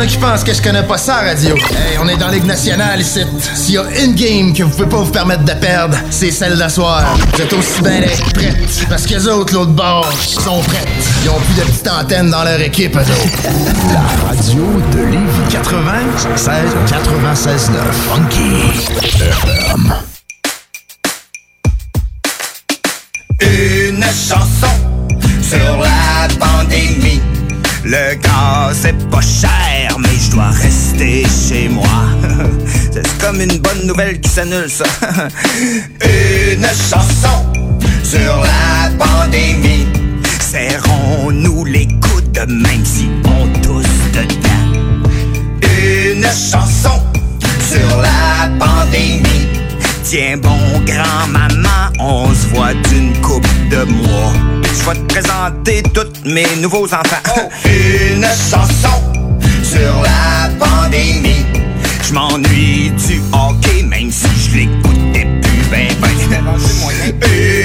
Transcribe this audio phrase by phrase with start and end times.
[0.00, 1.54] en a qui pensent que je connais pas ça, radio.
[1.56, 3.20] Hey, on est dans Ligue nationale ici.
[3.54, 6.56] S'il y a une game que vous pouvez pas vous permettre de perdre, c'est celle
[6.56, 7.16] d'asseoir.
[7.34, 8.86] Vous êtes aussi bien d'être prêtes.
[8.88, 10.88] Parce que les autres, l'autre bord, sont prêtes.
[11.22, 13.52] Ils ont plus de petites antennes dans leur équipe, eux autres.
[13.92, 16.48] La radio de Lévis 96
[16.88, 18.52] 96 9 Funky
[19.02, 19.94] FM.
[23.42, 24.78] Une chanson
[25.42, 25.99] sur la.
[27.90, 31.84] Le gaz c'est pas cher, mais je dois rester chez moi.
[32.92, 34.84] C'est comme une bonne nouvelle qui s'annule, ça.
[36.04, 37.52] Une chanson
[38.04, 39.88] sur la pandémie.
[40.40, 45.10] Serrons-nous les coudes, même si on tousse dedans.
[45.62, 47.02] Une chanson
[47.68, 49.59] sur la pandémie.
[50.10, 54.32] Tiens bon grand-maman, on se voit d'une coupe de mois.
[54.64, 57.48] Je vais te présenter tous mes nouveaux enfants.
[57.64, 59.04] Une chanson
[59.62, 61.46] sur la pandémie.
[62.02, 66.10] Je m'ennuie du hockey, même si je l'écoutais plus ben ben.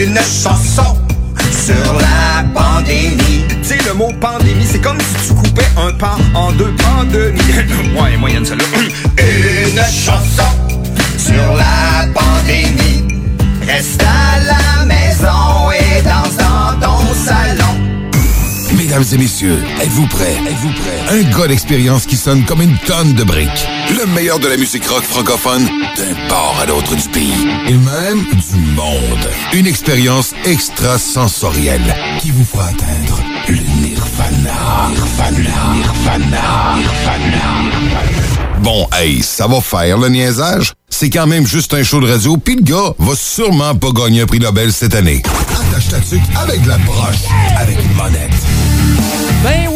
[0.03, 0.97] Une chanson
[1.49, 3.43] sur la pandémie.
[3.63, 7.41] Tu sais, le mot pandémie, c'est comme si tu coupais un pan en deux pandémies.
[7.99, 8.65] ouais, moyenne celle-là.
[9.17, 10.64] Une chanson
[11.25, 13.03] sur la pandémie.
[13.65, 17.73] Reste à la maison et danse dans ton salon.
[18.77, 20.37] Mesdames et messieurs, êtes-vous prêts?
[20.47, 21.17] Êtes-vous prêts?
[21.17, 23.67] Un gars d'expérience qui sonne comme une tonne de briques.
[23.97, 25.65] Le meilleur de la musique rock francophone
[25.97, 27.47] d'un port à l'autre du pays.
[27.67, 29.29] Et même du monde.
[29.53, 34.89] Une expérience extrasensorielle qui vous fera atteindre le nirvana.
[34.89, 35.73] Nirvana.
[35.73, 36.75] Nirvana.
[36.77, 38.44] Nirvana.
[38.61, 40.73] Bon, hey, ça va faire le niaisage.
[40.89, 44.21] C'est quand même juste un show de radio, puis le gars va sûrement pas gagner
[44.21, 45.21] un prix Nobel cette année.
[45.51, 47.25] Attache ta avec la broche,
[47.57, 48.31] avec une monette.
[49.43, 49.69] Ben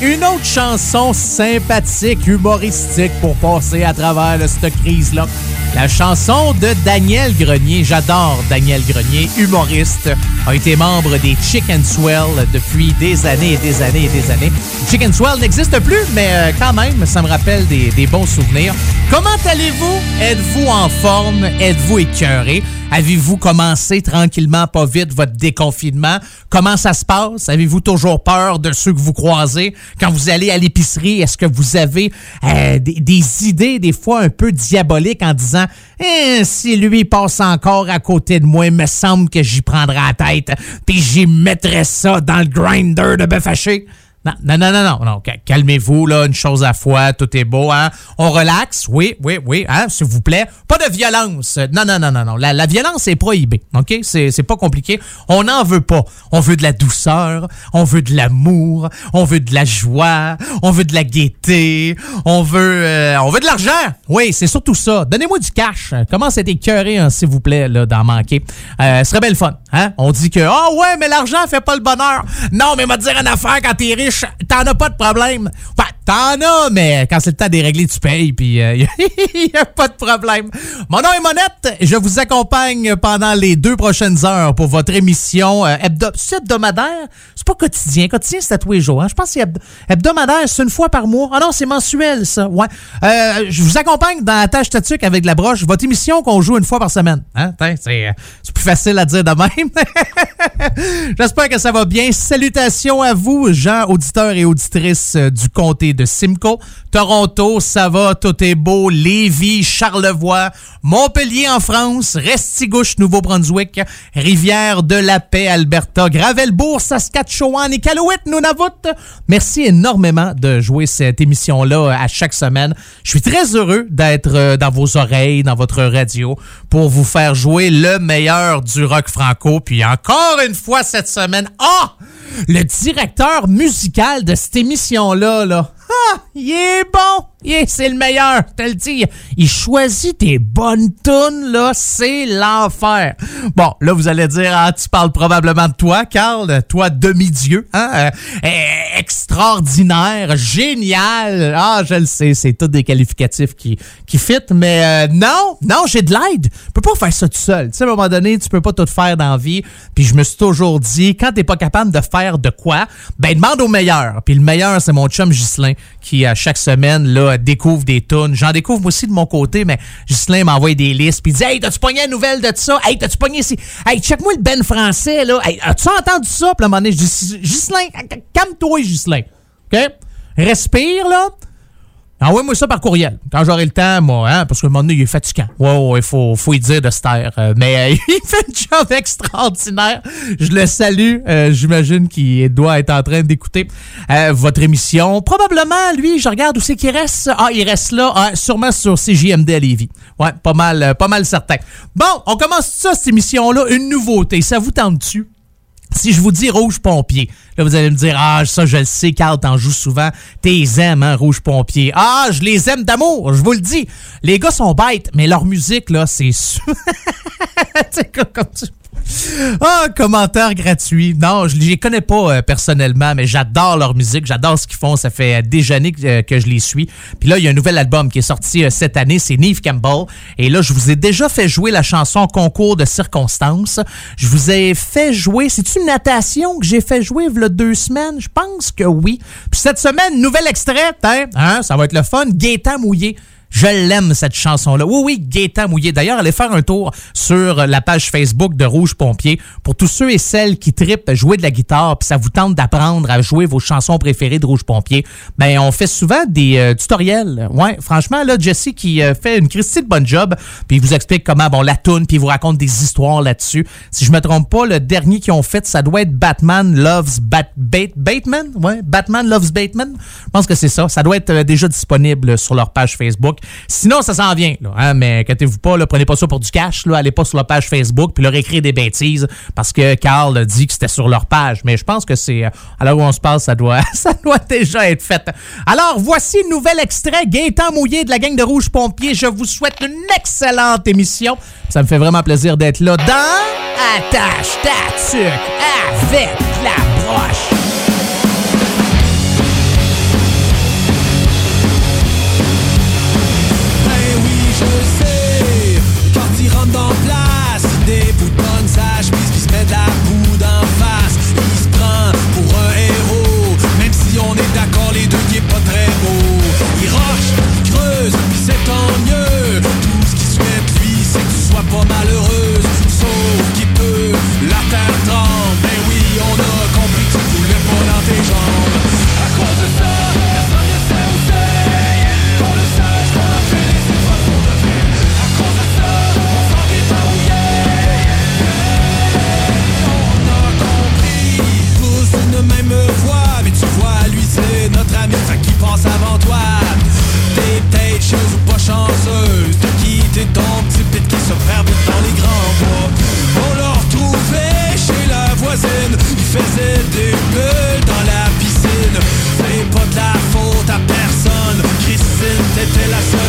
[0.00, 5.26] une autre chanson sympathique, humoristique pour passer à travers cette crise-là.
[5.74, 10.08] La chanson de Daniel Grenier, j'adore Daniel Grenier, humoriste,
[10.46, 14.52] a été membre des Chicken Swell depuis des années et des années et des années.
[14.88, 18.74] Chicken Swell n'existe plus, mais euh, quand même, ça me rappelle des, des bons souvenirs.
[19.10, 20.00] Comment allez-vous?
[20.22, 21.44] Êtes-vous en forme?
[21.60, 22.62] Êtes-vous écœuré?
[22.90, 26.18] Avez-vous commencé tranquillement, pas vite, votre déconfinement?
[26.54, 27.48] Comment ça se passe?
[27.48, 29.74] Avez-vous toujours peur de ceux que vous croisez?
[29.98, 32.12] Quand vous allez à l'épicerie, est-ce que vous avez
[32.44, 35.64] euh, des, idées, des fois un peu diaboliques, en disant
[35.98, 39.96] Eh, si lui passe encore à côté de moi, il me semble que j'y prendrai
[39.96, 40.52] la tête,
[40.86, 43.86] puis j'y mettrai ça dans le grinder de bœuf haché?
[44.24, 45.22] Non, non, non, non, non, non.
[45.24, 47.90] ca- Calmez-vous, là, une chose à fois, tout est beau, hein.
[48.18, 50.46] On relaxe, oui, oui, oui, hein, s'il vous plaît.
[50.66, 51.58] Pas de violence.
[51.72, 52.36] Non, non, non, non, non.
[52.36, 53.94] La, la violence est prohibée, OK?
[54.02, 55.00] C'est, c'est pas compliqué.
[55.28, 56.02] On n'en veut pas.
[56.32, 60.70] On veut de la douceur, on veut de l'amour, on veut de la joie, on
[60.70, 63.70] veut de la gaieté, on veut, euh, on veut de l'argent.
[64.08, 65.04] Oui, c'est surtout ça.
[65.04, 65.92] Donnez-moi du cash.
[66.10, 68.42] Commence à être écœuré, hein, s'il vous plaît, là, d'en manquer.
[68.80, 69.92] Euh, ce serait belle fun, hein?
[69.98, 72.24] On dit que, ah ouais, mais l'argent fait pas le bonheur.
[72.52, 74.13] Non, mais m'a dire une affaire quand t'es riche,
[74.48, 75.50] t'en as pas de problème.
[75.76, 79.56] Ben, t'en as, mais quand c'est le temps de régler, tu payes, puis il y
[79.56, 80.50] a pas de problème.
[80.88, 81.76] Mon nom est Monette.
[81.80, 87.08] Je vous accompagne pendant les deux prochaines heures pour votre émission euh, hebdo- hebdomadaire?
[87.34, 88.08] C'est pas quotidien.
[88.08, 89.02] Quotidien, c'est à tous les jours.
[89.02, 89.06] hein.
[89.08, 89.40] Je pense que
[89.88, 91.30] hebdomadaire, c'est une fois par mois.
[91.32, 92.48] Ah non, c'est mensuel, ça.
[92.48, 92.66] Ouais.
[93.02, 95.64] Euh, je vous accompagne dans la tâche statique avec la broche.
[95.66, 97.22] Votre émission qu'on joue une fois par semaine.
[97.34, 97.52] Hein?
[97.62, 99.70] Euh, c'est plus facile à dire de même.
[101.18, 102.12] J'espère que ça va bien.
[102.12, 104.03] Salutations à vous, gens, auditeurs
[104.34, 106.58] et auditrices euh, du comté de Simcoe.
[106.90, 108.90] Toronto, ça va, tout est beau.
[108.90, 110.50] Lévis, Charlevoix,
[110.82, 113.80] Montpellier en France, Restigouche, Nouveau-Brunswick,
[114.14, 118.94] Rivière de la Paix, Alberta, Gravelbourg, Saskatchewan et Calouette, Nunavut.
[119.28, 122.74] Merci énormément de jouer cette émission-là euh, à chaque semaine.
[123.02, 126.36] Je suis très heureux d'être euh, dans vos oreilles, dans votre radio,
[126.70, 129.60] pour vous faire jouer le meilleur du rock franco.
[129.60, 131.96] Puis encore une fois cette semaine, ah!
[132.48, 135.73] Le directeur musical de cette émission-là, là.
[136.12, 137.26] Ah, il est bon!
[137.44, 139.04] Yeah, c'est le meilleur, je te le dis.
[139.36, 143.16] Il choisit tes bonnes tunes, là, c'est l'enfer.
[143.54, 147.90] Bon, là, vous allez dire, ah, tu parles probablement de toi, Carl, toi, demi-dieu, hein?
[147.94, 148.10] Euh,
[148.46, 151.52] euh, extraordinaire, génial.
[151.54, 155.84] Ah, je le sais, c'est tous des qualificatifs qui, qui fit, mais euh, non, non,
[155.86, 156.48] j'ai de l'aide.
[156.66, 157.70] Je peux pas faire ça tout seul.
[157.70, 159.62] Tu sais, à un moment donné, tu peux pas tout faire dans la vie.
[159.94, 162.86] Puis je me suis toujours dit, quand t'es pas capable de faire de quoi,
[163.18, 164.22] ben demande au meilleur.
[164.24, 168.34] Puis le meilleur, c'est mon chum Ghislain, qui à chaque semaine, là, découvre des tunes.
[168.34, 171.44] J'en découvre moi aussi de mon côté, mais Ghislain m'envoie des listes, puis il dit
[171.44, 172.78] Hey, t'as-tu pogné la nouvelle de ça?
[172.84, 173.56] Hey, t'as-tu pogné ici?
[173.86, 175.40] Hey, check-moi le Ben français, là.
[175.44, 176.52] Hey, as-tu entendu ça?
[176.56, 177.70] Puis à un moment donné, je dis
[178.32, 179.22] calme-toi, Ghislain.
[179.72, 179.80] OK?
[180.36, 181.28] Respire, là.
[182.24, 183.18] Envoie-moi ça par courriel.
[183.30, 185.46] Quand j'aurai le temps, moi, hein, parce que le moment donné, il est fatigant.
[185.58, 187.32] Ouais, ouais, faut, faut y dire de se taire.
[187.36, 190.00] Euh, mais euh, il fait un job extraordinaire.
[190.40, 191.18] Je le salue.
[191.28, 193.68] Euh, j'imagine qu'il doit être en train d'écouter
[194.30, 195.20] votre émission.
[195.20, 197.30] Probablement, lui, je regarde où c'est qu'il reste.
[197.36, 199.90] Ah, il reste là, hein, sûrement sur CJMD à Lévis.
[200.18, 201.56] Ouais, pas mal, pas mal certain.
[201.94, 203.66] Bon, on commence ça, cette émission-là.
[203.68, 204.40] Une nouveauté.
[204.40, 205.28] Ça vous tente-tu?
[205.94, 208.84] Si je vous dis Rouge Pompier, là, vous allez me dire, ah, ça, je le
[208.84, 210.10] sais, Carl, t'en joues souvent.
[210.42, 211.92] T'es aimes, hein, Rouge Pompier.
[211.94, 213.88] Ah, je les aime d'amour, je vous le dis.
[214.22, 216.30] Les gars sont bêtes, mais leur musique, là, c'est...
[217.90, 218.66] c'est comme tu
[219.60, 221.14] ah, commentaire gratuit.
[221.20, 224.96] Non, je les connais pas euh, personnellement, mais j'adore leur musique, j'adore ce qu'ils font.
[224.96, 226.88] Ça fait des années que, que, je les suis.
[227.20, 229.36] Puis là, il y a un nouvel album qui est sorti euh, cette année, c'est
[229.36, 230.06] Neve Campbell.
[230.38, 233.80] Et là, je vous ai déjà fait jouer la chanson Concours de circonstances.
[234.16, 238.20] Je vous ai fait jouer, c'est une natation que j'ai fait jouer il deux semaines?
[238.20, 239.18] Je pense que oui.
[239.50, 240.94] Puis cette semaine, nouvel extrait,
[241.34, 242.24] hein ça va être le fun.
[242.28, 243.16] Gaétan mouillé.
[243.54, 244.84] Je l'aime, cette chanson-là.
[244.84, 245.92] Oui, oui, Gaétan Mouillé.
[245.92, 250.10] D'ailleurs, allez faire un tour sur la page Facebook de Rouge Pompier pour tous ceux
[250.10, 253.46] et celles qui tripent jouer de la guitare puis ça vous tente d'apprendre à jouer
[253.46, 255.06] vos chansons préférées de Rouge Pompier.
[255.38, 257.48] Ben, on fait souvent des euh, tutoriels.
[257.52, 260.34] Ouais, franchement, là, Jesse qui euh, fait une Christie de bonne job
[260.66, 263.64] puis il vous explique comment, bon, la tune puis il vous raconte des histoires là-dessus.
[263.92, 267.20] Si je me trompe pas, le dernier qu'ils ont fait, ça doit être Batman Loves
[267.20, 268.48] Bat Bateman?
[268.56, 269.94] Ouais, Batman Loves Bateman?
[270.24, 270.88] Je pense que c'est ça.
[270.88, 273.38] Ça doit être euh, déjà disponible sur leur page Facebook.
[273.68, 276.50] Sinon, ça s'en vient, là, hein, mais inquiétez-vous pas, là, prenez pas ça pour du
[276.50, 276.86] cash.
[276.86, 280.44] Là, allez pas sur la page Facebook puis leur écrire des bêtises parce que Carl
[280.46, 281.60] dit que c'était sur leur page.
[281.64, 282.44] Mais je pense que c'est.
[282.44, 285.30] À l'heure où on se passe, ça doit, ça doit déjà être fait.
[285.66, 289.14] Alors, voici un nouvel extrait Gaétan mouillé de la gang de Rouge Pompier.
[289.14, 291.36] Je vous souhaite une excellente émission.
[291.68, 293.54] Ça me fait vraiment plaisir d'être là dans
[293.96, 294.70] Attache ta
[296.10, 297.53] avec la broche.
[362.64, 363.23] Vete la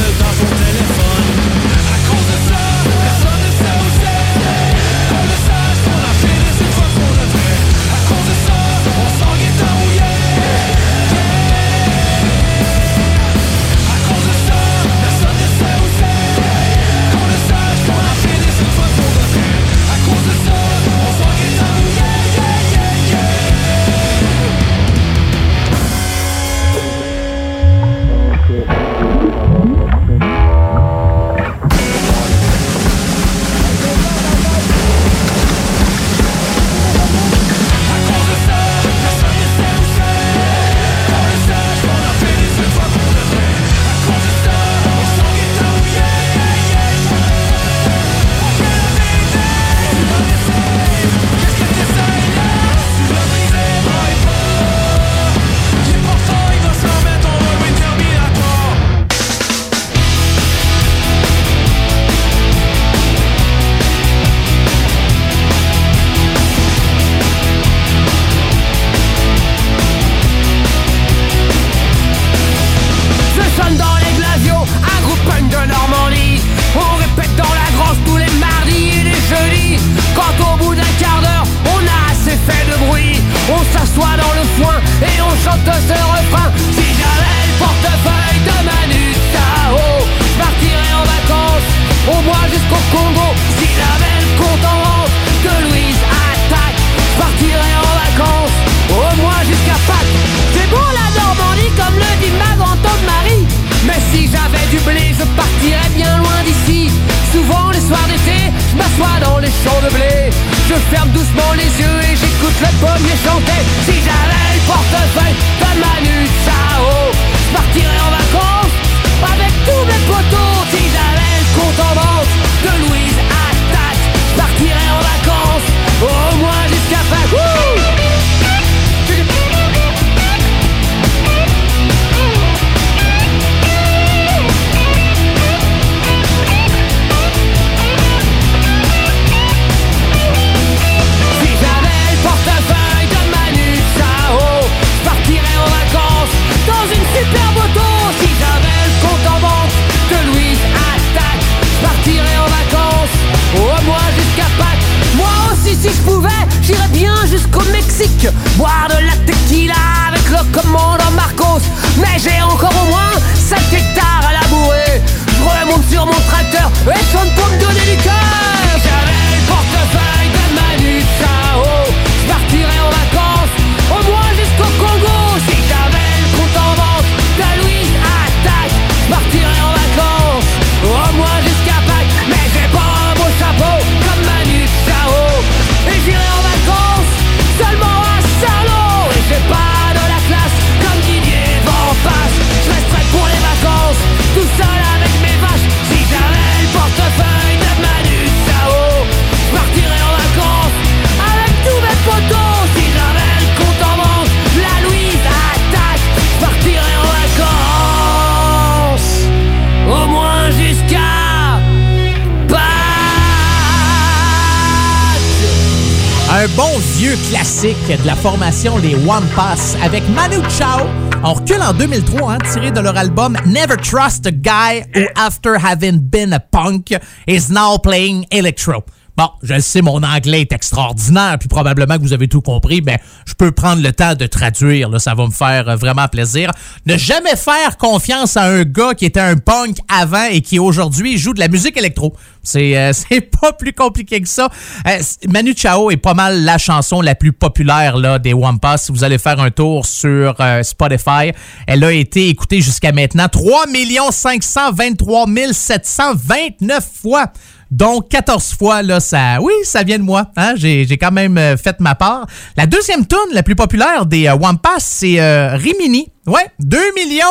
[218.66, 220.88] Les One Pass avec Manu Chao.
[221.24, 225.54] On recule en 2003, hein, tiré de leur album Never Trust a Guy Who After
[225.64, 226.92] Having Been a Punk
[227.28, 228.84] Is Now Playing Electro.
[229.18, 232.82] Bon, je le sais, mon anglais est extraordinaire, puis probablement que vous avez tout compris,
[232.86, 236.08] mais je peux prendre le temps de traduire, là, ça va me faire euh, vraiment
[236.08, 236.52] plaisir.
[236.86, 241.18] Ne jamais faire confiance à un gars qui était un punk avant et qui aujourd'hui
[241.18, 242.14] joue de la musique électro.
[242.46, 242.94] C'est euh,
[243.42, 244.50] pas plus compliqué que ça.
[244.88, 248.78] Euh, Manu Chao est pas mal la chanson la plus populaire là, des Wampas.
[248.78, 251.32] Si vous allez faire un tour sur euh, Spotify,
[251.68, 253.66] elle a été écoutée jusqu'à maintenant 3
[254.12, 257.32] 523 729 fois.
[257.72, 259.40] Donc 14 fois, là, ça.
[259.42, 260.32] Oui, ça vient de moi.
[260.38, 260.54] Hein?
[260.56, 262.28] J'ai quand même euh, fait ma part.
[262.56, 266.12] La deuxième tune la plus populaire des euh, Wampas, c'est euh, Rimini.
[266.28, 266.78] Ouais, 2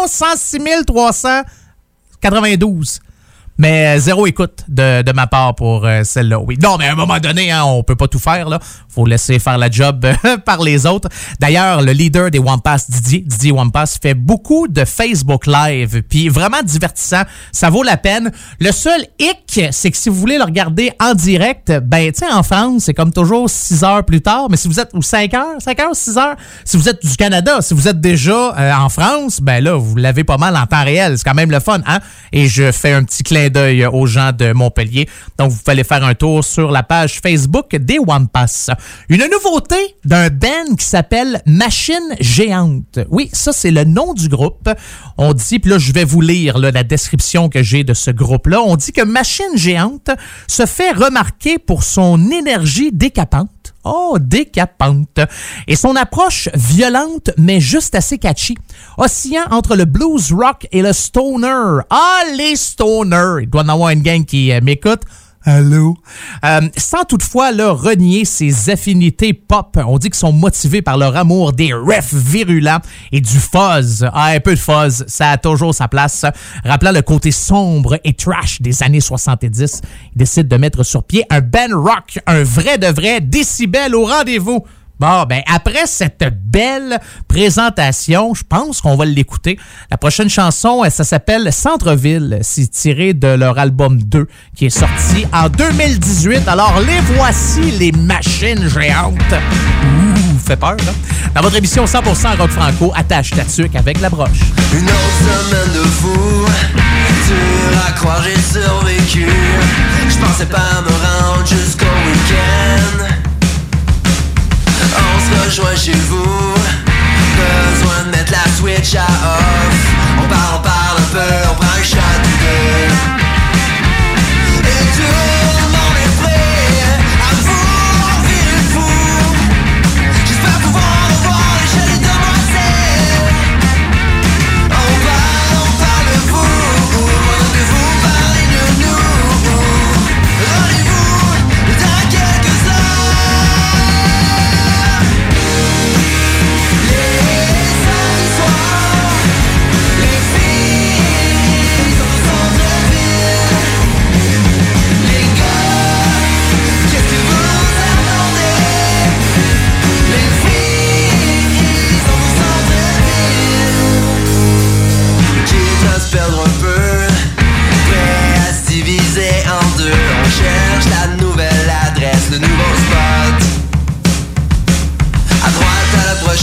[0.07, 3.01] 106 392.
[3.57, 6.41] Mais euh, zéro écoute de, ma part pour euh, celle-là.
[6.41, 6.59] Oui.
[6.61, 8.49] Non, mais à un moment donné, hein, on peut pas tout faire.
[8.49, 8.59] là.
[8.89, 11.09] faut laisser faire la job euh, par les autres.
[11.39, 16.03] D'ailleurs, le leader des Wampas, Didier, Didier Wampas, fait beaucoup de Facebook Live.
[16.09, 17.23] Puis vraiment divertissant.
[17.53, 18.33] Ça vaut la peine.
[18.59, 22.33] Le seul hic, c'est que si vous voulez le regarder en direct, ben, tu sais,
[22.33, 24.49] en France, c'est comme toujours 6 heures plus tard.
[24.51, 27.17] Mais si vous êtes, ou 5 heures, 5 heures, 6 heures, si vous êtes du
[27.17, 30.83] Canada, si vous êtes déjà en France, ben là, vous l'avez pas mal en temps
[30.83, 31.17] réel.
[31.19, 32.01] C'est quand même le fun, hein?
[32.33, 35.09] Et je fais un petit clin d'œil aux gens de Montpellier.
[35.39, 38.71] Donc, vous pouvez faire un tour sur la page Facebook des Wampas.
[39.09, 43.01] Une nouveauté d'un band qui s'appelle Machine Géante.
[43.11, 44.69] Oui, ça, c'est le nom du groupe.
[45.17, 48.61] On dit, puis là, je vais vous lire la description que j'ai de ce groupe-là.
[48.63, 50.11] On dit que Machine Géante
[50.49, 53.54] se fait remarquer pour son énergie décapante.
[53.85, 55.21] Oh, décapante.
[55.67, 58.57] Et son approche violente, mais juste assez catchy.
[58.97, 61.81] Oscillant entre le blues rock et le stoner.
[61.91, 63.43] Ah, les stoners!
[63.43, 65.03] Il doit y en avoir une gang qui euh, m'écoute.
[65.47, 65.97] Allô?
[66.43, 69.79] Euh, sans toutefois là, renier ses affinités pop.
[69.87, 72.79] On dit qu'ils sont motivés par leur amour des refs virulents
[73.13, 74.09] et du fuzz.
[74.15, 76.25] Ah, un peu de fuzz, ça a toujours sa place.
[76.65, 79.83] Rappelant le côté sombre et trash des années 70,
[80.15, 84.07] ils décident de mettre sur pied un band rock, un vrai de vrai décibel au
[84.07, 84.65] rendez-vous.
[85.01, 89.59] Bon, ben après cette belle présentation, je pense qu'on va l'écouter.
[89.91, 92.39] La prochaine chanson, ça s'appelle Centre-ville.
[92.43, 96.47] C'est tiré de leur album 2 qui est sorti en 2018.
[96.47, 99.15] Alors les voici, les machines géantes.
[99.33, 100.93] Ouh, fait peur, là.
[101.35, 104.41] Dans votre émission 100% rock franco, attache ta tuque avec la broche.
[104.73, 106.47] Une autre semaine de fou,
[107.27, 109.27] dur à croire j'ai survécu.
[110.09, 113.34] Je pensais pas me rendre jusqu'au week-end.
[115.57, 116.55] Rejoint chez vous,
[117.37, 119.95] besoin de mettre la switch à off.
[120.19, 121.74] On parle, on parle un peu, on prend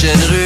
[0.02, 0.41] prochaine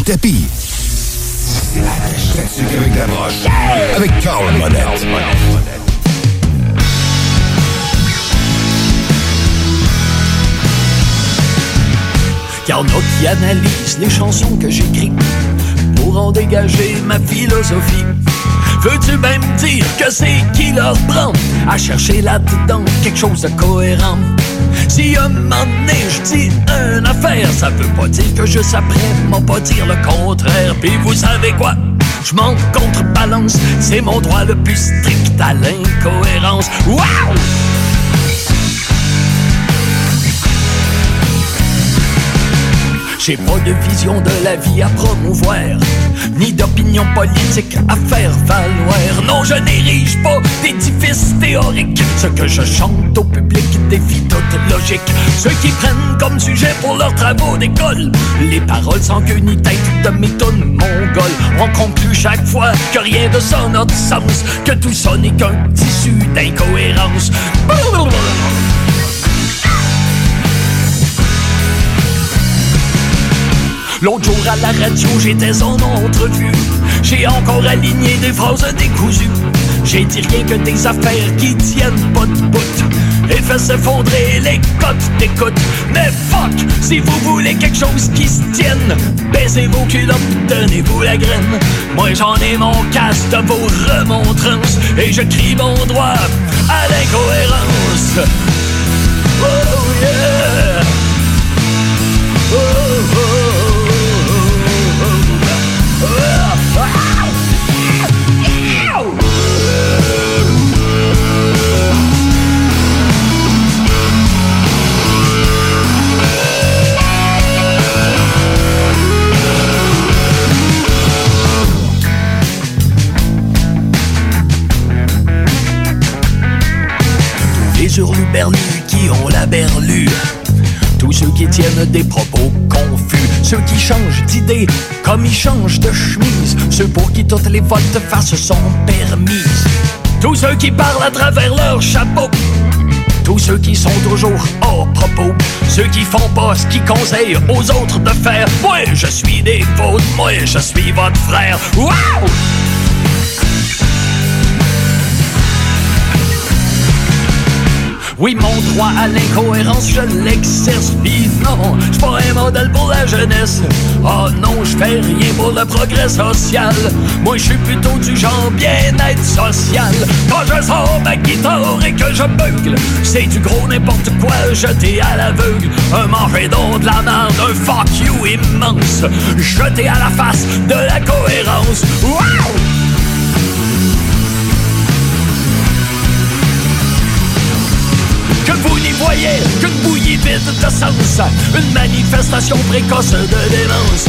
[0.00, 0.44] le tapis.
[3.96, 4.44] Avec Carl
[12.72, 13.54] a
[14.00, 15.12] les chansons que j'écris
[15.96, 18.04] pour en dégager ma philosophie.
[18.82, 21.32] Veux-tu même dire que c'est qui leur prend
[21.68, 24.18] à chercher là-dedans quelque chose de cohérent?
[24.90, 29.46] Si un moment donné je dis une affaire, ça veut pas dire que je s'apprête,
[29.46, 30.74] pas dire le contraire.
[30.80, 31.76] Puis vous savez quoi?
[32.24, 36.66] Je m'en contrebalance, c'est mon droit le plus strict à l'incohérence.
[36.88, 37.00] Wow!
[43.22, 45.58] J'ai pas de vision de la vie à promouvoir,
[46.38, 49.22] ni d'opinion politique à faire valoir.
[49.26, 52.02] Non, je n'érige pas d'édifice théorique.
[52.16, 55.02] Ce que je chante au public défie toute logique.
[55.38, 59.78] Ceux qui prennent comme sujet pour leurs travaux d'école les paroles sans queue ni tête
[60.02, 61.36] de méthode mongole.
[61.58, 65.32] On conclut chaque fois que rien de ça n'a de sens, que tout ça n'est
[65.32, 67.30] qu'un tissu d'incohérence.
[74.02, 76.52] L'autre jour à la radio, j'étais en entrevue.
[77.02, 79.28] J'ai encore aligné des phrases décousues.
[79.84, 82.84] J'ai dit rien que des affaires qui tiennent pas de bout.
[83.28, 85.58] Et fait s'effondrer les cotes d'écoute.
[85.92, 88.96] Mais fuck, si vous voulez quelque chose qui se tienne,
[89.32, 91.58] baissez vos culottes, donnez-vous la graine.
[91.94, 94.78] Moi j'en ai mon casse de vos remontrances.
[94.96, 96.14] Et je crie mon droit
[96.70, 98.28] à l'incohérence.
[99.42, 99.46] Oh
[100.00, 100.80] yeah!
[102.52, 102.89] Oh,
[128.30, 130.08] hurluberlus qui ont la berlue
[130.98, 134.66] tous ceux qui tiennent des propos confus, ceux qui changent d'idée
[135.02, 139.64] comme ils changent de chemise, ceux pour qui toutes les votes face sont permises,
[140.20, 142.28] tous ceux qui parlent à travers leur chapeau,
[143.24, 145.32] tous ceux qui sont toujours hors propos,
[145.68, 148.46] ceux qui font pas ce qu'ils conseillent aux autres de faire.
[148.60, 151.58] Moi, je suis des fautes, moi, je suis votre frère.
[151.78, 152.69] Wow!
[158.20, 160.90] Oui, mon droit à l'incohérence, je l'exerce.
[161.02, 163.62] Pis non, je pas un modèle pour la jeunesse.
[164.04, 166.74] Oh non, je fais rien pour le progrès social.
[167.24, 169.94] Moi, je suis plutôt du genre bien-être social.
[170.28, 175.00] Quand je sors ma guitare et que je bugle, c'est du gros n'importe quoi jeté
[175.00, 175.70] à l'aveugle.
[175.94, 179.02] Un manger d'eau de la merde, un fuck you immense,
[179.38, 181.84] jeté à la face de la cohérence.
[182.02, 182.89] Wow!
[188.54, 191.20] Que vous n'y voyez qu'une bouillie vide de sens,
[191.56, 194.08] une manifestation précoce de démence.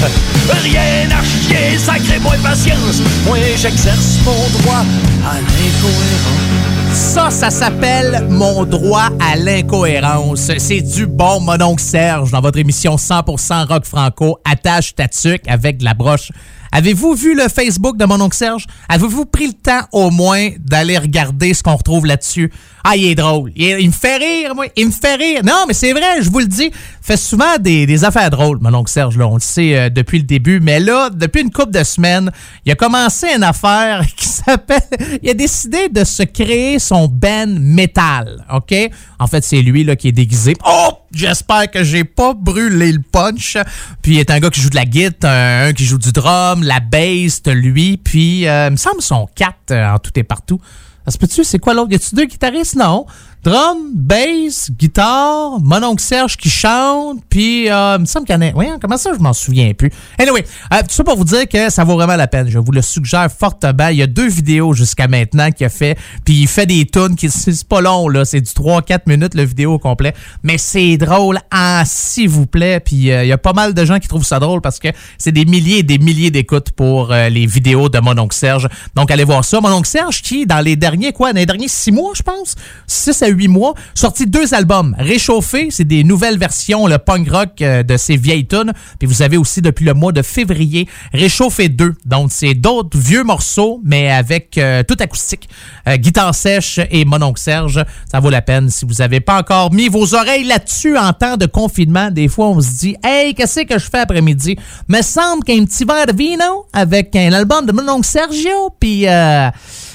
[0.64, 4.84] Rien à chier, sacré-moi patience, moi j'exerce mon droit
[5.26, 6.72] à l'incohérence.
[6.94, 10.52] Ça, ça s'appelle Mon droit à l'incohérence.
[10.58, 15.86] C'est du bon mononcle Serge dans votre émission 100% rock franco, attache tatuc avec de
[15.86, 16.32] la broche.
[16.72, 18.66] Avez-vous vu le Facebook de mon oncle Serge?
[18.88, 22.52] Avez-vous pris le temps au moins d'aller regarder ce qu'on retrouve là-dessus?
[22.84, 23.52] Ah, il est drôle.
[23.56, 24.66] Il, me fait rire, moi.
[24.76, 25.42] Il me fait rire.
[25.44, 26.72] Non, mais c'est vrai, je vous le dis.
[27.02, 29.18] Fait souvent des, affaires drôles, mon oncle Serge.
[29.18, 30.60] Là, on le sait euh, depuis le début.
[30.62, 32.32] Mais là, depuis une couple de semaines,
[32.66, 34.82] il a commencé une affaire qui s'appelle...
[35.24, 38.74] Il a décidé de se créer son band metal, OK?
[39.20, 40.56] En fait, c'est lui là, qui est déguisé.
[40.66, 41.01] Oh!
[41.14, 43.58] J'espère que j'ai pas brûlé le punch.
[44.02, 46.64] Puis il est un gars qui joue de la guitare, un, qui joue du drum,
[46.64, 47.98] la bass, lui.
[47.98, 50.60] Puis euh, il me semble son quatre euh, en tout et partout.
[51.06, 51.44] Ça se peut-tu?
[51.44, 51.92] C'est quoi l'autre?
[51.92, 52.76] Y a-tu deux guitaristes?
[52.76, 53.06] Non.
[53.44, 58.38] Drum, bass, guitare, mon oncle Serge qui chante, puis euh, il me semble qu'il y
[58.38, 58.52] en a...
[58.54, 59.90] Oui, comment ça, je m'en souviens plus.
[60.20, 62.48] Anyway, euh, tout ça pour vous dire que ça vaut vraiment la peine.
[62.48, 63.88] Je vous le suggère fortement.
[63.88, 67.16] Il y a deux vidéos jusqu'à maintenant qu'il a fait, puis il fait des tunes
[67.16, 67.32] qui...
[67.32, 68.26] C'est pas long, là.
[68.26, 70.14] C'est du 3-4 minutes, le vidéo au complet.
[70.44, 72.80] Mais c'est drôle, ah, s'il vous plaît.
[72.80, 74.90] Puis euh, il y a pas mal de gens qui trouvent ça drôle parce que
[75.18, 78.70] c'est des milliers et des milliers d'écoutes pour euh, les vidéos de mon oncle Serge.
[78.94, 79.60] Donc, allez voir ça.
[79.62, 82.54] Mon oncle Serge qui, dans les derniers, quoi, dans les derniers six mois, je pense,
[82.86, 84.96] 6 à huit mois, sorti deux albums.
[84.98, 88.72] Réchauffé, c'est des nouvelles versions, le punk rock euh, de ces vieilles tunes.
[89.00, 91.96] Puis vous avez aussi depuis le mois de février Réchauffé 2.
[92.06, 95.50] Donc c'est d'autres vieux morceaux, mais avec euh, tout acoustique,
[95.88, 97.84] euh, guitare sèche et mononcle Serge.
[98.12, 101.38] Ça vaut la peine si vous n'avez pas encore mis vos oreilles là-dessus en temps
[101.38, 102.12] de confinement.
[102.12, 104.58] Des fois, on se dit, hey, qu'est-ce que je fais après-midi?
[104.88, 109.06] Me semble qu'un petit verre de vino avec un album de mononcle Sergio, puis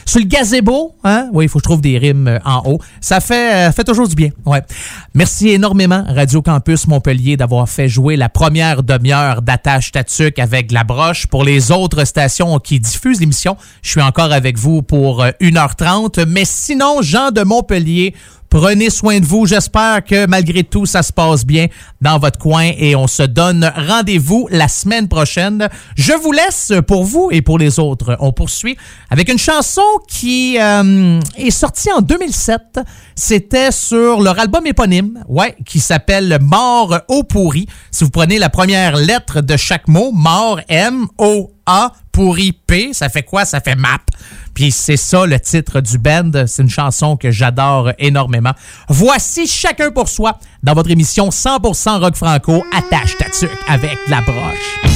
[0.06, 1.28] sur le gazebo, hein?
[1.32, 2.78] Oui, il faut que je trouve des rimes euh, en haut.
[3.00, 4.30] Ça fait, euh, fait toujours du bien.
[4.44, 4.62] Ouais.
[5.14, 10.84] Merci énormément, Radio Campus Montpellier, d'avoir fait jouer la première demi-heure d'attache Tatuc avec la
[10.84, 11.26] broche.
[11.26, 16.24] Pour les autres stations qui diffusent l'émission, je suis encore avec vous pour euh, 1h30.
[16.26, 18.14] Mais sinon, Jean de Montpellier,
[18.50, 19.46] Prenez soin de vous.
[19.46, 21.66] J'espère que malgré tout, ça se passe bien
[22.00, 25.68] dans votre coin et on se donne rendez-vous la semaine prochaine.
[25.96, 28.16] Je vous laisse pour vous et pour les autres.
[28.20, 28.76] On poursuit
[29.10, 32.80] avec une chanson qui euh, est sortie en 2007.
[33.14, 37.66] C'était sur leur album éponyme, ouais, qui s'appelle Mort au pourri.
[37.90, 40.60] Si vous prenez la première lettre de chaque mot, mort,
[41.66, 43.44] M-O-A, pourri, P, ça fait quoi?
[43.44, 43.98] Ça fait map.
[44.54, 46.30] Puis c'est ça le titre du band.
[46.46, 48.52] C'est une chanson que j'adore énormément.
[48.88, 52.64] Voici chacun pour soi dans votre émission 100% rock franco.
[52.72, 53.26] Attache ta
[53.68, 54.95] avec la broche.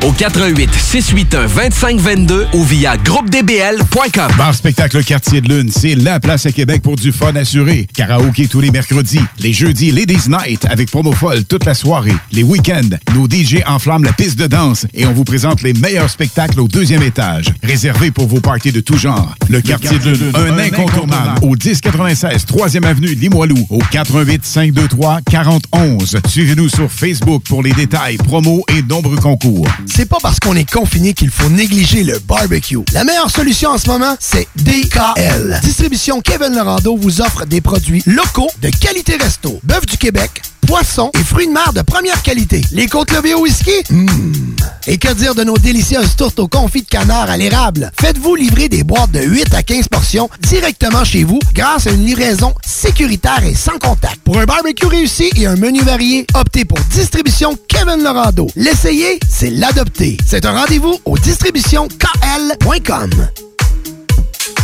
[0.03, 4.31] au 88 681 2522 ou via groupedbl.com.
[4.37, 7.87] Bar spectacle Quartier de Lune, c'est la place à Québec pour du fun assuré.
[7.93, 12.15] Karaoké tous les mercredis, les jeudis Ladies Night avec promo folle toute la soirée.
[12.31, 16.09] Les week-ends, nos DJ enflamment la piste de danse et on vous présente les meilleurs
[16.09, 17.45] spectacles au deuxième étage.
[17.63, 19.35] Réservé pour vos parties de tout genre.
[19.49, 26.19] Le Quartier de Lune, un incontournable au 1096 3e avenue Limoilou au 88 523 4011.
[26.27, 29.67] Suivez-nous sur Facebook pour les détails, promos et nombreux concours.
[29.93, 32.79] C'est pas parce qu'on est confiné qu'il faut négliger le barbecue.
[32.93, 35.59] La meilleure solution en ce moment, c'est DKL.
[35.63, 39.59] Distribution Kevin Lorando vous offre des produits locaux de qualité resto.
[39.63, 42.61] Bœuf du Québec, poissons et fruits de mer de première qualité.
[42.71, 43.83] Les côtes levées au whisky?
[43.89, 44.07] Mmh.
[44.87, 47.91] Et que dire de nos délicieuses tourtes au confit de canard à l'érable?
[47.99, 52.05] Faites-vous livrer des boîtes de 8 à 15 portions directement chez vous grâce à une
[52.05, 54.21] livraison sécuritaire et sans contact.
[54.23, 58.47] Pour un barbecue réussi et un menu varié, optez pour Distribution Kevin Lorando.
[58.55, 60.15] L'essayer, c'est l'adopter.
[60.25, 63.09] C'est un rendez-vous au distributionkl.com.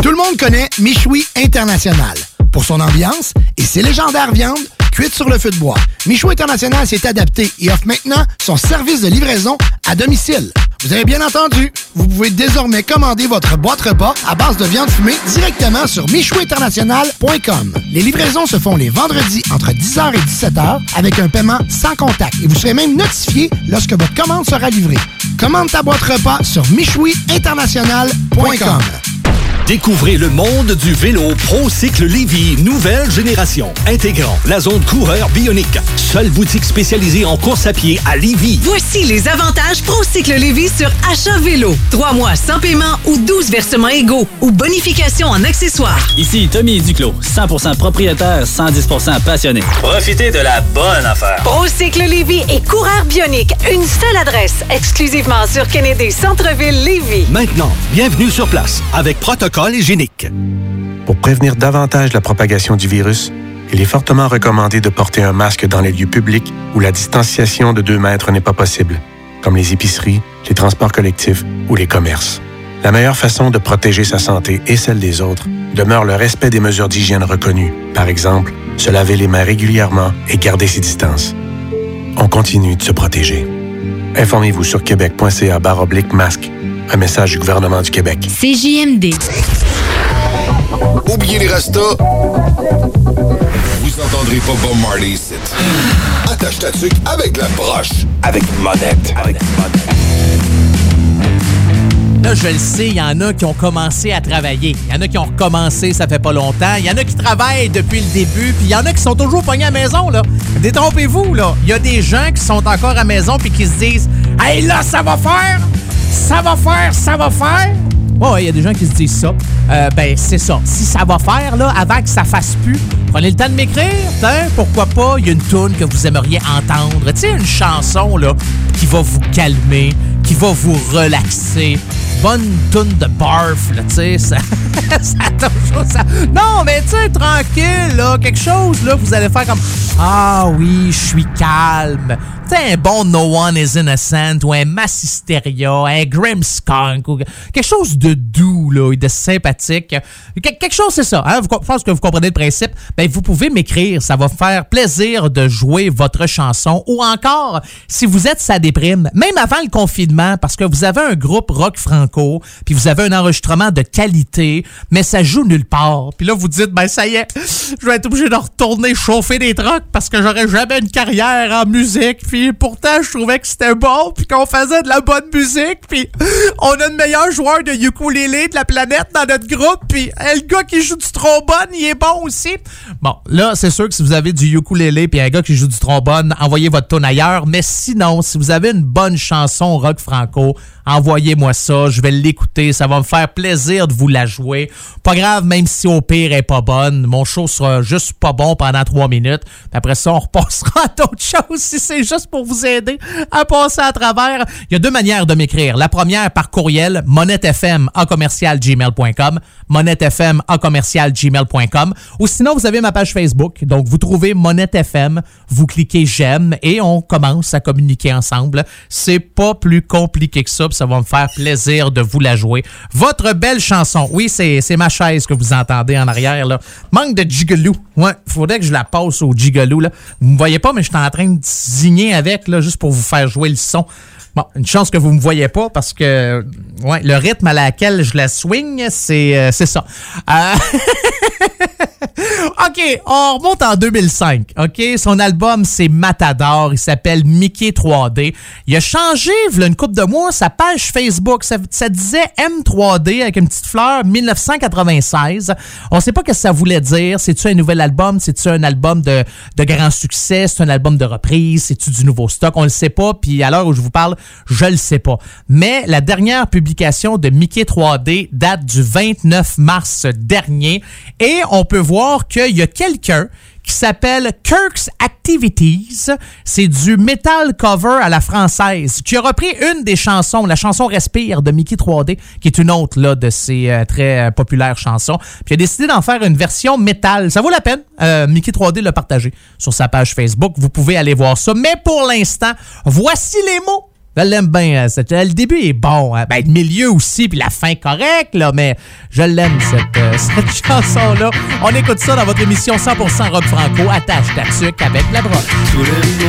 [0.01, 2.17] Tout le monde connaît Michoui International
[2.53, 4.57] pour son ambiance et ses légendaires viandes
[4.97, 5.75] cuites sur le feu de bois.
[6.07, 9.55] Michoui International s'est adapté et offre maintenant son service de livraison
[9.87, 10.51] à domicile.
[10.83, 14.89] Vous avez bien entendu, vous pouvez désormais commander votre boîte repas à base de viande
[14.89, 17.73] fumée directement sur michouinternational.com.
[17.93, 22.33] Les livraisons se font les vendredis entre 10h et 17h avec un paiement sans contact
[22.43, 24.97] et vous serez même notifié lorsque votre commande sera livrée.
[25.39, 28.81] Commande ta boîte repas sur michouiinternational.com.
[29.67, 35.77] Découvrez le monde du vélo ProCycle Lévy, nouvelle génération, intégrant la zone coureur bionique.
[35.97, 38.61] Seule boutique spécialisée en course à pied à Lévy.
[38.63, 41.75] Voici les avantages ProCycle Lévy sur achat vélo.
[41.91, 46.07] Trois mois sans paiement ou 12 versements égaux ou bonification en accessoires.
[46.15, 49.59] Ici Tommy Duclos, 100% propriétaire, 110% passionné.
[49.81, 51.41] Profitez de la bonne affaire.
[51.43, 53.51] ProCycle Lévy et coureur bionique.
[53.69, 57.25] Une seule adresse, exclusivement sur Kennedy Centre-ville Lévy.
[57.29, 59.56] Maintenant, bienvenue sur place avec protocole
[61.07, 63.31] Pour prévenir davantage la propagation du virus,
[63.73, 67.73] il est fortement recommandé de porter un masque dans les lieux publics où la distanciation
[67.73, 69.01] de 2 mètres n'est pas possible,
[69.41, 72.39] comme les épiceries, les transports collectifs ou les commerces.
[72.83, 76.59] La meilleure façon de protéger sa santé et celle des autres demeure le respect des
[76.59, 77.73] mesures d'hygiène reconnues.
[77.95, 81.33] Par exemple, se laver les mains régulièrement et garder ses distances.
[82.15, 83.47] On continue de se protéger.
[84.15, 85.59] Informez-vous sur québec.ca
[86.13, 86.51] masque.
[86.89, 88.19] Un message du gouvernement du Québec.
[88.21, 89.13] CJMD.
[91.11, 91.97] Oubliez les restos.
[91.99, 95.33] Vous entendrez pas Bob Marley ici.
[96.31, 97.89] Attache ta tuque avec la broche.
[98.23, 99.13] Avec monette.
[99.17, 99.87] Avec monette.
[102.23, 104.75] Là, je le sais, il y en a qui ont commencé à travailler.
[104.87, 106.75] Il y en a qui ont recommencé, ça fait pas longtemps.
[106.77, 109.01] Il y en a qui travaillent depuis le début, puis il y en a qui
[109.01, 110.21] sont toujours pognés à la maison, là.
[110.61, 111.53] Détrompez-vous, là.
[111.63, 114.09] Il y a des gens qui sont encore à la maison puis qui se disent
[114.43, 115.59] «Hey, là, ça va faire!
[116.09, 116.93] Ça va faire!
[116.93, 117.73] Ça va faire!»
[118.19, 119.33] Ouais, il y a des gens qui se disent ça.
[119.69, 120.59] Euh, ben, c'est ça.
[120.63, 122.79] Si ça va faire, là, avant que ça fasse plus,
[123.11, 123.85] prenez le temps de m'écrire.
[124.23, 124.47] Hein?
[124.55, 125.15] Pourquoi pas?
[125.19, 127.11] Il y a une tune que vous aimeriez entendre.
[127.11, 128.33] Tu sais, une chanson, là,
[128.73, 129.93] qui va vous calmer,
[130.23, 131.77] qui va vous relaxer.
[132.21, 134.37] Bonne toune de barf, là, tu sais, ça,
[135.01, 136.03] ça.
[136.33, 139.59] Non, mais tu sais, tranquille, là, quelque chose, là, vous allez faire comme
[139.99, 142.17] Ah oui, je suis calme.
[142.49, 147.17] Tu sais, un bon No One is Innocent ou un Mass Hysteria, un Grimmskunk ou
[147.51, 149.93] quelque chose de doux, là, et de sympathique.
[150.41, 151.23] Quel- quelque chose, c'est ça.
[151.25, 151.41] Hein?
[151.41, 152.71] Vous, je pense que vous comprenez le principe.
[152.95, 154.01] Ben, vous pouvez m'écrire.
[154.01, 156.83] Ça va faire plaisir de jouer votre chanson.
[156.87, 161.01] Ou encore, si vous êtes sa déprime, même avant le confinement, parce que vous avez
[161.01, 161.77] un groupe rock
[162.65, 166.09] puis vous avez un enregistrement de qualité, mais ça joue nulle part.
[166.17, 167.27] Puis là, vous dites, ben ça y est,
[167.79, 171.51] je vais être obligé de retourner chauffer des trucks parce que j'aurais jamais une carrière
[171.51, 172.19] en musique.
[172.27, 176.09] Puis pourtant, je trouvais que c'était bon, puis qu'on faisait de la bonne musique, puis
[176.59, 180.47] on a le meilleur joueur de ukulélé de la planète dans notre groupe, puis le
[180.47, 182.55] gars qui joue du trombone, il est bon aussi.
[183.01, 185.67] Bon, là, c'est sûr que si vous avez du ukulélé puis un gars qui joue
[185.67, 187.45] du trombone, envoyez votre tone ailleurs.
[187.47, 190.55] Mais sinon, si vous avez une bonne chanson rock franco,
[190.87, 191.89] envoyez-moi ça.
[191.89, 192.73] Je vais l'écouter.
[192.73, 194.71] Ça va me faire plaisir de vous la jouer.
[195.03, 197.05] Pas grave, même si au pire elle est pas bonne.
[197.05, 199.43] Mon show sera juste pas bon pendant trois minutes.
[199.71, 202.97] Après ça, on repassera à d'autres choses si c'est juste pour vous aider
[203.31, 204.45] à passer à travers.
[204.69, 205.77] Il y a deux manières de m'écrire.
[205.77, 208.05] La première par courriel, monettefm à.
[212.19, 213.63] Ou sinon, vous avez ma page Facebook.
[213.63, 218.65] Donc, vous trouvez Monette FM, vous cliquez j'aime et on commence à communiquer ensemble.
[218.89, 222.63] C'est pas plus compliqué que ça, ça va me faire plaisir de vous la jouer.
[222.93, 224.07] Votre belle chanson.
[224.11, 226.59] Oui, c'est ma chaise que vous entendez en arrière, là.
[226.91, 227.75] Manque de gigaloo.
[227.95, 229.89] Ouais, faudrait que je la passe au gigaloo, là.
[230.21, 232.91] Vous me voyez pas, mais je suis en train de zigner avec, là, juste pour
[232.91, 233.85] vous faire jouer le son.
[234.35, 236.45] Bon, une chance que vous me voyez pas parce que
[236.83, 239.83] ouais, le rythme à laquelle je la swing, c'est euh, ça.
[240.29, 240.53] Euh,
[242.67, 244.53] OK, on remonte en 2005.
[244.57, 248.33] OK, son album c'est Matador, il s'appelle Mickey 3D.
[248.67, 252.25] Il a changé il y a une couple de mois sa page Facebook, ça, disait
[252.37, 255.53] M3D avec une petite fleur 1996.
[255.91, 259.01] On sait pas ce que ça voulait dire, c'est-tu un nouvel album, c'est-tu un album
[259.01, 259.23] de,
[259.59, 263.13] grand succès, c'est un album de reprise, c'est-tu du nouveau stock, on le sait pas.
[263.13, 265.17] Puis à l'heure où je vous parle, je le sais pas.
[265.49, 270.83] Mais la dernière publication de Mickey 3D date du 29 mars dernier.
[271.19, 273.29] Et on peut voir qu'il y a quelqu'un
[273.63, 276.09] qui s'appelle Kirk's Activities.
[276.45, 280.87] C'est du metal cover à la française, qui a repris une des chansons, la chanson
[280.87, 284.77] Respire de Mickey 3D, qui est une autre là, de ses euh, très euh, populaires
[284.77, 285.17] chansons.
[285.45, 287.29] Puis a décidé d'en faire une version métal.
[287.29, 287.81] Ça vaut la peine.
[288.01, 290.53] Euh, Mickey 3D l'a partagé sur sa page Facebook.
[290.57, 291.53] Vous pouvez aller voir ça.
[291.53, 292.51] Mais pour l'instant,
[292.85, 294.85] voici les mots je l'aime bien.
[294.85, 296.15] euh, cette- Le début est bon.
[296.15, 296.25] hein.
[296.29, 298.75] Ben, le milieu aussi, puis la fin correcte, là, mais
[299.11, 301.29] je l'aime, cette, euh, cette chanson-là.
[301.63, 303.89] On écoute ça dans votre émission 100% rock franco.
[303.91, 306.26] Attache ta avec la broche.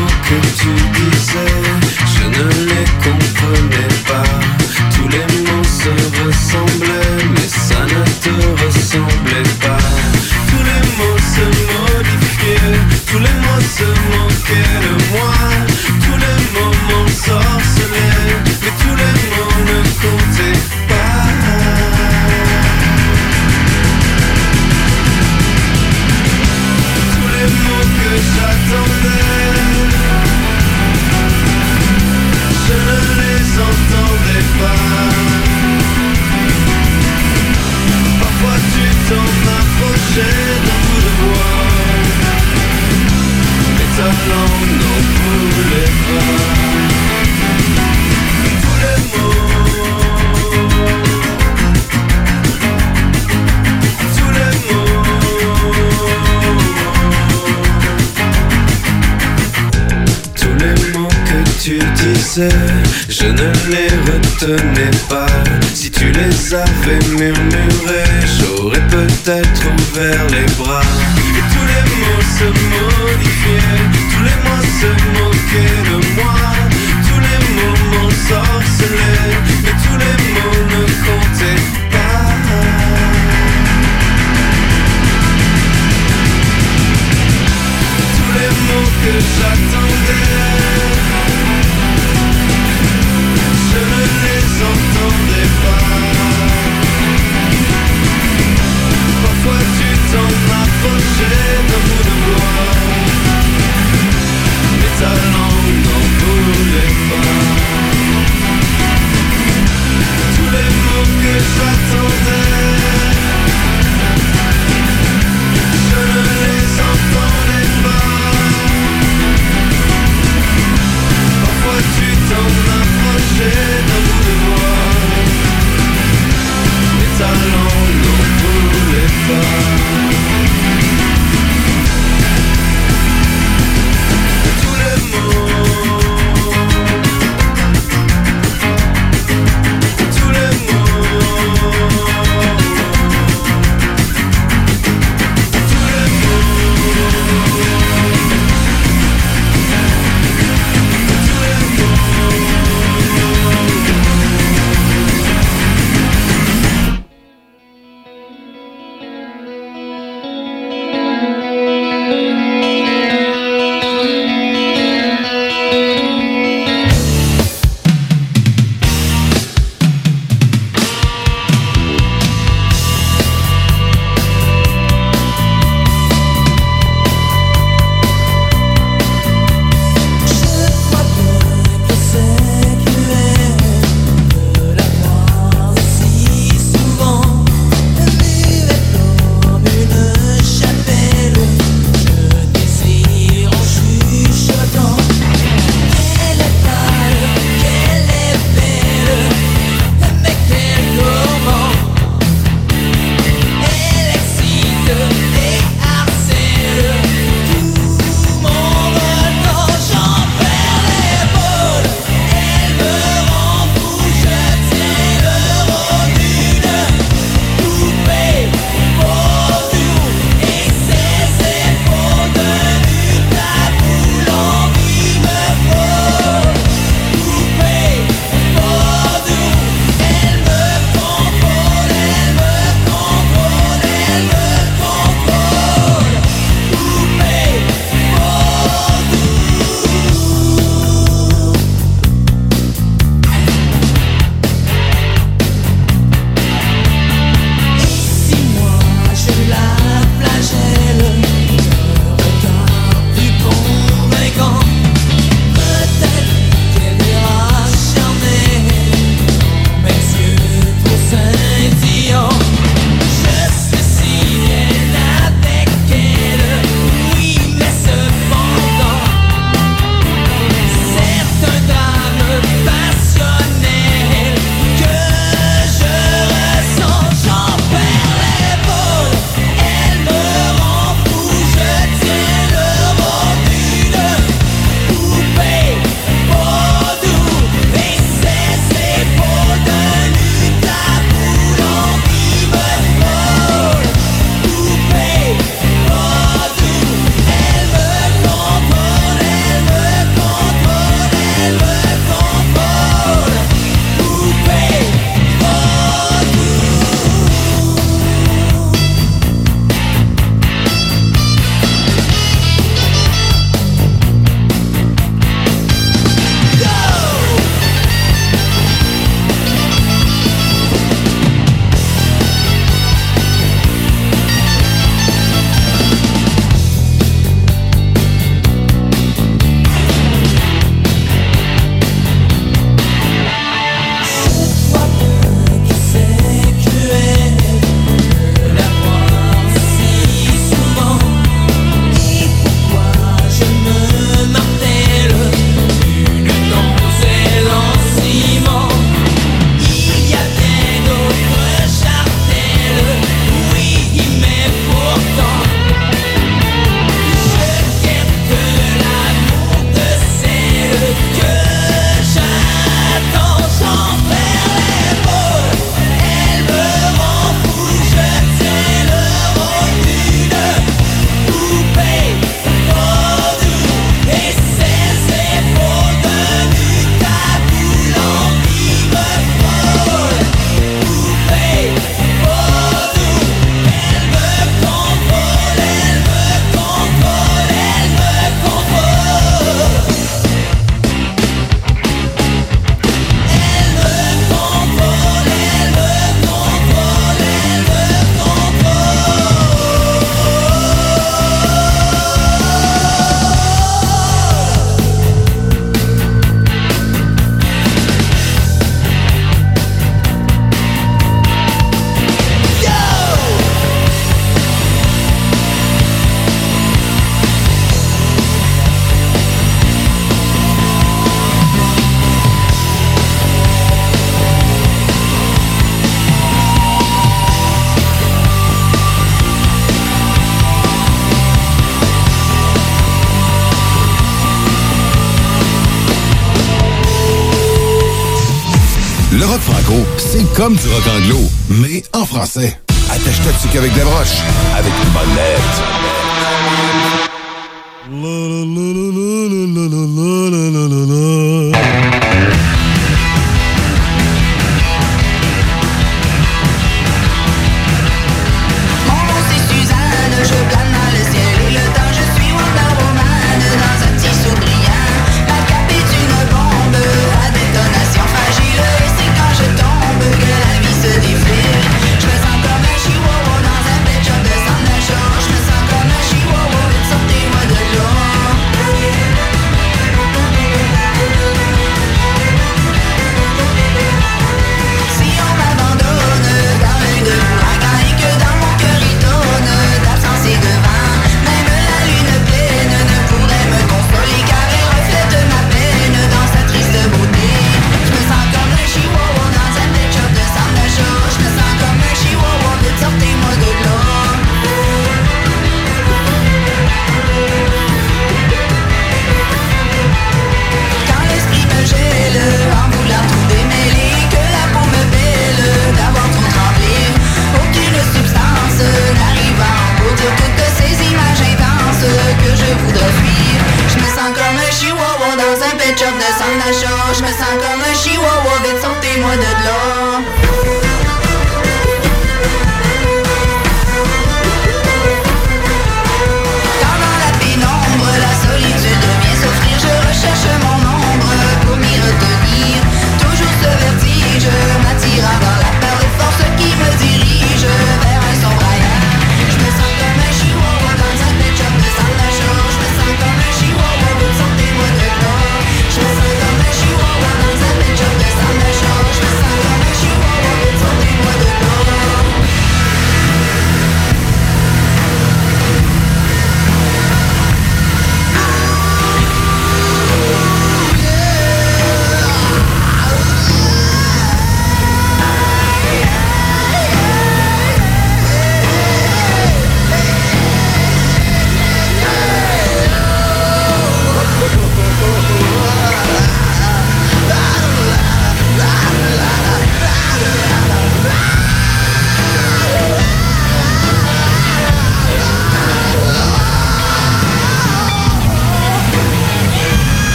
[440.38, 440.86] Comme du rock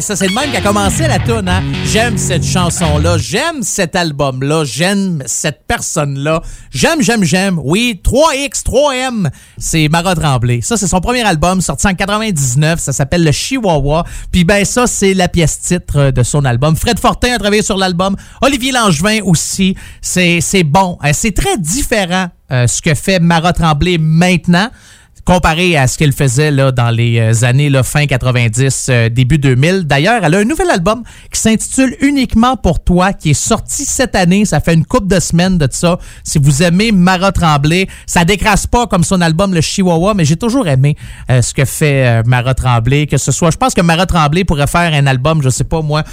[0.00, 1.62] Ça c'est le même qui a commencé la tune, hein.
[1.84, 6.40] J'aime cette chanson-là, j'aime cet album-là, j'aime cette personne-là.
[6.70, 7.58] J'aime, j'aime, j'aime.
[7.62, 10.60] Oui, 3X, 3M, c'est Mara Tremblay.
[10.62, 14.04] Ça, c'est son premier album sorti en 99, ça s'appelle Le Chihuahua.
[14.30, 16.76] Puis ben ça, c'est la pièce titre de son album.
[16.76, 19.74] Fred Fortin a travaillé sur l'album, Olivier Langevin aussi.
[20.00, 24.68] C'est bon, Euh, c'est très différent euh, ce que fait Mara Tremblay maintenant
[25.28, 29.82] comparé à ce qu'elle faisait là, dans les euh, années fin 90, euh, début 2000.
[29.82, 34.16] D'ailleurs, elle a un nouvel album qui s'intitule Uniquement pour toi, qui est sorti cette
[34.16, 34.46] année.
[34.46, 35.98] Ça fait une couple de semaines de ça.
[36.24, 40.36] Si vous aimez Mara Tremblay, ça décrasse pas comme son album Le Chihuahua, mais j'ai
[40.36, 40.96] toujours aimé
[41.30, 43.06] euh, ce que fait euh, Mara Tremblay.
[43.06, 45.82] Que ce soit, je pense que Mara Tremblay pourrait faire un album, je sais pas
[45.82, 46.04] moi,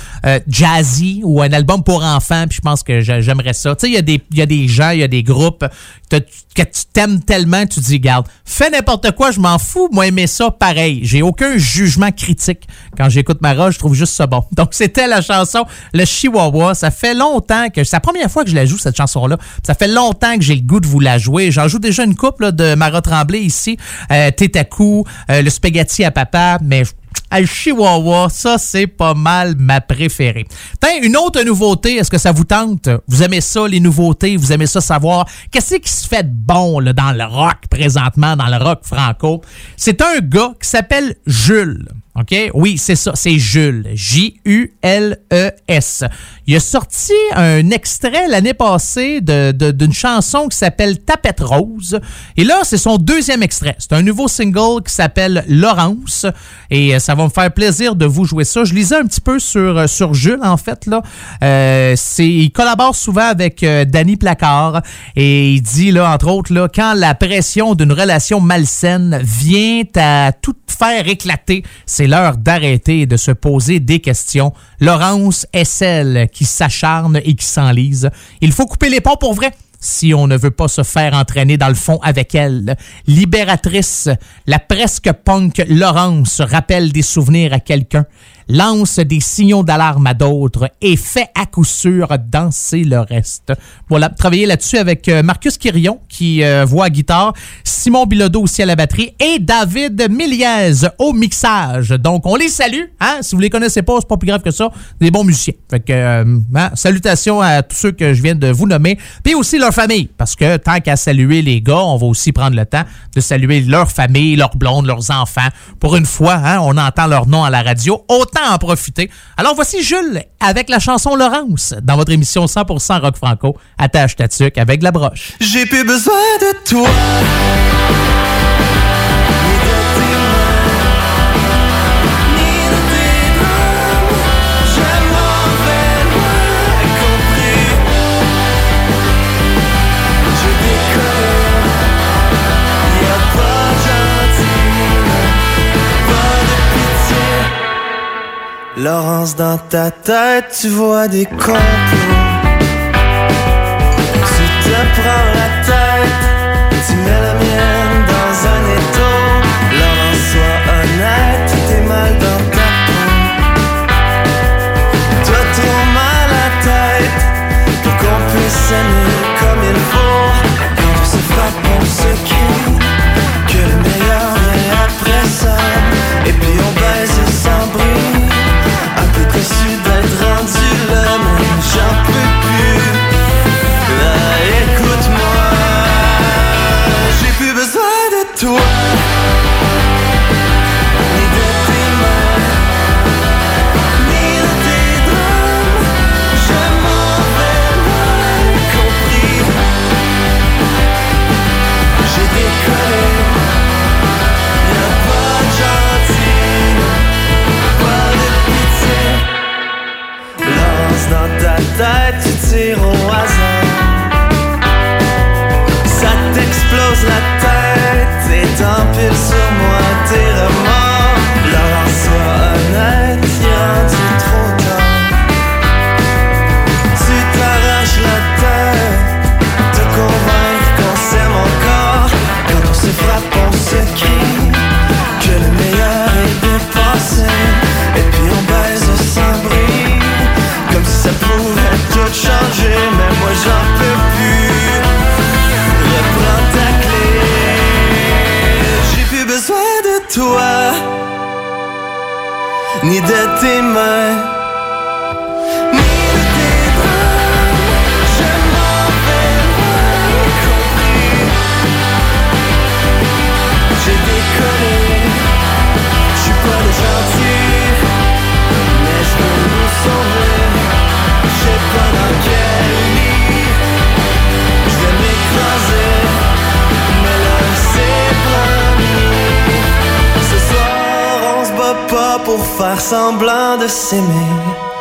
[0.45, 2.47] jazzy ou un album pour enfants.
[2.49, 3.77] Puis je pense que j'a- j'aimerais ça.
[3.77, 5.63] Tu sais, il y y a des gens, il y a des groupes
[6.09, 10.27] que tu t'aimes tellement, tu dis, garde, fais n'importe quoi, je m'en fous, moi aimer
[10.27, 11.01] ça pareil.
[11.03, 12.67] J'ai aucun jugement critique.
[12.97, 14.43] Quand j'écoute Mara, je trouve juste ça bon.
[14.51, 16.75] Donc c'était la chanson Le Chihuahua.
[16.75, 19.37] Ça fait longtemps que, c'est la première fois que je la joue, cette chanson-là.
[19.65, 21.51] Ça fait longtemps que j'ai le goût de vous la jouer.
[21.51, 23.77] J'en joue déjà une couple là, de Mara Tremblay ici.
[24.11, 24.31] Euh,
[24.69, 26.83] coup, euh, le spaghetti à papa, mais
[27.29, 30.45] à Chihuahua, ça, c'est pas mal ma préférée.
[30.79, 32.89] Tiens, une autre nouveauté, est-ce que ça vous tente?
[33.07, 34.37] Vous aimez ça, les nouveautés?
[34.37, 35.25] Vous aimez ça savoir?
[35.51, 39.41] Qu'est-ce qui se fait de bon là, dans le rock présentement, dans le rock franco?
[39.75, 41.87] C'est un gars qui s'appelle Jules.
[42.17, 42.33] OK?
[42.53, 43.11] Oui, c'est ça.
[43.15, 43.87] C'est Jules.
[44.85, 46.03] J-U-L-E-S.
[46.47, 51.99] Il a sorti un extrait l'année passée de- de- d'une chanson qui s'appelle Tapette Rose.
[52.37, 53.75] Et là, c'est son deuxième extrait.
[53.79, 56.25] C'est un nouveau single qui s'appelle Laurence.
[56.69, 58.63] Et euh, ça va me faire plaisir de vous jouer ça.
[58.63, 60.85] Je lisais un petit peu sur, euh, sur Jules, en fait.
[60.85, 61.01] Là.
[61.43, 64.81] Euh, il collabore souvent avec euh, Danny Placard.
[65.15, 70.31] Et il dit, là, entre autres, là, quand la pression d'une relation malsaine vient à
[70.31, 74.53] tout faire éclater, c'est l'heure d'arrêter et de se poser des questions.
[74.79, 78.09] Laurence est celle qui s'acharne et qui s'enlise.
[78.41, 81.57] Il faut couper les ponts pour vrai si on ne veut pas se faire entraîner
[81.57, 82.75] dans le fond avec elle.
[83.07, 84.09] Libératrice,
[84.47, 88.05] la presque punk Laurence rappelle des souvenirs à quelqu'un,
[88.47, 93.53] lance des signaux d'alarme à d'autres et fait à coup sûr danser le reste.
[93.89, 97.33] Voilà, travailler là-dessus avec euh, Marcus Quirion qui euh, voit à guitare,
[97.63, 101.89] Simon Bilodeau aussi à la batterie et David Miliez au mixage.
[101.89, 103.17] Donc on les salue, hein?
[103.21, 104.69] si vous les connaissez pas, c'est pas plus grave que ça,
[104.99, 105.53] des bons musiciens.
[105.69, 109.35] Fait que euh, hein, salutations à tous ceux que je viens de vous nommer, puis
[109.35, 112.65] aussi leur famille parce que tant qu'à saluer les gars, on va aussi prendre le
[112.65, 112.83] temps
[113.15, 115.47] de saluer leur famille, leurs blondes, leurs enfants.
[115.79, 118.03] Pour une fois, hein, on entend leur nom à la radio,
[118.41, 119.09] en profiter.
[119.37, 123.57] Alors voici Jules avec la chanson Laurence dans votre émission 100% rock franco.
[123.77, 125.33] Attache ta tuque avec la broche.
[125.39, 126.89] J'ai plus besoin de toi.
[148.85, 151.55] Laurence, dans ta tête, tu vois des complots.
[154.27, 156.23] Tu te prends la tête,
[156.87, 159.17] tu mets la mienne dans un étau.
[159.79, 163.07] Laurence, sois honnête, t'es mal dans ta peau.
[165.25, 167.19] Toi, trop mal la tête
[167.81, 170.04] pour qu'on puisse s'aimer comme il faut.
[253.39, 254.34] Tes mains.
[282.35, 284.74] Pour faire semblant de s'aimer.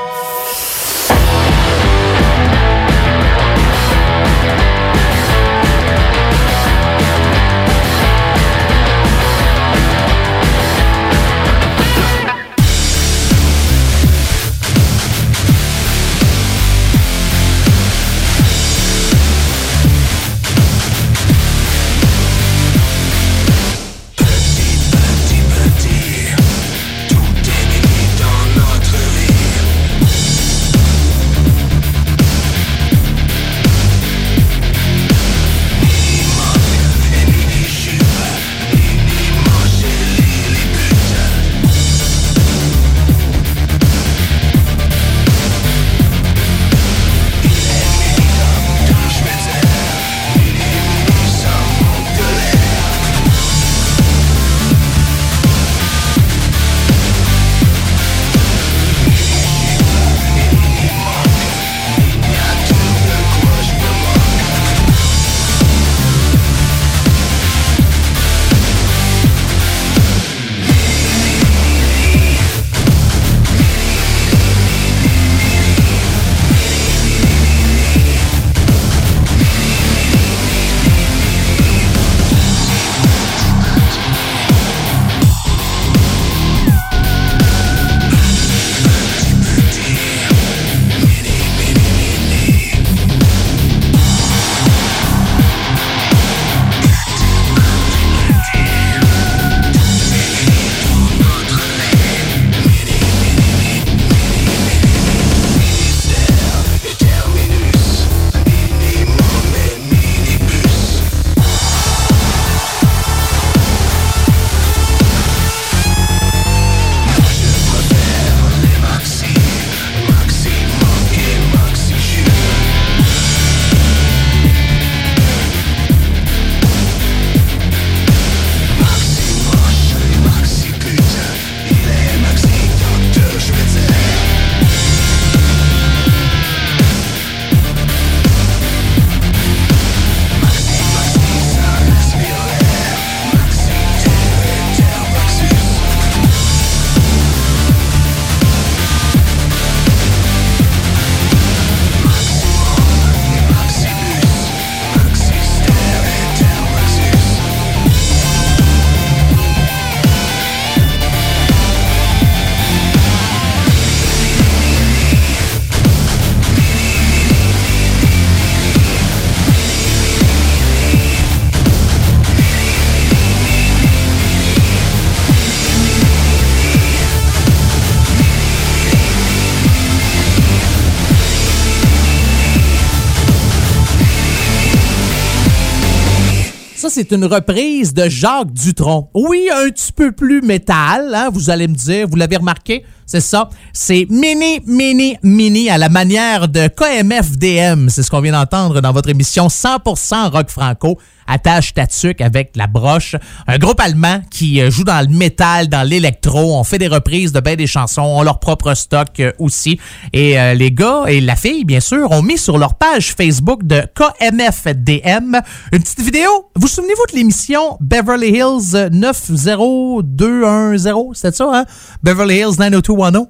[187.07, 189.11] C'est une reprise de Jacques Dutronc.
[189.12, 192.07] Oui, un petit peu plus métal, hein, vous allez me dire.
[192.09, 192.82] Vous l'avez remarqué?
[193.05, 193.50] C'est ça.
[193.74, 197.90] C'est mini, mini, mini à la manière de KMFDM.
[197.90, 200.98] C'est ce qu'on vient d'entendre dans votre émission 100% rock franco.
[201.26, 203.16] Attache Tatuc avec la broche.
[203.46, 206.58] Un groupe allemand qui euh, joue dans le métal, dans l'électro.
[206.58, 208.02] On fait des reprises de bien des chansons.
[208.02, 209.78] ont leur propre stock euh, aussi.
[210.12, 213.64] Et euh, les gars et la fille, bien sûr, ont mis sur leur page Facebook
[213.64, 215.40] de KMFDM
[215.72, 216.50] une petite vidéo.
[216.56, 221.14] Vous souvenez-vous de l'émission Beverly Hills 90210?
[221.14, 221.64] C'était ça, hein?
[222.02, 223.28] Beverly Hills 90210?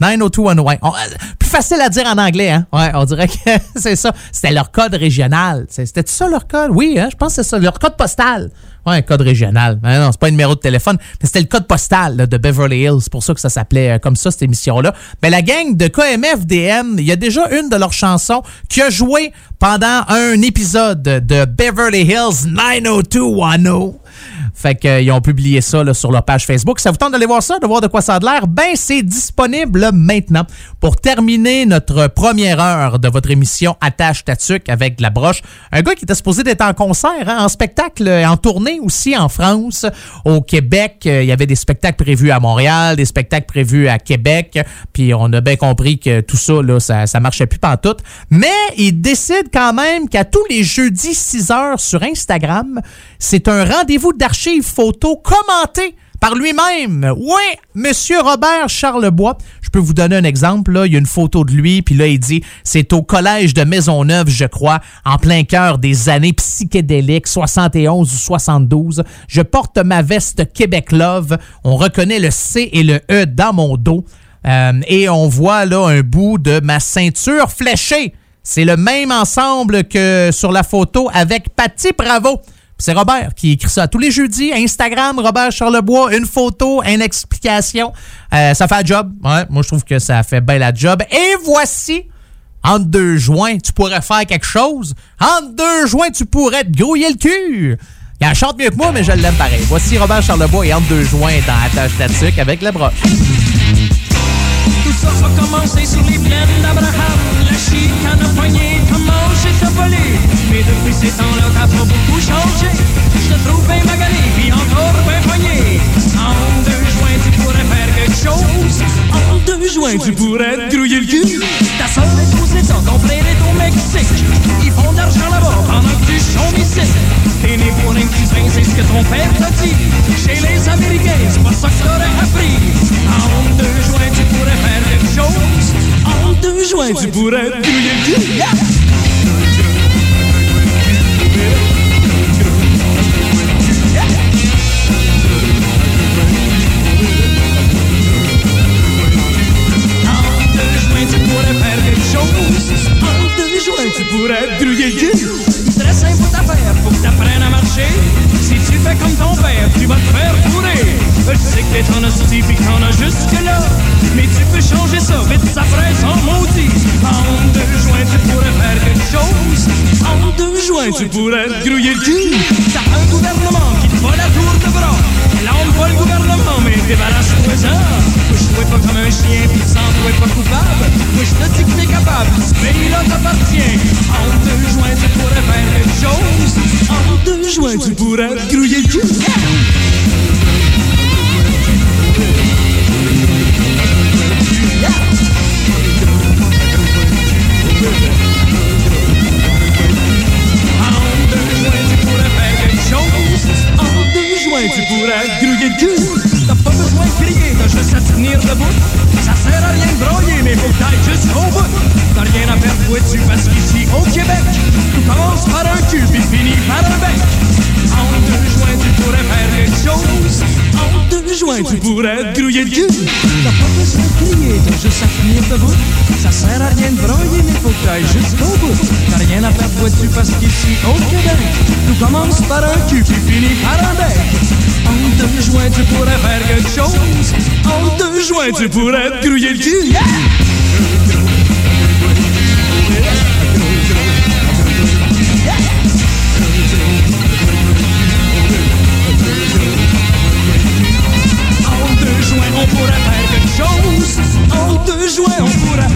[0.00, 0.60] 90210.
[0.62, 0.78] Ouais.
[0.82, 0.92] On- euh,
[1.38, 2.66] plus facile à dire en anglais, hein?
[2.72, 3.34] Ouais, on dirait que
[3.76, 4.12] c'est ça.
[4.32, 5.66] C'était leur code régional.
[5.68, 6.70] C'était ça leur code?
[6.72, 7.08] Oui, hein?
[7.10, 7.58] Je pense que c'est ça.
[7.58, 8.50] Leur code postal.
[8.86, 9.74] Ouais, code régional.
[9.82, 13.00] Ben non, c'est pas un numéro de téléphone, c'était le code postal de Beverly Hills.
[13.00, 14.94] C'est pour ça que ça s'appelait euh, comme ça, cette émission-là.
[15.24, 18.88] Mais la gang de KMFDM, il y a déjà une de leurs chansons qui a
[18.90, 23.94] joué pendant un épisode de Beverly Hills 90210.
[24.54, 26.80] Fait qu'ils ont publié ça sur leur page Facebook.
[26.80, 28.46] Ça vous tente d'aller voir ça, de voir de quoi ça a de l'air?
[28.46, 30.44] Ben, c'est disponible maintenant.
[30.80, 35.42] Pour terminer notre première heure de votre émission Attache Tatuc avec la broche,
[35.72, 39.16] un gars qui était supposé d'être en concert, hein, en spectacle, euh, en tournée aussi
[39.16, 39.86] en France,
[40.24, 41.02] au Québec.
[41.06, 44.58] Euh, Il y avait des spectacles prévus à Montréal, des spectacles prévus à Québec.
[44.92, 48.00] Puis on a bien compris que tout ça, ça, ça marchait plus pantoute.
[48.30, 48.46] Mais
[48.76, 52.80] il décide quand même qu'à tous les jeudis 6 heures sur Instagram,
[53.18, 57.12] c'est un rendez-vous d'archives photos commenté par lui-même?
[57.16, 57.42] Oui,
[57.74, 59.38] Monsieur Robert Charlebois.
[59.62, 60.80] Je peux vous donner un exemple.
[60.86, 63.64] Il y a une photo de lui, puis là, il dit c'est au collège de
[63.64, 69.04] Maisonneuve, je crois, en plein cœur des années psychédéliques, 71 ou 72.
[69.28, 71.38] Je porte ma veste Québec Love.
[71.64, 74.04] On reconnaît le C et le E dans mon dos.
[74.46, 78.14] Euh, et on voit là un bout de ma ceinture fléchée.
[78.42, 82.40] C'est le même ensemble que sur la photo avec Patty Bravo.
[82.78, 84.52] C'est Robert qui écrit ça tous les jeudis.
[84.52, 87.92] Instagram, Robert Charlebois, une photo, une explication.
[88.34, 89.12] Euh, ça fait un job.
[89.24, 91.02] Ouais, moi, je trouve que ça fait bien la job.
[91.10, 92.04] Et voici,
[92.62, 94.94] entre deux joints, tu pourrais faire quelque chose.
[95.20, 97.78] Entre deux joints, tu pourrais te grouiller le cul.
[98.20, 99.62] Il en chante mieux que moi, mais je l'aime pareil.
[99.68, 102.92] Voici Robert Charlebois et entre deux joints dans Attache Statique avec la broche.
[109.62, 112.70] La depuis ces temps-là, t'as pas beaucoup changé.
[113.14, 115.80] Je te trouve bien magané, puis encore bien poigné.
[116.16, 118.82] En deux joints, tu pourrais faire quelque chose.
[119.12, 121.40] En deux joints, tu pourrais te grouiller le cul.
[121.78, 124.24] Ta soeur tous les ans, ton frère est au Mexique.
[124.64, 126.86] Ils font de l'argent là-bas pendant que tu chômes ici.
[127.42, 129.74] T'es né pour un petit train, c'est ce que ton père t'a dit.
[130.16, 132.56] Chez les Américains, c'est pas ça que t'aurais appris.
[133.06, 135.66] En deux joints, tu pourrais faire quelque chose.
[136.04, 138.42] En deux joints, tu pourrais te grouiller le cul
[151.36, 152.96] pourrais faire quelque chose.
[153.02, 155.12] En deux joints, tu pourrais te grouiller le cul.
[155.78, 157.88] Très simple ta faire, faut que t'apprennes à marcher.
[158.40, 160.96] Si tu fais comme ton père, tu vas te faire fourrer.
[161.28, 163.58] Je sais que t'es en hostie pis t'en as jusque-là.
[164.14, 166.70] Mais tu peux changer ça, vite ça ferait sans maudit.
[167.04, 169.68] En deux joints, tu pourrais faire quelque chose.
[170.06, 172.36] En deux joints, tu pourrais grouiller le.
[172.72, 174.96] T'as un gouvernement qui te vole la tour de bras.
[175.44, 177.78] On pas le gouvernement, mais débarrasse-toi-en.
[178.30, 180.86] Touche-toi pas comme un chien, pis sens-toi pas coupable.
[181.14, 183.78] Moi, je te dis que t'es capable, ce pays-là t'appartient.
[184.10, 186.52] En deux joints, tu pourrais faire quelque chose.
[186.90, 189.00] En deux joints, tu pourrais grouiller le cul.
[200.80, 203.95] En deux joints, tu pourrais faire quelque chose.
[204.46, 208.70] En deux joints, tu T'as pas besoin de crier, t'as juste à te tenir debout.
[209.20, 211.66] Ça sert à rien de broyer, mais faut que bout.
[212.14, 214.46] T'as rien à perdre, toi, dessus parce qu'ici, au Québec,
[214.94, 217.18] tout commence par un cul, puis finit par un bec.
[217.90, 220.44] En deux joints, tu pourrais faire quelque chose.
[220.78, 222.86] En deux joints, tu pourrais te grouiller le cul.
[222.86, 225.74] T'as pas besoin de crier, t'as juste à tenir debout.
[226.22, 228.76] Ça sert à rien de broyer, mais faut que jusqu'au bout.
[229.10, 231.42] T'as rien à perdre, toi, dessus parce qu'ici, au Québec,
[231.88, 234.65] tout commence par un cul, puis finit par un bec.
[234.88, 237.32] En deux joints, tu pourrais faire quelque chose.
[237.64, 239.86] En deux joints, tu pourrais te grouiller le cul.
[239.90, 240.00] Yeah!
[251.66, 254.20] En deux joints, on pourrait faire quelque chose.
[254.52, 255.95] En deux joints, on pourrait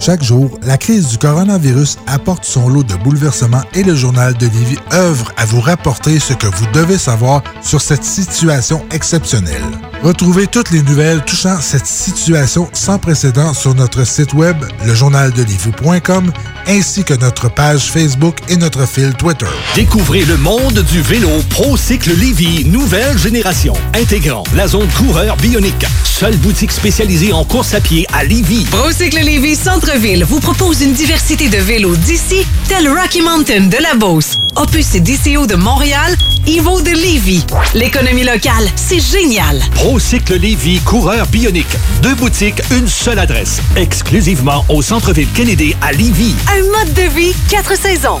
[0.00, 4.46] Chaque jour, la crise du coronavirus apporte son lot de bouleversements et le journal de
[4.46, 9.62] Lévis œuvre à vous rapporter ce que vous devez savoir sur cette situation exceptionnelle.
[10.02, 16.32] Retrouvez toutes les nouvelles touchant cette situation sans précédent sur notre site web, lejournaldelivie.com,
[16.68, 19.46] ainsi que notre page Facebook et notre fil Twitter.
[19.74, 25.86] Découvrez le monde du vélo ProCycle Lévy, nouvelle génération, intégrant la zone coureur bionique.
[26.04, 28.64] Seule boutique spécialisée en course à pied à Lévy.
[28.64, 29.56] Procycle Lévis
[29.88, 34.94] Centre-Ville vous propose une diversité de vélos d'ici, tel Rocky Mountain de la Beauce, Opus
[34.94, 36.14] et DCO de Montréal,
[36.46, 37.42] Evo de Lévis.
[37.72, 39.62] L'économie locale, c'est génial.
[39.76, 41.74] ProCycle Lévy, coureur bionique.
[42.02, 43.62] Deux boutiques, une seule adresse.
[43.76, 46.34] Exclusivement au centre-ville Kennedy à Lévy.
[46.52, 48.20] Un mode de vie, quatre saisons.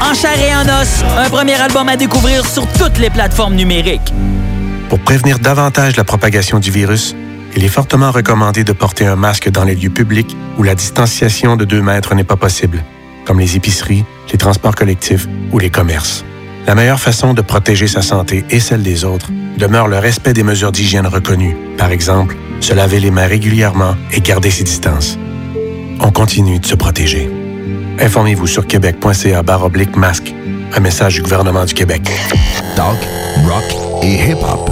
[0.00, 4.12] En chair et en os, un premier album à découvrir sur toutes les plateformes numériques.
[4.88, 7.14] Pour prévenir davantage la propagation du virus,
[7.56, 11.56] il est fortement recommandé de porter un masque dans les lieux publics où la distanciation
[11.56, 12.82] de 2 mètres n'est pas possible,
[13.24, 16.24] comme les épiceries, les transports collectifs ou les commerces.
[16.66, 20.42] La meilleure façon de protéger sa santé et celle des autres demeure le respect des
[20.42, 21.56] mesures d'hygiène reconnues.
[21.76, 25.18] Par exemple, se laver les mains régulièrement et garder ses distances.
[26.02, 27.30] On continue de se protéger.
[27.98, 30.34] Informez-vous sur québec.ca oblique masque.
[30.74, 32.02] Un message du gouvernement du Québec.
[32.74, 32.96] Talk,
[33.46, 34.70] rock et hip-hop.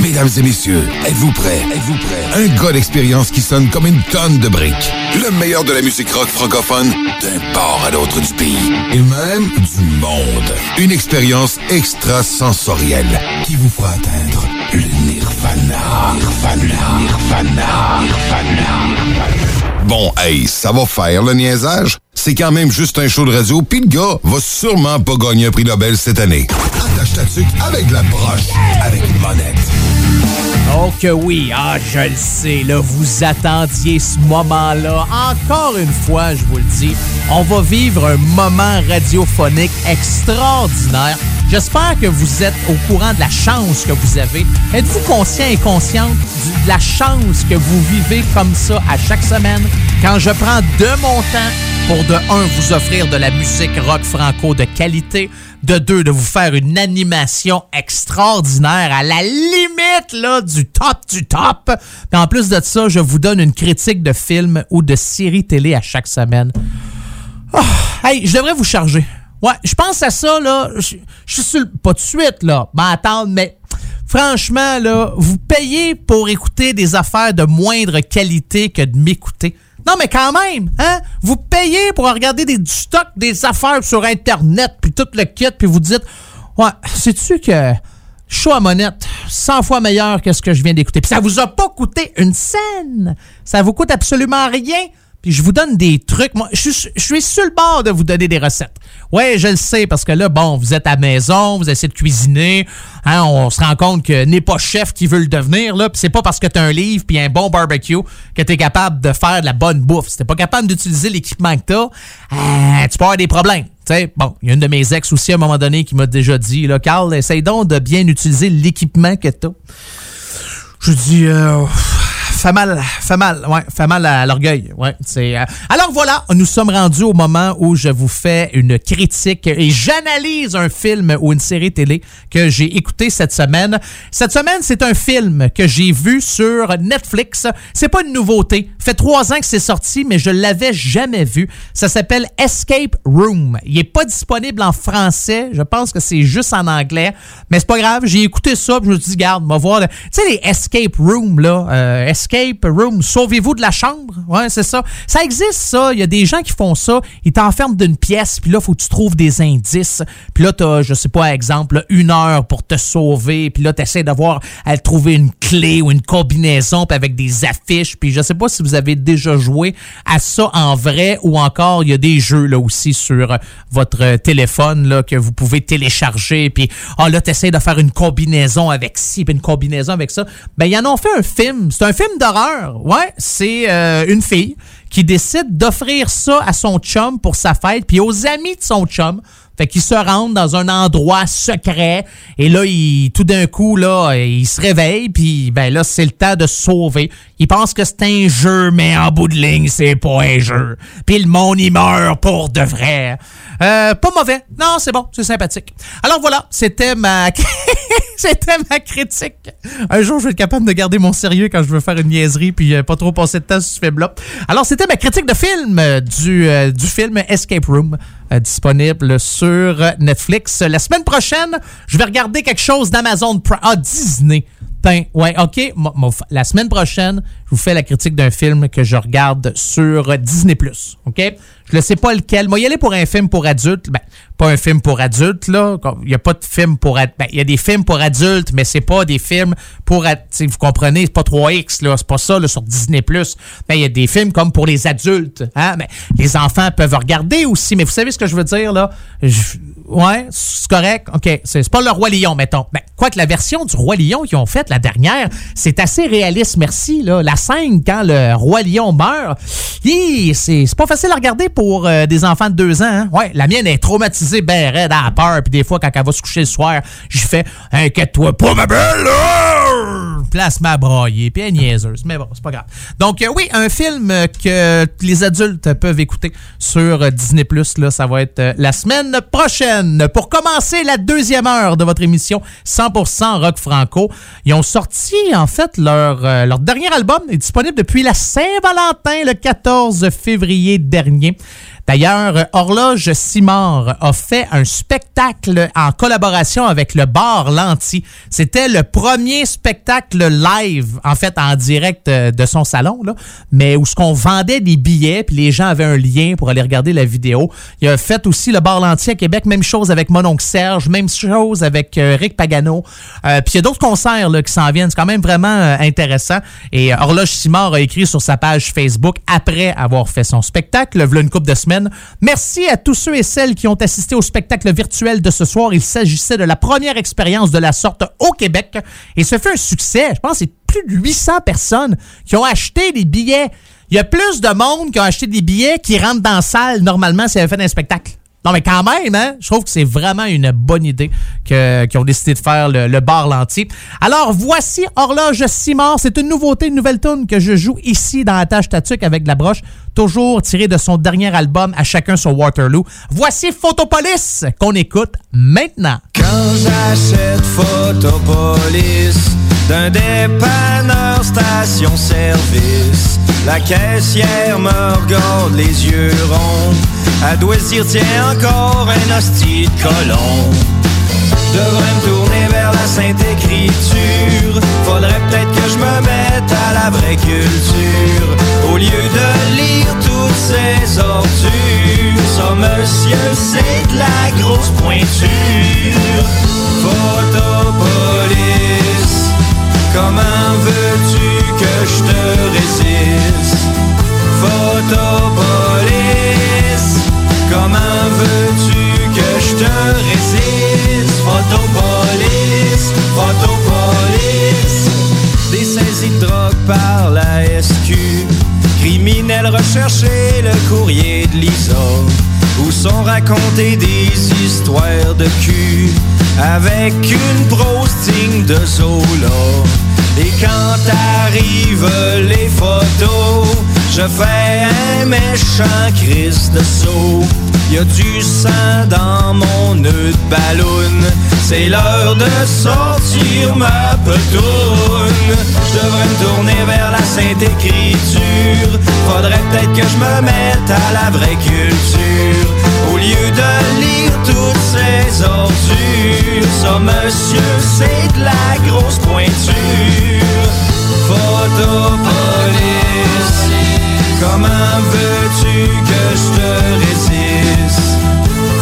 [0.00, 1.60] Mesdames et messieurs, êtes-vous prêts?
[1.74, 2.42] Êtes-vous prêts?
[2.42, 4.92] Un gars d'expérience qui sonne comme une tonne de briques.
[5.22, 8.72] Le meilleur de la musique rock francophone d'un port à l'autre du pays.
[8.92, 10.54] Et même du monde.
[10.78, 16.14] Une expérience extrasensorielle qui vous fera atteindre le nirvana.
[16.14, 16.98] Nirvana.
[16.98, 18.00] Nirvana.
[18.00, 19.51] Nirvana.
[19.86, 21.98] Bon, hey, ça va faire le niaisage.
[22.14, 25.46] C'est quand même juste un show de radio, puis le gars va sûrement pas gagner
[25.46, 26.46] un prix Nobel cette année.
[26.94, 28.48] Attache ta avec la broche,
[28.82, 30.01] avec une monette.
[30.74, 35.06] Oh que oui, ah je le sais, là, vous attendiez ce moment-là.
[35.30, 36.96] Encore une fois, je vous le dis,
[37.30, 41.18] on va vivre un moment radiophonique extraordinaire.
[41.50, 44.46] J'espère que vous êtes au courant de la chance que vous avez.
[44.72, 46.16] Êtes-vous conscient et consciente
[46.64, 49.62] de la chance que vous vivez comme ça à chaque semaine?
[50.02, 51.52] Quand je prends de mon temps
[51.86, 55.30] pour de un vous offrir de la musique rock franco de qualité,
[55.62, 61.24] de deux de vous faire une animation extraordinaire à la limite là du top du
[61.24, 61.70] top.
[62.10, 65.44] Puis en plus de ça, je vous donne une critique de film ou de série
[65.44, 66.50] télé à chaque semaine.
[67.52, 67.62] Ah,
[68.04, 69.04] hey, je devrais vous charger.
[69.40, 70.70] Ouais, je pense à ça, là.
[70.78, 70.96] Je
[71.26, 72.68] suis Pas de suite, là.
[72.74, 73.56] Ben, attendre, mais
[74.06, 79.56] franchement, là, vous payez pour écouter des affaires de moindre qualité que de m'écouter.
[79.86, 81.00] Non, mais quand même, hein?
[81.22, 85.48] Vous payez pour regarder des, du stock, des affaires sur Internet, puis tout le kit,
[85.56, 86.02] puis vous dites,
[86.56, 87.72] ouais, sais-tu que
[88.28, 91.00] chaud à monette, 100 fois meilleur que ce que je viens d'écouter.
[91.00, 93.14] Puis ça vous a pas coûté une scène.
[93.44, 94.86] Ça vous coûte absolument rien.
[95.22, 96.34] Puis je vous donne des trucs.
[96.34, 98.74] Moi, je suis, sur le bord de vous donner des recettes.
[99.12, 101.88] Ouais, je le sais, parce que là, bon, vous êtes à la maison, vous essayez
[101.88, 102.66] de cuisiner.
[103.04, 105.76] Hein, on se rend compte que n'est pas chef qui veut le devenir.
[105.76, 107.98] Là, puis c'est pas parce que tu as un livre puis un bon barbecue
[108.34, 110.08] que tu es capable de faire de la bonne bouffe.
[110.08, 113.64] Si t'es pas capable d'utiliser l'équipement que t'as, euh, tu peux avoir des problèmes.
[113.64, 115.84] Tu sais, bon, il y a une de mes ex aussi à un moment donné
[115.84, 119.50] qui m'a déjà dit, là, Carl, essaye donc de bien utiliser l'équipement que t'as.
[120.80, 121.64] Je dis, euh,
[122.42, 127.04] fait mal, fait mal, ouais, fait mal à l'orgueil, euh, Alors voilà, nous sommes rendus
[127.04, 131.70] au moment où je vous fais une critique et j'analyse un film ou une série
[131.70, 133.78] télé que j'ai écouté cette semaine.
[134.10, 137.46] Cette semaine, c'est un film que j'ai vu sur Netflix.
[137.74, 138.70] C'est pas une nouveauté.
[138.80, 141.48] Fait trois ans que c'est sorti, mais je l'avais jamais vu.
[141.74, 143.56] Ça s'appelle Escape Room.
[143.64, 145.50] Il est pas disponible en français.
[145.52, 147.14] Je pense que c'est juste en anglais,
[147.50, 148.02] mais c'est pas grave.
[148.04, 149.80] J'ai écouté ça, je me suis dit, garde, va voir.
[149.80, 153.02] Tu sais les Escape Room là, euh, Escape Escape Room.
[153.02, 154.14] Sauvez-vous de la chambre?
[154.26, 154.82] Ouais, c'est ça.
[155.06, 155.92] Ça existe, ça.
[155.92, 157.00] Il y a des gens qui font ça.
[157.24, 160.02] Ils t'enferment d'une pièce, puis là, faut que tu trouves des indices.
[160.32, 163.50] Puis là, t'as, je sais pas, exemple, une heure pour te sauver.
[163.50, 167.96] Puis là, t'essaies d'avoir à trouver une clé ou une combinaison, puis avec des affiches.
[167.96, 169.74] Puis je sais pas si vous avez déjà joué
[170.06, 173.38] à ça en vrai ou encore, il y a des jeux là aussi sur
[173.70, 176.48] votre téléphone là que vous pouvez télécharger.
[176.50, 180.24] Puis ah là, t'essaies de faire une combinaison avec ci, puis une combinaison avec ça.
[180.56, 181.70] Ben, ils en ont fait un film.
[181.70, 182.86] C'est un film d'horreur.
[182.86, 184.56] Ouais, c'est euh, une fille
[184.88, 188.86] qui décide d'offrir ça à son chum pour sa fête, puis aux amis de son
[188.86, 189.20] chum.
[189.58, 192.06] Fait qu'ils se rendent dans un endroit secret
[192.38, 192.62] et là,
[193.12, 197.10] tout d'un coup, là, il se réveille puis ben là, c'est le temps de sauver.
[197.38, 200.78] Il pense que c'est un jeu, mais en bout de ligne, c'est pas un jeu.
[201.04, 203.18] Puis le monde, il meurt pour de vrai.
[203.60, 204.42] Euh, pas mauvais.
[204.58, 205.74] Non, c'est bon, c'est sympathique.
[206.02, 207.30] Alors voilà, c'était ma
[208.22, 209.50] c'était ma critique.
[209.90, 212.08] Un jour, je vais être capable de garder mon sérieux quand je veux faire une
[212.08, 214.14] niaiserie puis euh, pas trop passer de temps sur ce film-là.
[214.46, 217.98] Alors, c'était ma critique de film euh, du, euh, du film Escape Room
[218.40, 220.62] disponible sur Netflix.
[220.62, 223.58] La semaine prochaine, je vais regarder quelque chose d'Amazon Prime.
[223.60, 224.46] Ah, Disney.
[224.82, 225.60] Ben, ouais, OK.
[226.30, 230.56] La semaine prochaine, je vous fais la critique d'un film que je regarde sur Disney+.
[231.06, 231.22] OK?
[231.70, 232.48] Je ne sais pas lequel.
[232.48, 233.88] Moi, y aller pour un film pour adultes.
[233.90, 234.00] Ben,
[234.36, 235.76] pas un film pour adultes, là.
[236.02, 237.14] Il n'y a pas de film pour adultes.
[237.18, 239.54] Ben, il y a des films pour adultes, mais c'est pas des films
[239.84, 241.96] pour ad- tu sais, Vous comprenez, c'est pas 3X, là.
[241.96, 243.00] C'est pas ça, là, sur Disney+.
[243.02, 245.44] Ben, il y a des films comme pour les adultes.
[245.54, 245.76] Hein?
[245.78, 245.88] Mais
[246.18, 247.76] les enfants peuvent regarder aussi.
[247.76, 248.90] Mais vous savez ce que je veux dire, là?
[249.22, 249.58] Je-
[249.92, 251.08] Ouais, c'est correct.
[251.14, 251.40] OK.
[251.44, 252.66] C'est pas le Roi Lion, mettons.
[252.72, 256.56] Ben, quoique la version du Roi Lion qu'ils ont faite, la dernière, c'est assez réaliste,
[256.56, 257.02] merci.
[257.02, 257.22] Là.
[257.22, 259.38] La scène, quand le Roi Lion meurt,
[259.84, 262.86] c'est pas facile à regarder pour euh, des enfants de deux ans.
[262.90, 263.08] hein.
[263.12, 265.42] Ouais, la mienne est traumatisée, ben raide, à peur.
[265.42, 268.66] Puis des fois, quand elle va se coucher le soir, je fais «Inquiète-toi pas, ma
[268.66, 269.08] belle!
[270.32, 271.30] Place ma brailler.
[271.30, 272.04] Puis elle niaiseuse.
[272.06, 272.64] Mais bon, c'est pas grave.
[272.98, 274.10] Donc, euh, oui, un film
[274.42, 277.46] que les adultes peuvent écouter sur euh, Disney+,
[277.76, 280.08] là, ça va être euh, la semaine prochaine.
[280.14, 284.10] Pour commencer la deuxième heure de votre émission 100% Rock Franco,
[284.46, 289.34] ils ont sorti, en fait, leur, leur dernier album est disponible depuis la Saint-Valentin, le
[289.34, 291.36] 14 février dernier.
[291.86, 298.04] D'ailleurs, Horloge Simard a fait un spectacle en collaboration avec le bar Lanty.
[298.30, 303.00] C'était le premier spectacle live, en fait, en direct euh, de son salon,
[303.50, 306.62] mais où ce qu'on vendait des billets, puis les gens avaient un lien pour aller
[306.62, 307.50] regarder la vidéo.
[307.80, 311.08] Il a fait aussi le bar Lanty à Québec, même chose avec mon Serge, même
[311.08, 312.84] chose avec euh, Rick Pagano.
[313.26, 314.88] Euh, puis il y a d'autres concerts là, qui s'en viennent.
[314.88, 316.38] C'est quand même vraiment intéressant.
[316.70, 321.20] Et Horloge Simard a écrit sur sa page Facebook après avoir fait son spectacle, v'là
[321.20, 321.71] une couple de semaines.
[322.20, 325.72] Merci à tous ceux et celles qui ont assisté au spectacle virtuel de ce soir.
[325.72, 328.78] Il s'agissait de la première expérience de la sorte au Québec.
[329.16, 330.10] Et ce fut un succès.
[330.14, 333.48] Je pense que c'est plus de 800 personnes qui ont acheté des billets.
[333.90, 336.42] Il y a plus de monde qui ont acheté des billets qui rentrent dans la
[336.42, 338.12] salle normalement s'ils avaient fait un spectacle.
[338.44, 341.12] Non, mais quand même, hein, je trouve que c'est vraiment une bonne idée
[341.44, 343.68] qu'ils ont décidé de faire le, bar Lanty.
[344.00, 345.96] Alors, voici Horloge Simard.
[346.00, 349.26] C'est une nouveauté, une nouvelle tune que je joue ici dans la tâche tatuque avec
[349.28, 349.60] la broche,
[349.94, 352.84] toujours tirée de son dernier album, À chacun son Waterloo.
[353.10, 355.98] Voici Photopolis qu'on écoute maintenant.
[356.14, 356.22] Quand
[356.62, 359.16] j'achète Photopolis
[359.68, 366.74] d'un dépanneur station-service, la caissière me regarde les yeux ronds.
[367.62, 368.02] Se dire, tiens,
[368.32, 370.50] encore un hostie de colon.
[371.54, 374.60] Devrais me tourner vers la sainte écriture.
[374.84, 378.28] Faudrait peut-être que je me mette à la vraie culture.
[378.72, 378.86] Au lieu
[379.18, 382.22] de lire toutes ces ordures.
[382.36, 386.26] Ça, monsieur, c'est de la grosse pointure.
[386.82, 388.32] Photopolis,
[389.94, 391.28] comment veux-tu
[391.60, 392.22] que je te
[392.56, 393.62] résiste?
[394.40, 395.72] Photopolis,
[397.50, 398.82] comment veux-tu
[399.14, 399.72] que je te
[400.10, 400.51] résiste?
[401.50, 404.90] Photopolis, Photopolis,
[405.50, 407.96] des saisies de drogue par la SQ,
[408.80, 411.74] criminels recherchés, le courrier de Lisa,
[412.60, 415.90] où sont racontées des histoires de cul,
[416.40, 419.40] avec une grosse digne de Zola.
[420.18, 420.78] Et quand
[421.24, 423.48] arrivent les photos,
[423.90, 427.24] je fais un méchant crise de saut
[427.72, 430.90] y a du sang dans mon nœud de ballon.
[431.42, 435.36] C'est l'heure de sortir ma petoune.
[435.68, 438.78] Je devrais me tourner vers la Sainte Écriture.
[439.08, 442.48] Faudrait peut-être que je me mette à la vraie culture.
[442.92, 450.50] Au lieu de lire toutes ces ordures, ça monsieur, c'est de la grosse pointure.
[451.08, 452.02] Photopolis,
[454.20, 456.52] comment veux-tu que je te?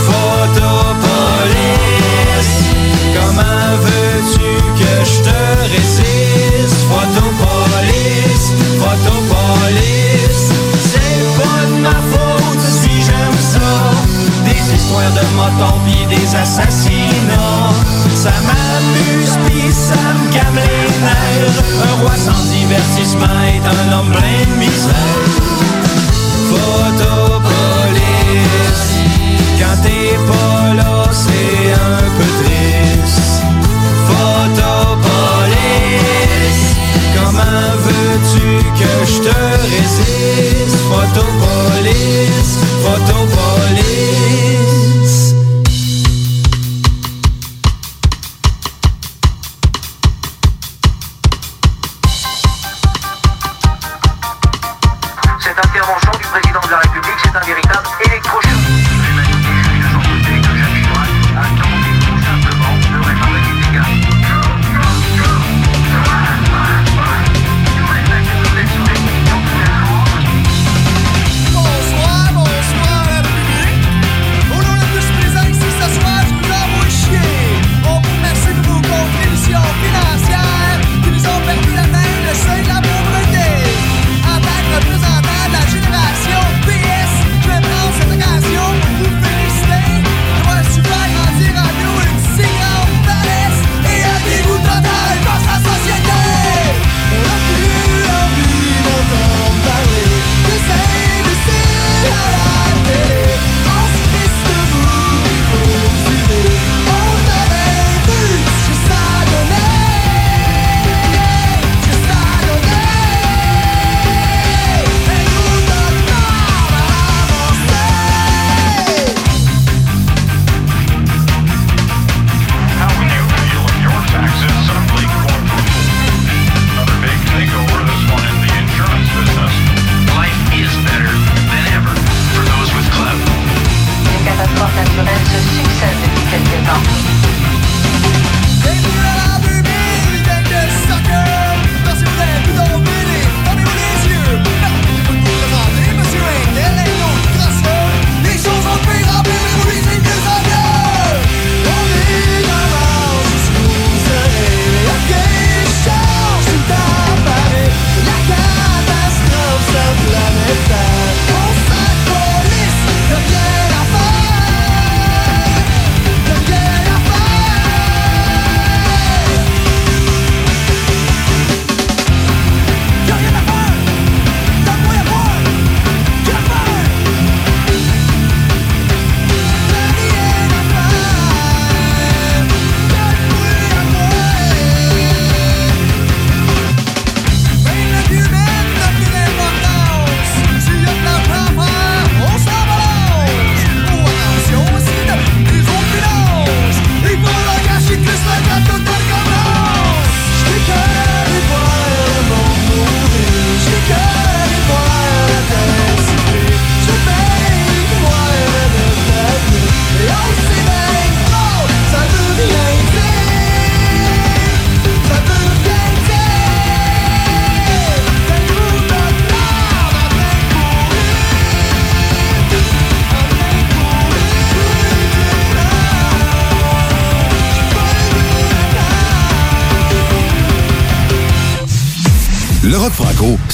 [0.06, 1.70] Photopolis.
[3.14, 5.40] Comment veux-tu que je te
[5.74, 8.44] résiste Photopolis,
[8.78, 10.44] photopolis.
[10.90, 13.70] C'est pas de ma faute si j'aime ça.
[14.44, 17.74] Des histoires de ma en vie, des assassinats.
[18.14, 21.46] Ça m'alluspise, ça me caménaille
[21.82, 25.60] Un roi sans divertissement Et dans homme nombre de misères
[26.50, 27.79] Photopolis.
[29.60, 33.44] Quand t'es pas là, c'est un peu triste.
[34.08, 35.60] Photopolis,
[37.14, 38.48] comment veux-tu
[38.80, 39.38] que je te
[39.68, 40.78] résiste?
[40.90, 42.50] Photopolis,
[42.84, 44.69] Photopolis.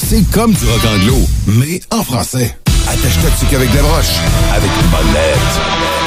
[0.08, 1.16] C'est comme du rock anglo,
[1.48, 2.56] mais en français.
[2.86, 4.20] Attache-toi dessus qu'avec des broches,
[4.54, 6.05] avec une bonne lettre.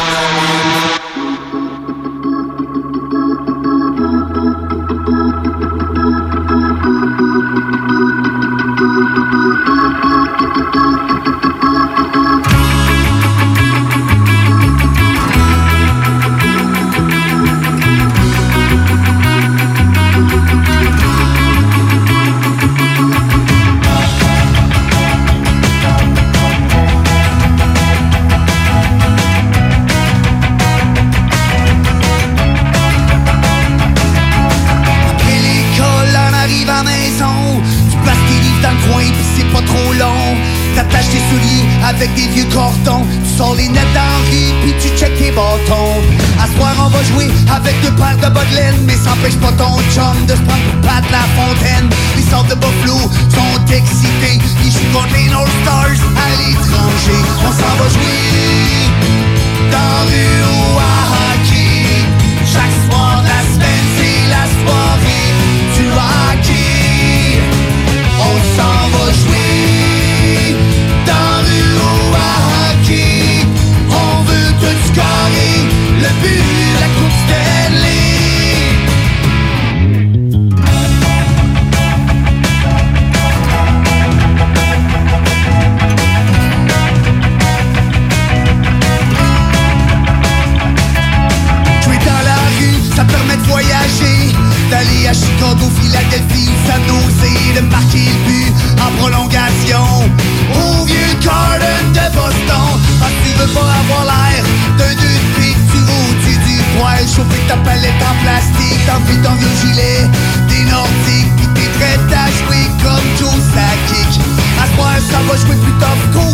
[49.20, 51.90] Empêche pas ton chum de se prendre pour Pat la fontaine.
[52.16, 57.20] Les sortes de Buffalo sont excités, ils jouent contre les North Stars à l'étranger.
[57.46, 58.69] On s'en va jouer
[109.10, 110.10] T'enfiles ton vieux gilet,
[110.50, 114.22] des nordiques Pis t'es prêt à jouer comme Joe Sakic.
[114.62, 116.29] À ce soir, ça va jouer plus tough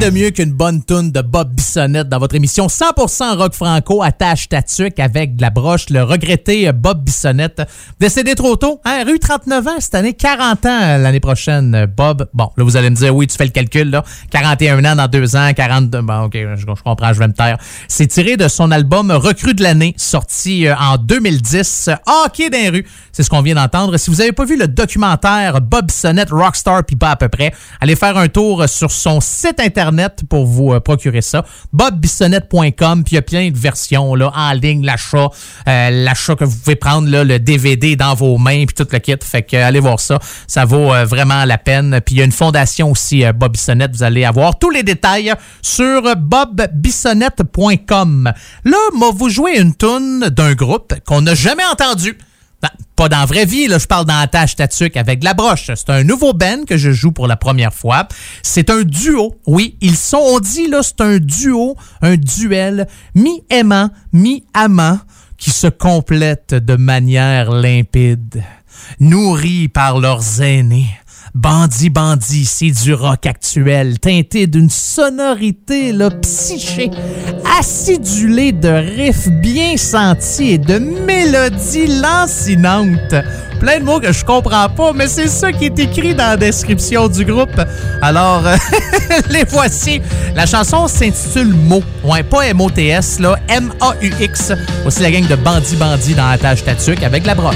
[0.00, 4.48] de mieux qu'une bonne toune de Bob Bissonnette dans votre émission 100% rock franco attache
[4.48, 7.62] tatuc avec de la broche, le regretté Bob Bissonnette.
[7.98, 12.28] Décédé trop tôt, hein, rue 39 ans cette année, 40 ans l'année prochaine, Bob.
[12.32, 14.02] Bon, là vous allez me dire, oui, tu fais le calcul, là.
[14.30, 17.58] 41 ans dans deux ans, 42, bon, ok, je, comprends, je vais me taire.
[17.86, 22.86] C'est tiré de son album Recrue de l'année, sorti euh, en 2010, Hockey les rues.
[23.12, 23.98] C'est ce qu'on vient d'entendre.
[23.98, 27.52] Si vous n'avez pas vu le documentaire Bob Bissonnette, Rockstar, puis pas à peu près,
[27.82, 29.89] allez faire un tour sur son site internet
[30.28, 31.44] pour vous euh, procurer ça.
[31.72, 35.30] bobbissonnette.com, puis il y a plein de versions là, en ligne, l'achat,
[35.68, 38.98] euh, l'achat que vous pouvez prendre, là, le DVD dans vos mains, puis tout le
[38.98, 39.14] kit.
[39.22, 42.00] Fait que allez voir ça, ça vaut euh, vraiment la peine.
[42.04, 45.32] Puis il y a une fondation aussi, Bob Bissonnette, vous allez avoir tous les détails
[45.62, 48.32] sur bobbissonnette.com.
[48.64, 52.16] Là, moi, vous jouez une tune d'un groupe qu'on n'a jamais entendu.
[53.00, 55.70] Ben, pas dans la vraie vie, je parle dans la tâche tatuc avec la broche.
[55.74, 58.06] C'est un nouveau band que je joue pour la première fois.
[58.42, 59.36] C'est un duo.
[59.46, 64.98] Oui, ils sont, on dit, là, c'est un duo, un duel, mi-aimant, mi-amant,
[65.38, 68.44] qui se complètent de manière limpide.
[68.98, 70.90] Nourris par leurs aînés.
[71.34, 76.90] Bandit Bandit, c'est du rock actuel, teinté d'une sonorité là, psyché,
[77.58, 83.14] acidulée de riffs bien sentis et de mélodies lancinantes.
[83.60, 86.36] Plein de mots que je comprends pas, mais c'est ça qui est écrit dans la
[86.36, 87.60] description du groupe.
[88.02, 88.42] Alors,
[89.28, 90.00] les voici.
[90.34, 91.82] La chanson s'intitule Mo.
[92.02, 94.52] Ouais, pas M-O-T-S, là, M-A-U-X.
[94.84, 97.54] Aussi la gang de Bandit Bandit dans la tâche tatuc avec la broche.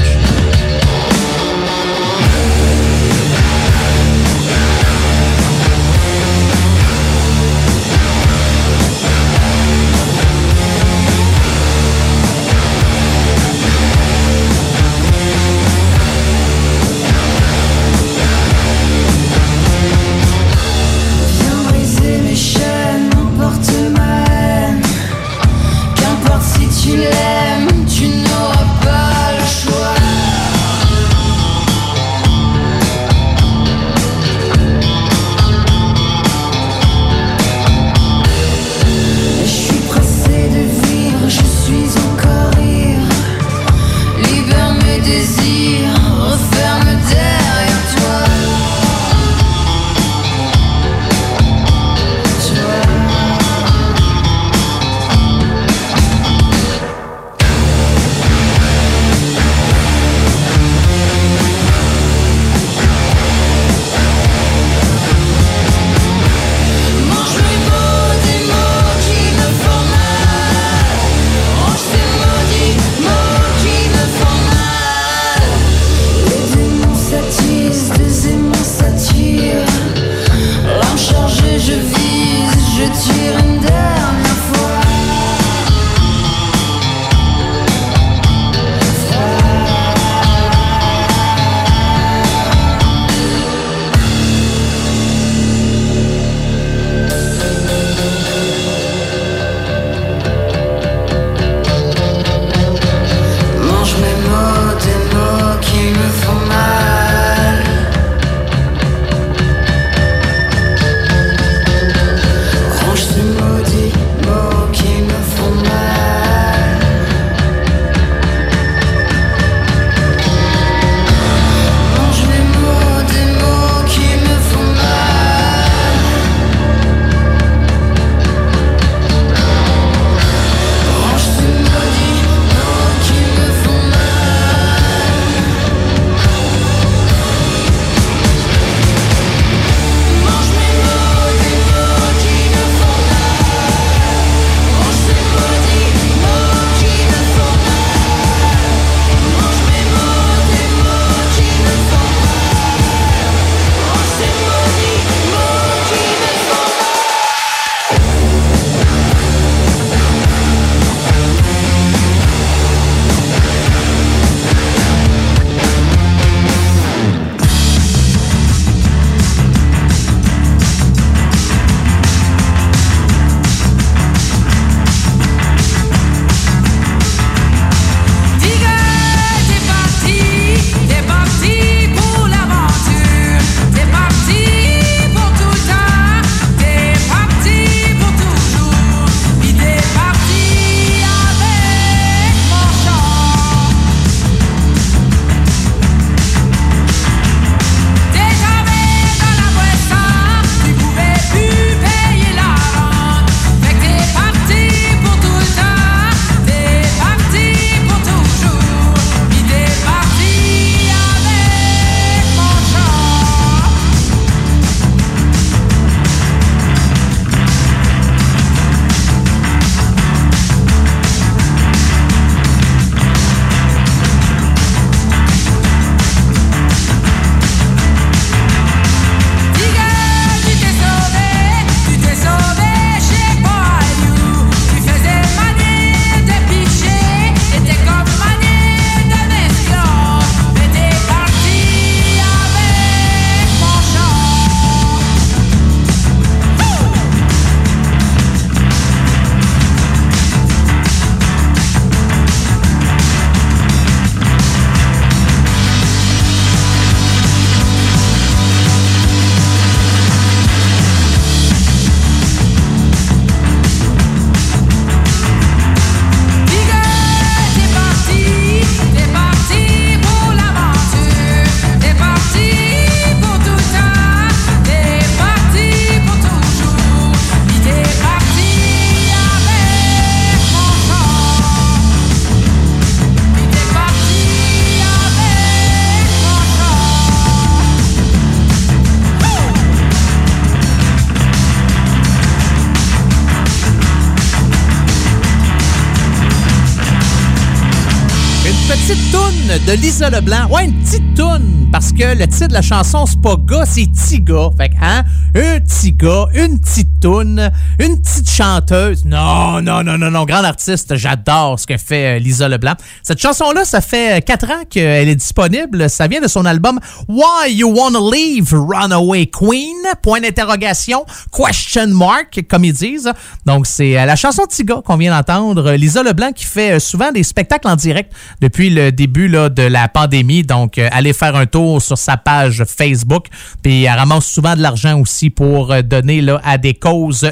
[299.76, 300.48] Lisa Leblanc.
[300.50, 303.86] Ouais, une petite toune, parce que le titre de la chanson, c'est pas gars, c'est
[304.20, 304.50] gars.
[304.56, 305.96] Fait que, hein, un petit
[306.34, 309.04] une petite une petite chanteuse.
[309.04, 312.74] Non, non, non, non, non, grande artiste, j'adore ce que fait euh, Lisa Leblanc.
[313.02, 315.90] Cette chanson-là, ça fait euh, quatre ans qu'elle est disponible.
[315.90, 319.76] Ça vient de son album Why You Wanna Leave Runaway Queen?
[320.02, 323.12] Point d'interrogation, question mark, comme ils disent.
[323.44, 325.72] Donc, c'est euh, la chanson gars qu'on vient d'entendre.
[325.72, 329.88] Lisa Leblanc qui fait souvent des spectacles en direct depuis le début là, de la
[329.88, 330.42] pandémie.
[330.42, 333.26] Donc, allez faire un tour sur sa page Facebook.
[333.62, 336.74] Puis, elle ramasse souvent de l'argent aussi pour donner là, à des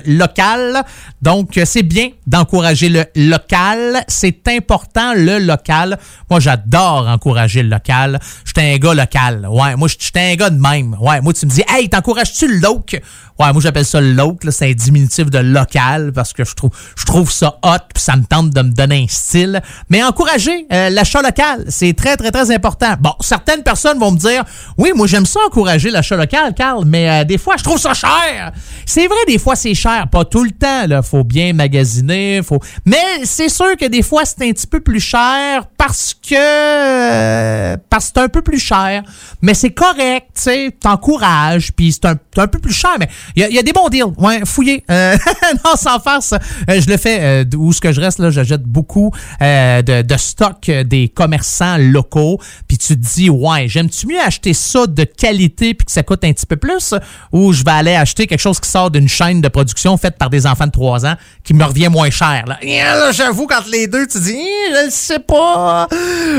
[0.06, 0.82] locales.
[1.20, 4.04] Donc, c'est bien d'encourager le local.
[4.08, 5.98] C'est important, le local.
[6.30, 8.18] Moi, j'adore encourager le local.
[8.44, 9.46] J'étais un gars local.
[9.48, 10.96] Ouais, moi, j'étais un gars de même.
[11.00, 13.00] Ouais, moi, tu me dis, hey, t'encourages-tu le loc?
[13.38, 14.42] Ouais, moi, j'appelle ça le loc.
[14.50, 18.16] C'est un diminutif de local parce que je trouve, je trouve ça hot puis ça
[18.16, 19.60] me tente de me donner un style.
[19.88, 22.94] Mais encourager euh, l'achat local, c'est très, très, très important.
[23.00, 24.44] Bon, certaines personnes vont me dire,
[24.78, 27.94] oui, moi, j'aime ça encourager l'achat local, Carl, mais euh, des fois, je trouve ça
[27.94, 28.52] cher.
[28.86, 30.08] C'est vrai, des fois, c'est cher.
[30.10, 31.02] Pas tout le temps, là.
[31.02, 32.40] Faut bien magasiner.
[32.42, 32.58] Faut...
[32.84, 36.34] Mais c'est sûr que des fois, c'est un petit peu plus cher parce que...
[36.34, 39.02] euh, parce que c'est un peu plus cher.
[39.40, 40.70] Mais c'est correct, tu sais.
[40.80, 44.12] T'encourages, puis c'est un, un peu plus cher, mais il y, a- des bons deals.
[44.18, 44.84] Ouais, fouillez.
[44.90, 45.16] Euh,
[45.64, 46.32] non, sans farce.
[46.32, 49.10] Euh, je le fais euh, d'où ce que je reste, là, j'achète beaucoup
[49.40, 52.38] de, de stock des commerçants locaux.
[52.68, 56.24] Puis tu te dis, ouais, j'aime-tu mieux acheter ça de qualité puis que ça coûte
[56.24, 56.94] un petit peu plus
[57.32, 60.30] ou je vais aller acheter quelque chose qui sort d'une chaîne de production faite par
[60.30, 61.14] des enfants de 3 ans
[61.44, 62.44] qui me revient moins cher.
[62.46, 62.58] Là.
[62.62, 65.88] Là, J'avoue, quand les deux, tu dis, Hi, je le sais pas.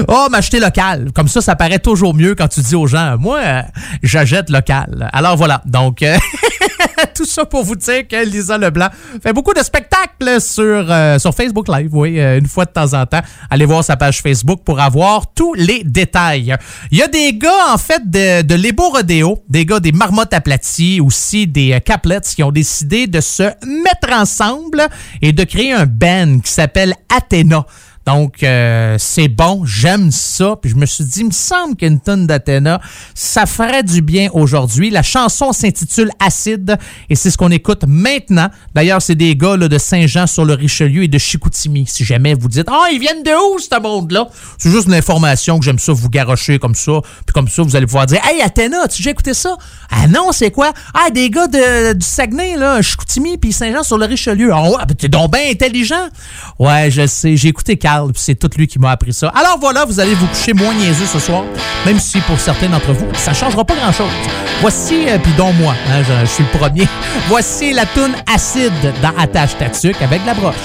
[0.08, 1.12] Oh, m'acheter local.
[1.14, 3.62] Comme ça, ça paraît toujours mieux quand tu dis aux gens, moi, euh,
[4.02, 5.10] j'achète local.
[5.14, 5.62] Alors voilà.
[5.66, 6.18] Donc, euh,
[7.16, 8.90] tout ça pour vous dire que Lisa Leblanc
[9.22, 13.06] fait beaucoup de spectacles sur, euh, sur Facebook Live, oui, une fois de temps en
[13.06, 13.22] temps.
[13.50, 16.56] Allez voir sa page Facebook pour avoir tous les détails.
[16.92, 20.34] Il y a des gars, en fait, de, de l'Ebo Rodeo, des gars des marmottes
[20.34, 24.88] aplaties, aussi des caplets qui ont décidé de se mettre ensemble
[25.22, 27.66] et de créer un band qui s'appelle Athéna.
[28.06, 30.56] Donc, euh, c'est bon, j'aime ça.
[30.62, 32.82] Puis je me suis dit, il me semble qu'une tonne d'Athéna,
[33.16, 34.90] ça ferait du bien aujourd'hui.
[34.90, 36.78] La chanson s'intitule Acide
[37.10, 38.50] et c'est ce qu'on écoute maintenant.
[38.74, 41.86] D'ailleurs, c'est des gars de Saint-Jean sur le Richelieu et de Chicoutimi.
[41.88, 44.28] Si jamais vous dites, ah, ils viennent de où, ce monde-là?
[44.58, 47.00] C'est juste une information que j'aime ça vous garrocher comme ça.
[47.26, 49.56] Puis comme ça, vous allez pouvoir dire, hey, Athéna, tu as écouté ça?
[49.90, 50.74] Ah non, c'est quoi?
[50.94, 54.52] Ah, des gars de, du Saguenay, là, Chicoutimi puis Saint-Jean sur le Richelieu.
[54.54, 56.10] Ah ben, t'es donc bien intelligent.
[56.60, 57.78] Ouais, je sais, j'ai écouté
[58.16, 59.30] C'est tout lui qui m'a appris ça.
[59.30, 61.44] Alors voilà, vous allez vous coucher moins niaiseux ce soir,
[61.86, 64.12] même si pour certains d'entre vous, ça changera pas grand-chose.
[64.62, 66.88] Voici, euh, puis dont moi, hein, je, je suis le premier,
[67.28, 68.72] voici la toune acide
[69.02, 70.56] dans Attache Tatuc avec la broche.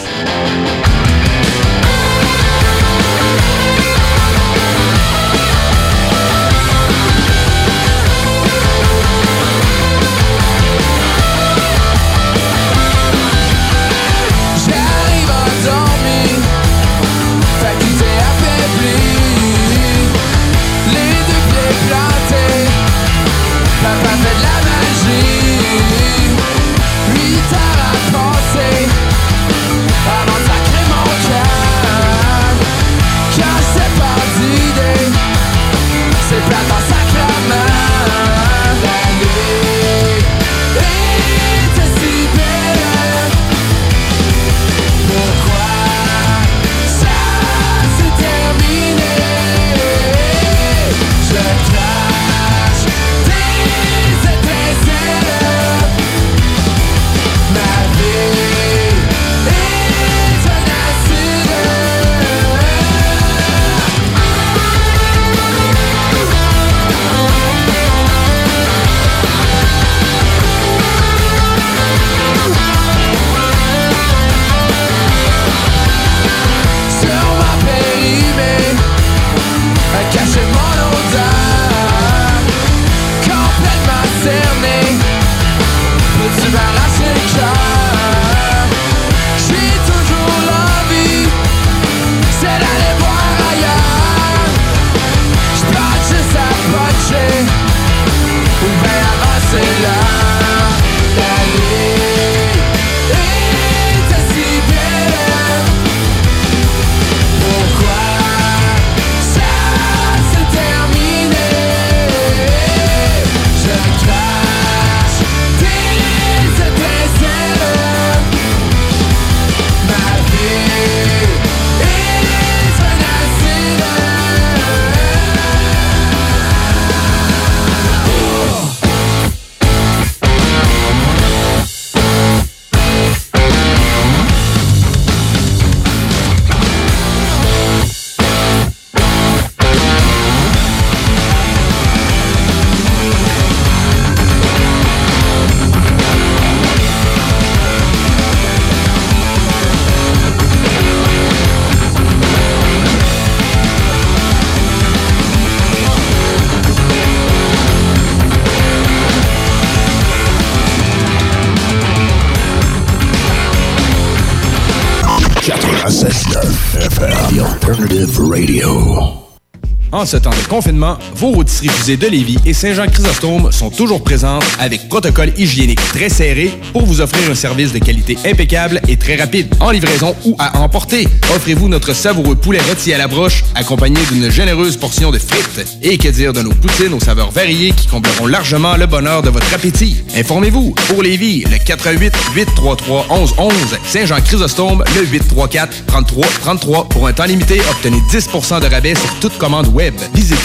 [169.99, 174.89] En ce temps confinement, vos routes refusées de Lévis et Saint-Jean-Chrysostome sont toujours présentes avec
[174.89, 179.55] protocole hygiénique très serré pour vous offrir un service de qualité impeccable et très rapide.
[179.61, 184.31] En livraison ou à emporter, offrez-vous notre savoureux poulet rôti à la broche accompagné d'une
[184.31, 185.79] généreuse portion de frites.
[185.83, 189.31] Et que dire de nos poutines aux saveurs variées qui combleront largement le bonheur de
[189.31, 189.97] votre appétit?
[190.16, 193.53] Informez-vous, pour Lévis, le 88 833 1111
[193.87, 199.37] Saint-Jean-Chrysostome, le 834 33 33 pour un temps limité, obtenez 10% de rabais sur toute
[199.39, 199.95] commande web.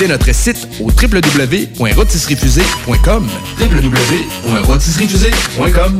[0.02, 3.30] Notre site au www.rotisseriefusée.com
[3.60, 6.00] www.rotisseriefusée.com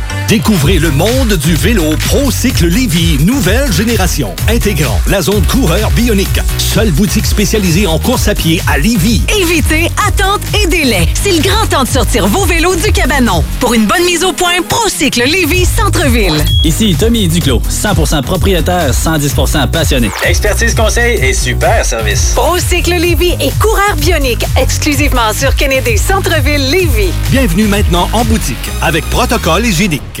[0.31, 6.39] Découvrez le monde du vélo ProCycle Lévy, nouvelle génération, intégrant la zone coureur bionique.
[6.57, 9.23] Seule boutique spécialisée en course à pied à Lévy.
[9.41, 11.09] Évitez attente et délai.
[11.21, 13.43] C'est le grand temps de sortir vos vélos du cabanon.
[13.59, 16.41] Pour une bonne mise au point, Procycle Lévis Centre-ville.
[16.63, 20.11] Ici Tommy Duclos, 100% propriétaire, 110% passionné.
[20.23, 22.31] Expertise conseil et super service.
[22.35, 27.11] Procycle Lévis et coureur bionique, exclusivement sur Kennedy Centre-ville Lévis.
[27.31, 30.20] Bienvenue maintenant en boutique avec protocole hygiénique.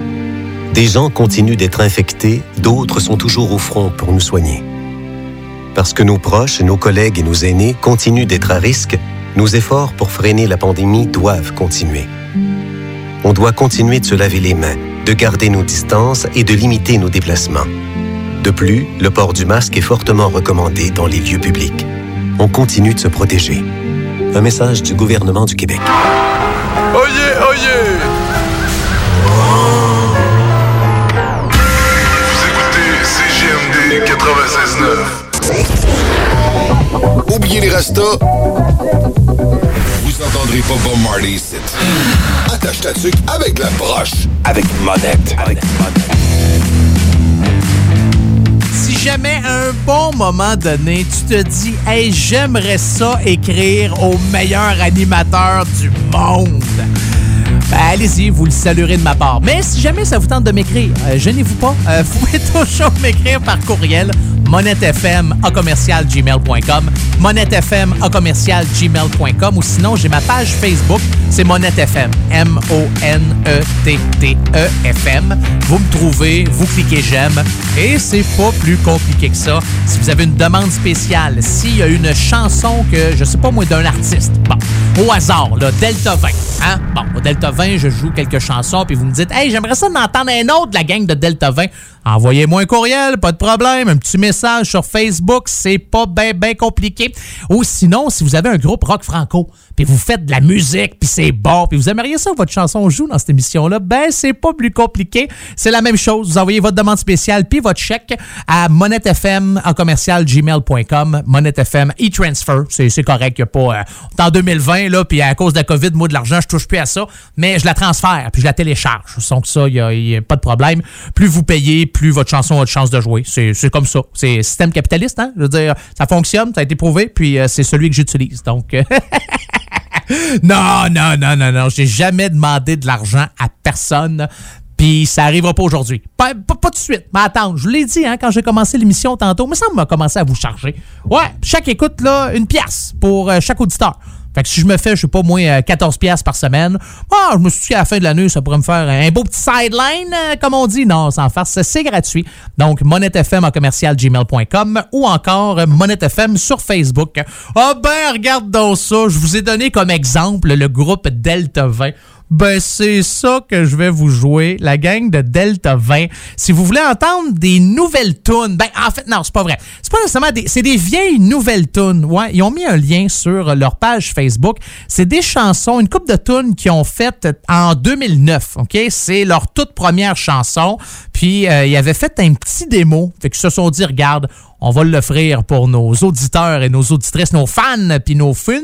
[0.73, 4.63] Des gens continuent d'être infectés, d'autres sont toujours au front pour nous soigner.
[5.75, 8.97] Parce que nos proches, nos collègues et nos aînés continuent d'être à risque,
[9.35, 12.05] nos efforts pour freiner la pandémie doivent continuer.
[13.25, 16.97] On doit continuer de se laver les mains, de garder nos distances et de limiter
[16.97, 17.67] nos déplacements.
[18.43, 21.85] De plus, le port du masque est fortement recommandé dans les lieux publics.
[22.39, 23.63] On continue de se protéger.
[24.33, 25.81] Un message du gouvernement du Québec.
[26.95, 27.80] Oyez, oyez!
[37.33, 38.19] Oubliez les restos.
[38.19, 41.55] Vous entendrez pas Bob Marley ici.
[42.51, 44.27] Attache ta tuque avec la broche.
[44.43, 45.35] Avec monette.
[45.37, 45.59] Avec
[48.73, 54.17] Si jamais à un bon moment donné, tu te dis Hey, j'aimerais ça écrire au
[54.33, 56.61] meilleur animateur du monde.
[57.69, 59.41] Ben, allez-y, vous le saluerez de ma part.
[59.41, 61.75] Mais si jamais ça vous tente de m'écrire, euh, gênez-vous pas.
[61.89, 64.11] Euh, vous pouvez toujours m'écrire par courriel
[64.51, 65.49] monettefm à
[69.55, 70.99] ou sinon j'ai ma page Facebook
[71.29, 72.87] c'est monettefm M-O-N-E-T-T-E-F-M
[75.67, 77.41] vous me trouvez, vous cliquez j'aime
[77.77, 81.81] et c'est pas plus compliqué que ça si vous avez une demande spéciale s'il y
[81.81, 84.57] a une chanson que je sais pas moi d'un artiste bon,
[84.99, 86.29] au hasard là, Delta 20
[86.63, 86.79] hein?
[86.93, 89.89] bon, au Delta 20 je joue quelques chansons puis vous me dites hey j'aimerais ça
[89.89, 91.65] d'entendre un autre de la gang de Delta 20
[92.03, 96.55] Envoyez-moi un courriel, pas de problème, un petit message sur Facebook, c'est pas bien ben
[96.55, 97.13] compliqué.
[97.49, 100.99] Ou sinon, si vous avez un groupe rock franco, puis vous faites de la musique,
[100.99, 104.33] puis c'est bon, puis vous aimeriez ça votre chanson joue dans cette émission-là, ben c'est
[104.33, 105.27] pas plus compliqué.
[105.55, 106.29] C'est la même chose.
[106.31, 108.17] Vous envoyez votre demande spéciale puis votre chèque
[108.47, 113.83] à monettefm en commercial gmail.com, monettefm e-transfer, c'est correct, y a pas euh,
[114.19, 116.77] en 2020 là, puis à cause de la Covid, moi de l'argent, je touche plus
[116.77, 117.05] à ça,
[117.37, 119.17] mais je la transfère puis je la télécharge.
[119.29, 120.81] Donc ça, il y a, a pas de problème.
[121.13, 123.23] Plus vous payez, plus votre chanson a de chance de jouer.
[123.25, 124.01] C'est comme ça.
[124.13, 125.31] C'est système capitaliste, hein?
[125.35, 128.43] Je veux dire, ça fonctionne, ça a été prouvé, puis euh, c'est celui que j'utilise.
[128.43, 128.83] Donc, euh,
[130.43, 131.69] non, non, non, non, non.
[131.69, 134.27] J'ai jamais demandé de l'argent à personne.
[134.77, 136.01] Puis ça arrivera pas aujourd'hui.
[136.17, 137.05] Pas, pas, de suite.
[137.13, 139.85] Mais attends, je vous l'ai dit hein, quand j'ai commencé l'émission tantôt, mais ça m'a
[139.85, 140.75] commencé à vous charger.
[141.07, 143.99] Ouais, chaque écoute, là, une pièce pour euh, chaque auditeur.
[144.33, 146.77] Fait que si je me fais, je sais pas, moi, euh, 14 pièces par semaine,
[147.11, 149.09] ah, je me suis dit qu'à la fin de l'année, ça pourrait me faire un
[149.09, 150.85] beau petit sideline, euh, comme on dit.
[150.85, 152.25] Non, sans faire, c'est gratuit.
[152.57, 157.19] Donc, monettefm en commercial gmail.com ou encore euh, monettefm sur Facebook.
[157.55, 159.07] Ah ben, regarde donc ça.
[159.09, 161.91] Je vous ai donné comme exemple le groupe Delta 20.
[162.31, 166.05] Ben, c'est ça que je vais vous jouer, la gang de Delta 20.
[166.37, 169.57] Si vous voulez entendre des nouvelles tunes, ben, en fait, non, c'est pas vrai.
[169.81, 172.05] C'est pas nécessairement des, c'est des vieilles nouvelles tunes.
[172.05, 174.59] Ouais, ils ont mis un lien sur leur page Facebook.
[174.87, 178.77] C'est des chansons, une coupe de tunes qu'ils ont faites en 2009, OK?
[178.87, 180.77] C'est leur toute première chanson.
[181.11, 183.11] Puis, euh, ils avaient fait un petit démo.
[183.21, 184.29] Fait qu'ils se sont dit, regarde,
[184.61, 188.61] on va l'offrir pour nos auditeurs et nos auditrices, nos fans puis nos funs.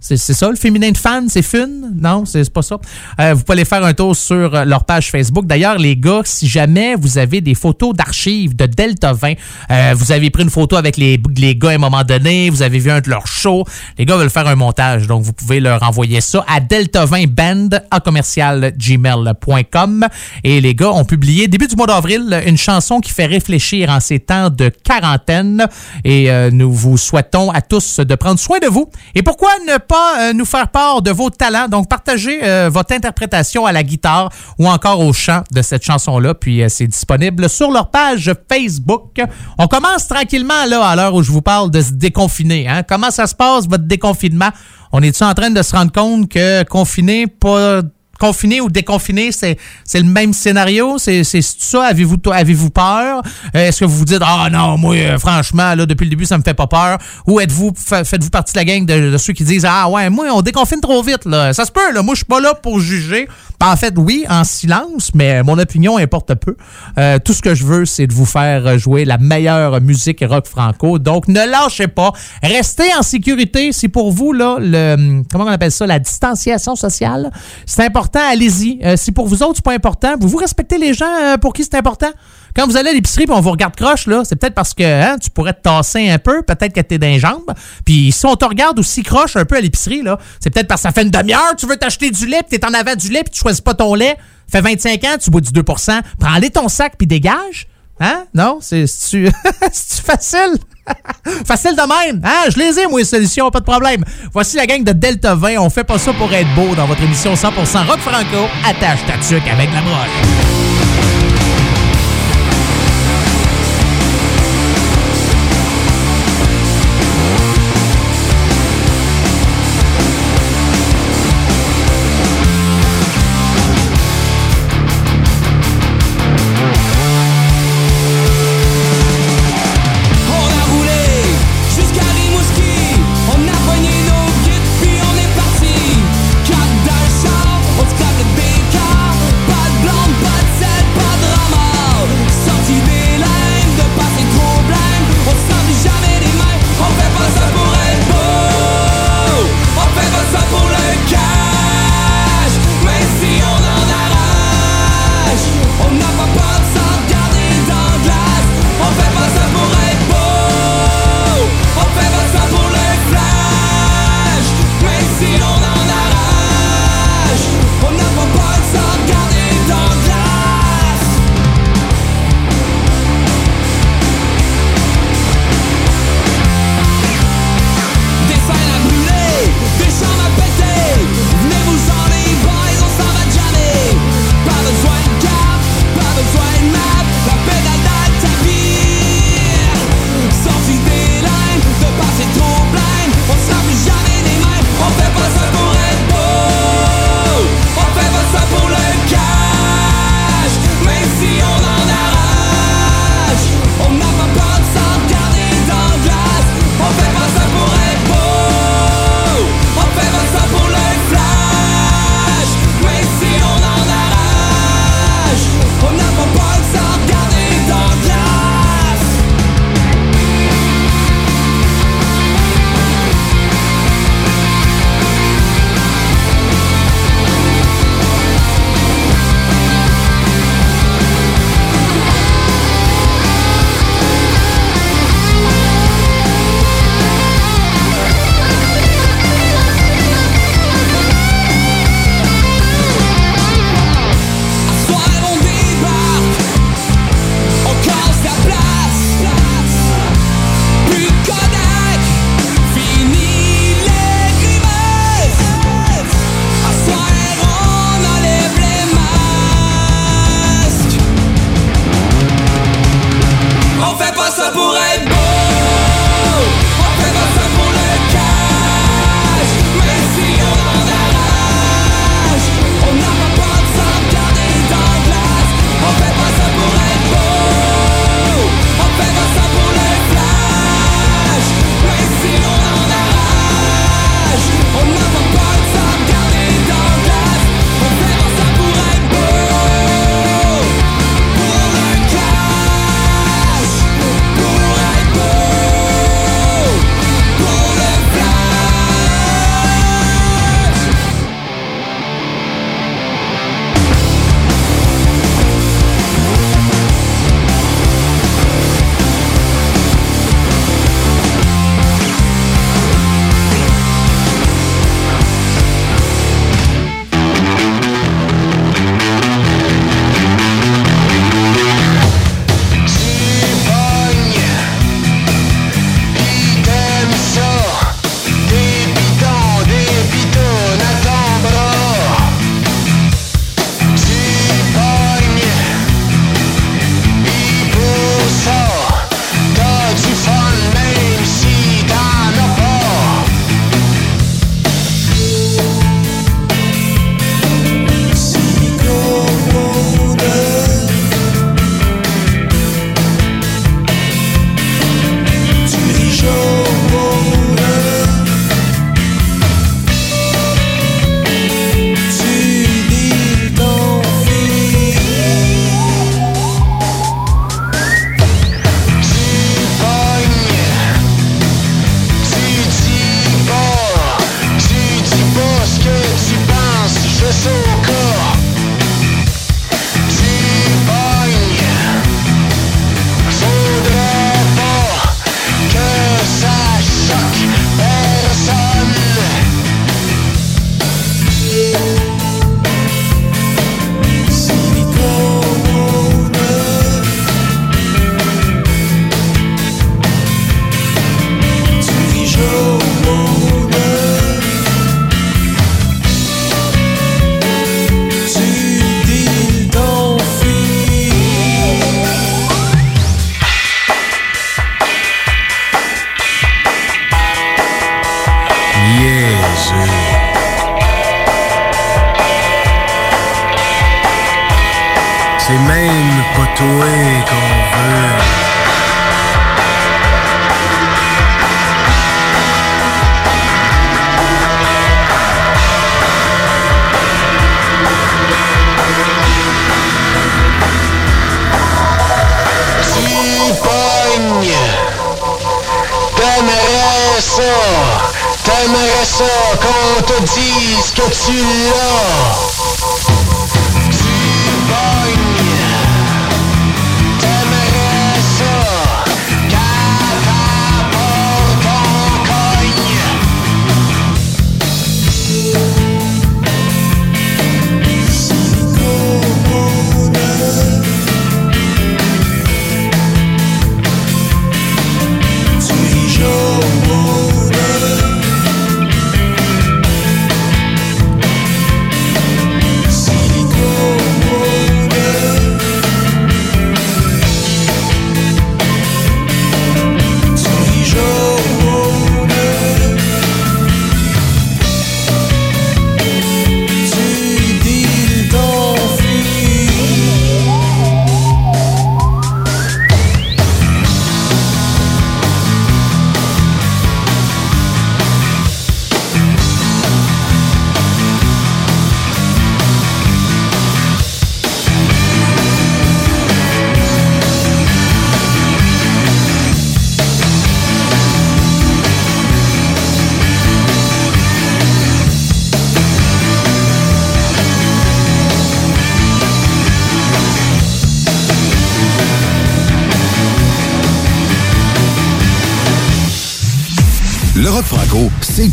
[0.00, 1.68] C'est ça, le féminin de fan, c'est fun?
[1.94, 2.78] Non, c'est pas ça.
[3.20, 5.46] Euh, vous pouvez aller faire un tour sur euh, leur page Facebook.
[5.46, 9.34] D'ailleurs, les gars, si jamais vous avez des photos d'archives de Delta 20,
[9.70, 12.62] euh, vous avez pris une photo avec les, les gars à un moment donné, vous
[12.62, 13.64] avez vu un de leurs shows,
[13.98, 18.00] les gars veulent faire un montage, donc vous pouvez leur envoyer ça à delta20band à
[18.00, 20.06] commercial gmail.com.
[20.44, 24.00] Et les gars ont publié début du mois d'avril une chanson qui fait réfléchir en
[24.00, 25.66] ces temps de quarantaine.
[26.04, 28.88] Et euh, nous vous souhaitons à tous de prendre soin de vous.
[29.14, 31.66] Et pourquoi ne pas euh, nous faire part de vos talents?
[31.66, 36.34] Donc, partagez euh, votre interprétation à la guitare ou encore au chant de cette chanson-là.
[36.34, 39.20] Puis, euh, c'est disponible sur leur page Facebook.
[39.58, 42.68] On commence tranquillement, là, à l'heure où je vous parle de se déconfiner.
[42.68, 42.84] Hein?
[42.88, 44.50] Comment ça se passe, votre déconfinement?
[44.92, 47.82] On est-tu en train de se rendre compte que confiné, pas
[48.20, 49.56] confiné ou déconfiné, c'est
[49.94, 50.98] le même scénario?
[50.98, 51.84] C'est ça?
[51.86, 53.22] Avez-vous avez-vous peur?
[53.56, 56.26] Euh, Est-ce que vous vous dites Ah non, moi, euh, franchement, là, depuis le début,
[56.26, 56.98] ça me fait pas peur?
[57.26, 60.10] Ou êtes-vous fa- faites-vous partie de la gang de, de ceux qui disent Ah ouais,
[60.10, 61.52] moi, on déconfine trop vite, là.
[61.54, 62.02] Ça se peut, là.
[62.02, 63.26] Moi, je suis pas là pour juger.
[63.62, 66.56] En fait, oui, en silence, mais mon opinion importe peu.
[66.98, 70.46] Euh, tout ce que je veux, c'est de vous faire jouer la meilleure musique rock
[70.46, 70.98] franco.
[70.98, 72.12] Donc, ne lâchez pas.
[72.42, 73.70] Restez en sécurité.
[73.72, 77.30] C'est pour vous, là, le, comment on appelle ça, la distanciation sociale.
[77.66, 78.80] C'est important, allez-y.
[78.84, 81.52] Euh, si pour vous autres, c'est pas important, vous vous respectez les gens euh, pour
[81.52, 82.10] qui c'est important.
[82.56, 84.82] Quand vous allez à l'épicerie et on vous regarde croche, là, c'est peut-être parce que
[84.82, 87.52] hein, tu pourrais te tasser un peu, peut-être que t'es dans les jambes.
[87.84, 90.82] Puis si on te regarde aussi croche un peu à l'épicerie, là, c'est peut-être parce
[90.82, 93.08] que ça fait une demi-heure, tu veux t'acheter du lait, puis t'es en avant du
[93.08, 94.16] lait, puis tu choisis pas ton lait.
[94.50, 97.68] Fait 25 ans, tu bois du 2% Prends-les ton sac, puis dégage.
[98.00, 98.24] Hein?
[98.34, 98.58] Non?
[98.60, 99.30] C'est c'est-tu
[99.72, 100.58] c'est-tu facile?
[101.46, 102.20] facile de même.
[102.24, 102.50] Hein?
[102.50, 104.04] Je les ai, moi, les solutions, pas de problème.
[104.32, 105.58] Voici la gang de Delta 20.
[105.58, 108.48] On fait pas ça pour être beau dans votre émission 100% Rock Franco.
[108.66, 110.59] Attache ta tuque avec la broche.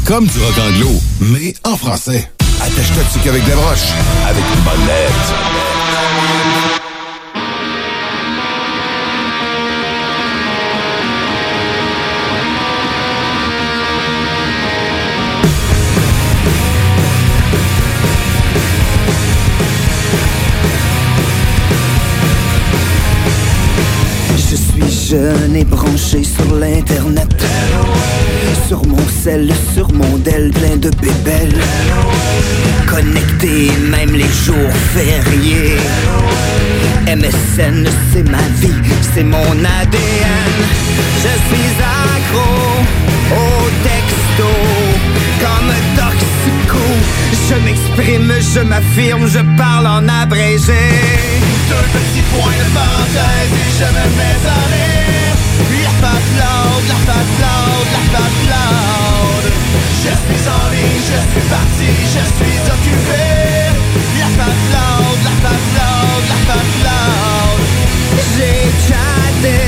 [0.07, 0.89] Comme du rock anglo,
[1.19, 2.29] mais en français.
[30.27, 31.61] Plein de bébelles.
[32.85, 35.77] Connecté même les jours fériés.
[37.07, 38.73] MSN c'est ma vie,
[39.13, 40.55] c'est mon ADN
[41.23, 41.71] Je suis
[42.13, 42.49] accro
[43.31, 44.49] au texto.
[45.39, 46.83] Comme toxico
[47.49, 50.81] Je m'exprime, je m'affirme, je parle en abrégé.
[51.69, 55.06] Deux petits points de parenthèse et je me mets
[56.41, 59.45] loud, la patte loud, la patte loud.
[60.03, 63.25] Je suis en ligne, je suis parti, je suis occupé.
[64.21, 67.59] La patte loud, la patte loud, la patte loud.
[68.33, 69.59] J'ai chatté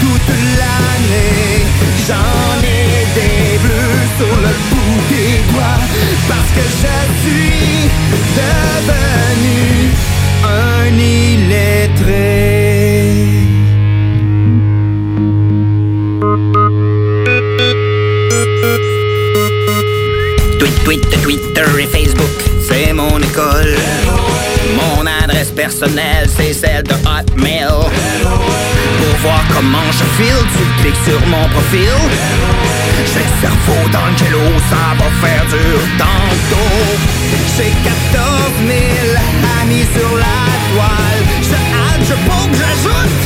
[0.00, 1.64] toute l'année.
[2.06, 5.82] J'en ai des bleus sur le bout des doigts.
[6.28, 7.90] Parce que je suis
[8.40, 9.92] devenu
[10.44, 12.41] un illettré
[20.84, 22.26] Tweet, Twitter et Facebook,
[22.68, 23.76] c'est mon école.
[24.74, 27.68] Mon adresse personnelle, c'est celle de Hotmail.
[28.98, 31.94] Pour voir comment je file, tu cliques sur mon profil.
[33.12, 36.76] J'ai le cerveau dans le jello, ça va faire dur tantôt.
[37.56, 38.24] J'ai 14
[38.66, 38.76] 000
[39.62, 40.40] amis sur la
[40.72, 41.22] toile.
[41.42, 43.22] Je add, je poke, j'ajoute.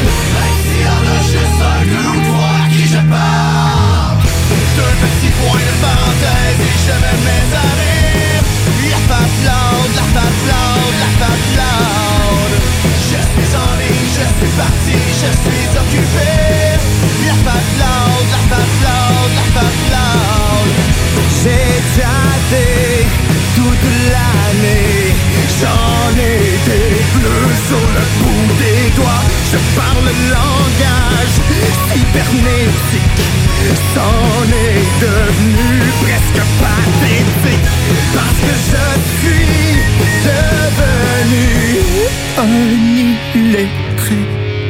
[5.07, 8.43] Deux petits points de parenthèse et je me mets à rire
[8.91, 12.53] La patte loud, la patte loud, la patte loud
[13.07, 16.31] Je suis en ligne, je suis parti, je suis occupé
[17.24, 20.70] La patte loud, la patte loud, la patte loud
[21.39, 23.07] J'ai chatté
[23.55, 25.15] toute l'année.
[25.61, 29.24] J'en ai des bleus sur le bout des doigts.
[29.53, 31.37] Je parle le langage
[31.93, 33.45] cybernétique.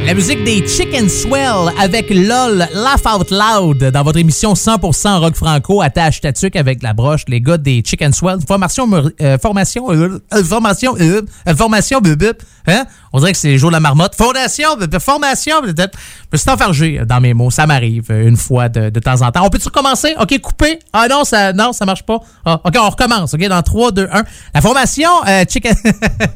[0.07, 5.35] La musique des Chicken Swell avec LOL Laugh Out Loud dans votre émission 100% rock
[5.35, 7.23] franco attache tatuc avec la broche.
[7.27, 12.41] Les gars des Chicken Swell formation euh, formation euh, euh, formation euh, euh, formation bubup
[12.67, 12.85] Hein?
[13.13, 14.13] On dirait que c'est les jours de la marmotte.
[14.15, 15.97] Fondation, de formation, peut-être.
[15.97, 17.49] Je me suis enfargé dans mes mots.
[17.49, 19.45] Ça m'arrive euh, une fois de, temps en temps.
[19.45, 20.15] On peut-tu recommencer?
[20.19, 20.79] OK, couper?
[20.91, 22.19] Ah non, ça non, ça marche pas.
[22.45, 23.33] Ah, OK, on recommence.
[23.33, 24.23] OK, dans 3, 2, 1.
[24.53, 25.75] La formation, euh, Chicken...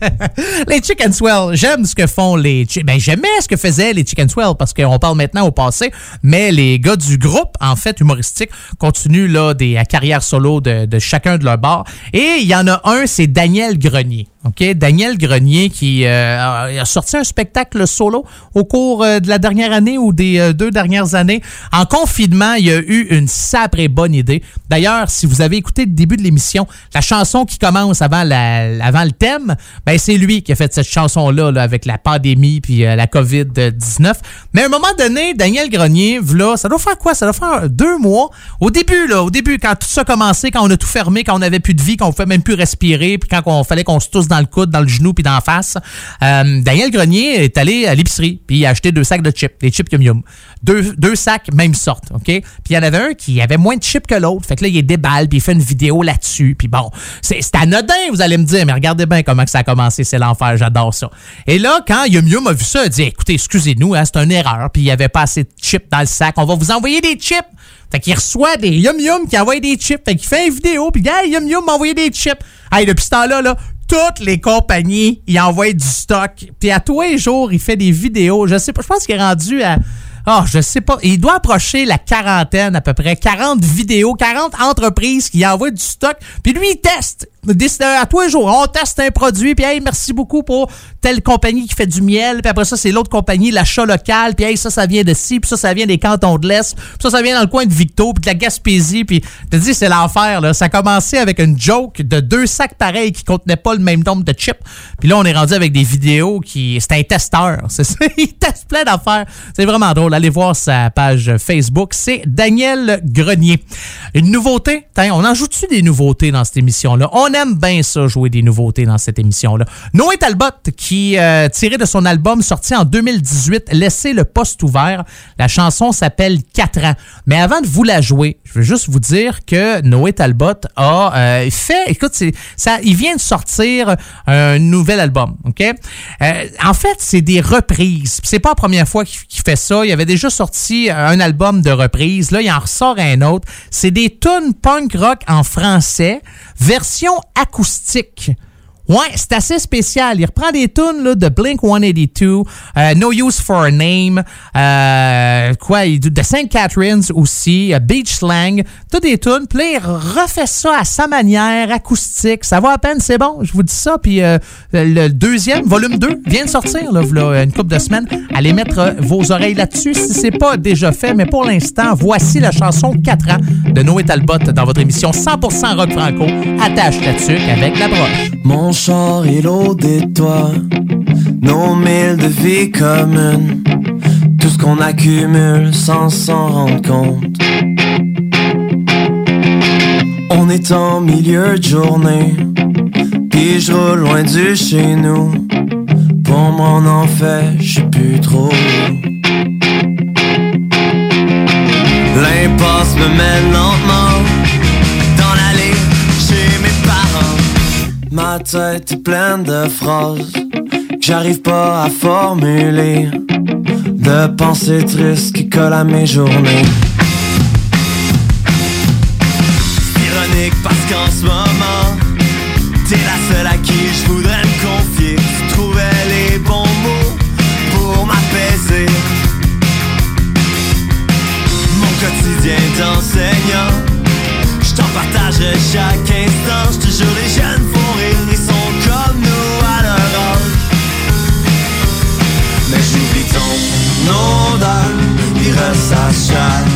[0.68, 1.56] les Chicken Swell.
[1.56, 2.66] J'aime ce que font les...
[2.86, 5.92] Ben, j'aimais ce que faisaient les Chicken Swell parce qu'on parle maintenant au passé.
[6.24, 10.86] Mais les gars du groupe, en fait, humoristique, continuent là, des euh, carrières solo de,
[10.86, 11.84] de chacun de leur bord.
[12.14, 14.31] Et il y en a un, c'est Daniel Grenier.
[14.44, 14.64] OK?
[14.74, 19.72] Daniel Grenier qui euh, a sorti un spectacle solo au cours euh, de la dernière
[19.72, 21.44] année ou des euh, deux dernières années.
[21.72, 24.42] En confinement, il y a eu une saprée bonne idée.
[24.68, 28.84] D'ailleurs, si vous avez écouté le début de l'émission, la chanson qui commence avant, la,
[28.84, 29.56] avant le thème,
[29.86, 34.14] ben c'est lui qui a fait cette chanson-là là, avec la pandémie puis la COVID-19.
[34.54, 37.14] Mais à un moment donné, Daniel Grenier, là, ça doit faire quoi?
[37.14, 38.32] Ça doit faire deux mois.
[38.60, 41.24] Au début, là, au début, quand tout ça a commencé, quand on a tout fermé,
[41.24, 43.64] quand on n'avait plus de vie, qu'on ne pouvait même plus respirer, puis quand on
[43.64, 45.78] fallait qu'on se tousse dans le coude, dans le genou, puis dans la face,
[46.24, 49.60] euh, Daniel Grenier est allé à l'épicerie, puis il a acheté deux sacs de chips,
[49.62, 50.22] des chips Yum Yum.
[50.64, 52.24] Deux, sacs, même sorte, OK?
[52.26, 54.46] Puis il y en avait un qui avait moins de chips que l'autre.
[54.46, 56.56] Fait que là, il déballe, puis il fait une vidéo là-dessus.
[56.58, 56.92] Puis bon,
[57.22, 60.20] c'est anodin, vous allez me dire, mais regardez bien comment que ça a commencé, c'est
[60.20, 61.10] l'enfer, j'adore ça.
[61.48, 64.18] Et là, quand Yum Yum a vu ça, il a dit, écoutez, excusez-nous, hein, c'est
[64.18, 66.56] une erreur, puis il n'y avait pas assez de chips dans le sac, on va
[66.56, 67.46] vous envoyer des chips.
[67.92, 70.02] Fait qu'il reçoit des Yum Yum qui envoient des chips.
[70.06, 72.40] Fait qu'il fait une vidéo, puis gars, Yum Yum m'a envoyé des chips.
[72.72, 73.58] Hey, depuis ce temps-là, là,
[73.92, 76.32] toutes les compagnies, ils envoient du stock.
[76.62, 78.48] Puis à tous les jours, il fait des vidéos.
[78.48, 79.80] Je sais pas, je pense qu'il est rendu à...
[80.26, 80.98] Ah, je sais pas.
[81.04, 83.18] Il doit approcher la quarantaine à peu près.
[83.18, 86.16] 40 vidéos, 40 entreprises qui envoient du stock.
[86.42, 87.28] Puis lui, il teste.
[87.48, 89.56] À tous les jours, on teste un produit.
[89.56, 90.70] Puis hey, merci beaucoup pour
[91.02, 92.42] telle compagnie qui fait du miel.
[92.44, 94.36] Puis après ça, c'est l'autre compagnie, l'achat local.
[94.36, 95.40] Puis hey, ça, ça vient de ci.
[95.40, 96.76] Puis ça, ça vient des cantons de l'Est.
[96.76, 98.14] Puis ça, ça vient dans le coin de Victo.
[98.14, 99.06] Puis de la Gaspésie.
[99.06, 100.40] Puis te dis, c'est l'enfer.
[100.40, 100.54] là.
[100.54, 104.04] Ça a commencé avec une joke de deux sacs pareils qui contenaient pas le même
[104.04, 104.62] nombre de chips.
[105.00, 106.78] Puis là, on est rendu avec des vidéos qui...
[106.80, 107.58] C'est un testeur.
[107.70, 108.06] C'est ça.
[108.18, 109.26] Il teste plein d'affaires.
[109.56, 110.14] C'est vraiment drôle.
[110.14, 111.94] Allez voir sa page Facebook.
[111.96, 113.64] C'est Daniel Grenier.
[114.14, 114.86] Une nouveauté?
[114.96, 117.10] On en joue-tu des nouveautés dans cette émission-là?
[117.14, 119.66] On aime bien ça, jouer des nouveautés dans cette émission-là.
[119.94, 120.46] Noé Talbot,
[120.76, 125.04] qui, euh, tiré de son album sorti en 2018, Laissez le poste ouvert,
[125.38, 126.94] la chanson s'appelle 4 ans.
[127.26, 131.16] Mais avant de vous la jouer, je veux juste vous dire que Noé Talbot a
[131.16, 132.14] euh, fait, écoute,
[132.56, 133.96] ça, il vient de sortir
[134.28, 135.62] un nouvel album, OK?
[135.62, 138.20] Euh, en fait, c'est des reprises.
[138.24, 139.86] C'est pas la première fois qu'il qu'il fait ça.
[139.86, 142.32] Il avait déjà sorti un album de reprises.
[142.32, 143.48] Là, il en ressort un autre.
[143.70, 146.22] C'est des tunes punk rock en français,
[146.60, 148.32] version acoustique.
[148.92, 150.20] Ouais, c'est assez spécial.
[150.20, 152.44] Il reprend des tunes là, de Blink 182,
[152.76, 154.22] euh, No Use for a Name,
[154.54, 156.50] euh, quoi, de St.
[156.50, 158.62] Catharines aussi, euh, Beach Slang,
[158.92, 159.48] tout des tunes.
[159.50, 162.44] Puis là, il refait ça à sa manière, acoustique.
[162.44, 163.98] Ça va à peine, c'est bon, je vous dis ça.
[163.98, 164.38] Puis euh,
[164.74, 167.02] le deuxième, volume 2, vient de sortir, là,
[167.44, 168.08] une couple de semaines.
[168.36, 171.14] Allez mettre euh, vos oreilles là-dessus si c'est pas déjà fait.
[171.14, 175.78] Mais pour l'instant, voici la chanson 4 ans de Noé Talbot dans votre émission 100%
[175.78, 176.26] rock franco.
[176.62, 178.32] Attache tuque avec la broche.
[178.86, 180.50] Char est loadé de toi,
[181.40, 183.64] nos milles de vie communes,
[184.40, 187.38] tout ce qu'on accumule sans s'en rendre compte.
[190.32, 192.36] On est en milieu de journée,
[193.30, 195.32] puis je roule loin du chez nous.
[196.24, 198.50] Pour on en fait, je sais plus trop.
[202.24, 204.11] L'impasse me mène lentement
[208.12, 210.32] Ma tête est pleine de phrases
[211.12, 216.64] j'arrive pas à formuler, de pensées tristes qui collent à mes journées.
[220.08, 221.84] Ironique parce qu'en ce moment,
[222.88, 225.16] t'es la seule à qui je voudrais me confier.
[225.16, 227.12] Tu trouvais les bons mots
[227.74, 228.86] pour m'apaiser.
[231.82, 233.74] Mon quotidien d'enseignant,
[235.42, 236.72] partagerai chaque instant.
[236.72, 238.00] Je te jure, les jeunes font
[238.32, 240.52] ils sont comme nous à leur âge.
[242.70, 243.54] Mais j'oublie ton
[244.56, 244.92] odeur,
[245.36, 246.71] il ressasse chaque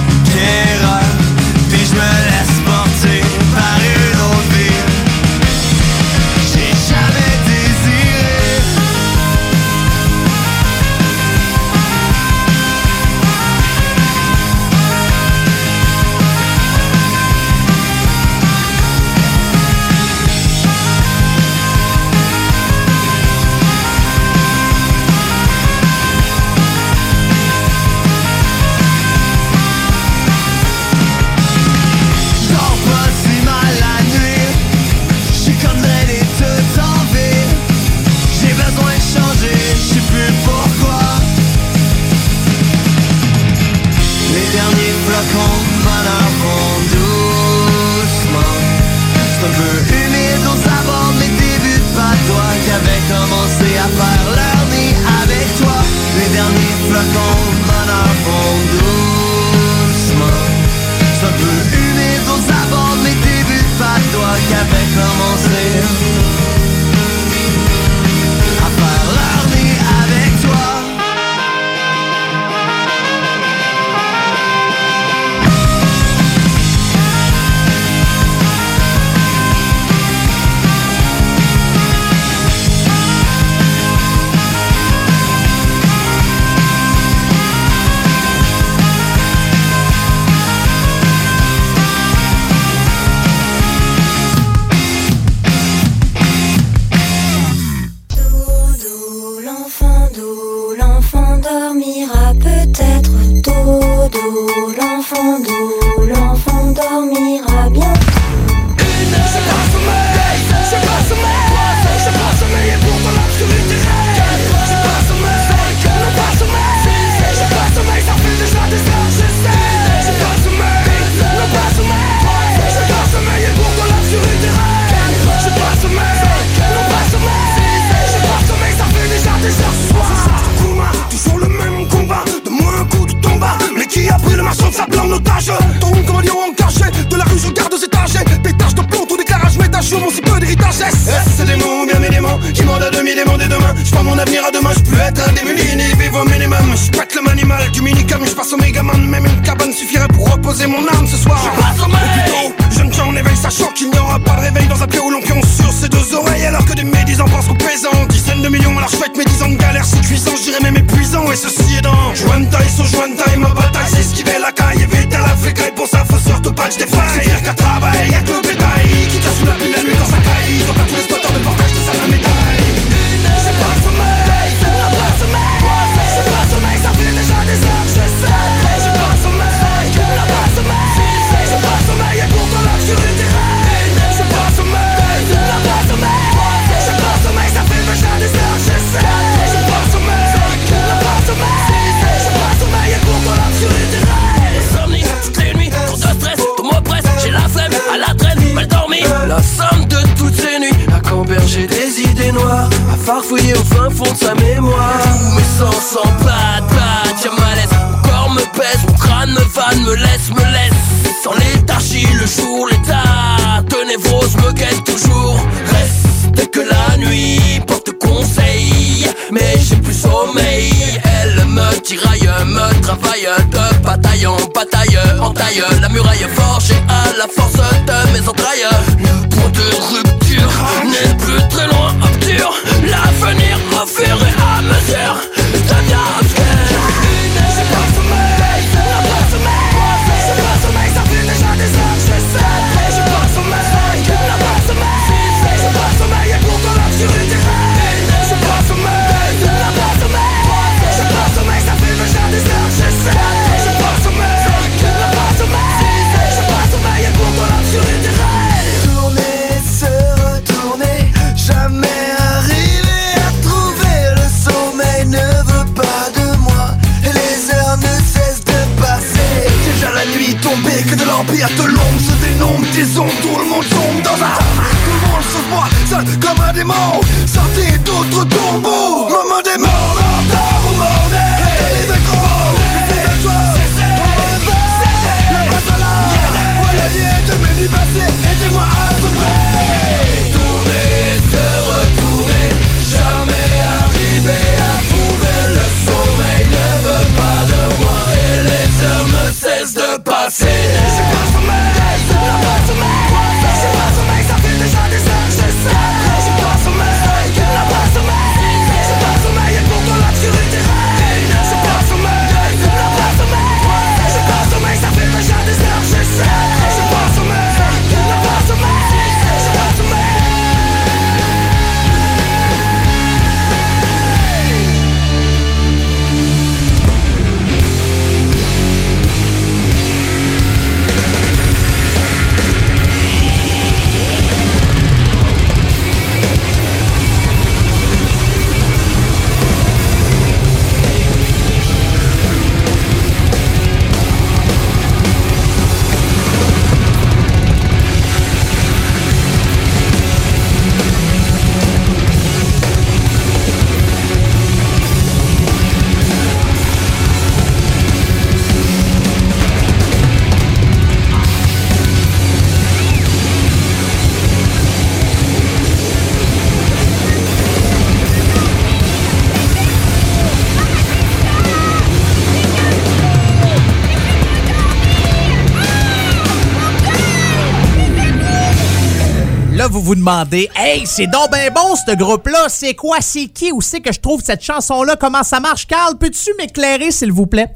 [379.86, 383.82] vous demandez, hey, c'est donc ben bon ce groupe-là, c'est quoi, c'est qui, où c'est
[383.82, 385.68] que je trouve cette chanson-là, comment ça marche?
[385.68, 387.52] Carl, peux-tu m'éclairer, s'il vous plaît?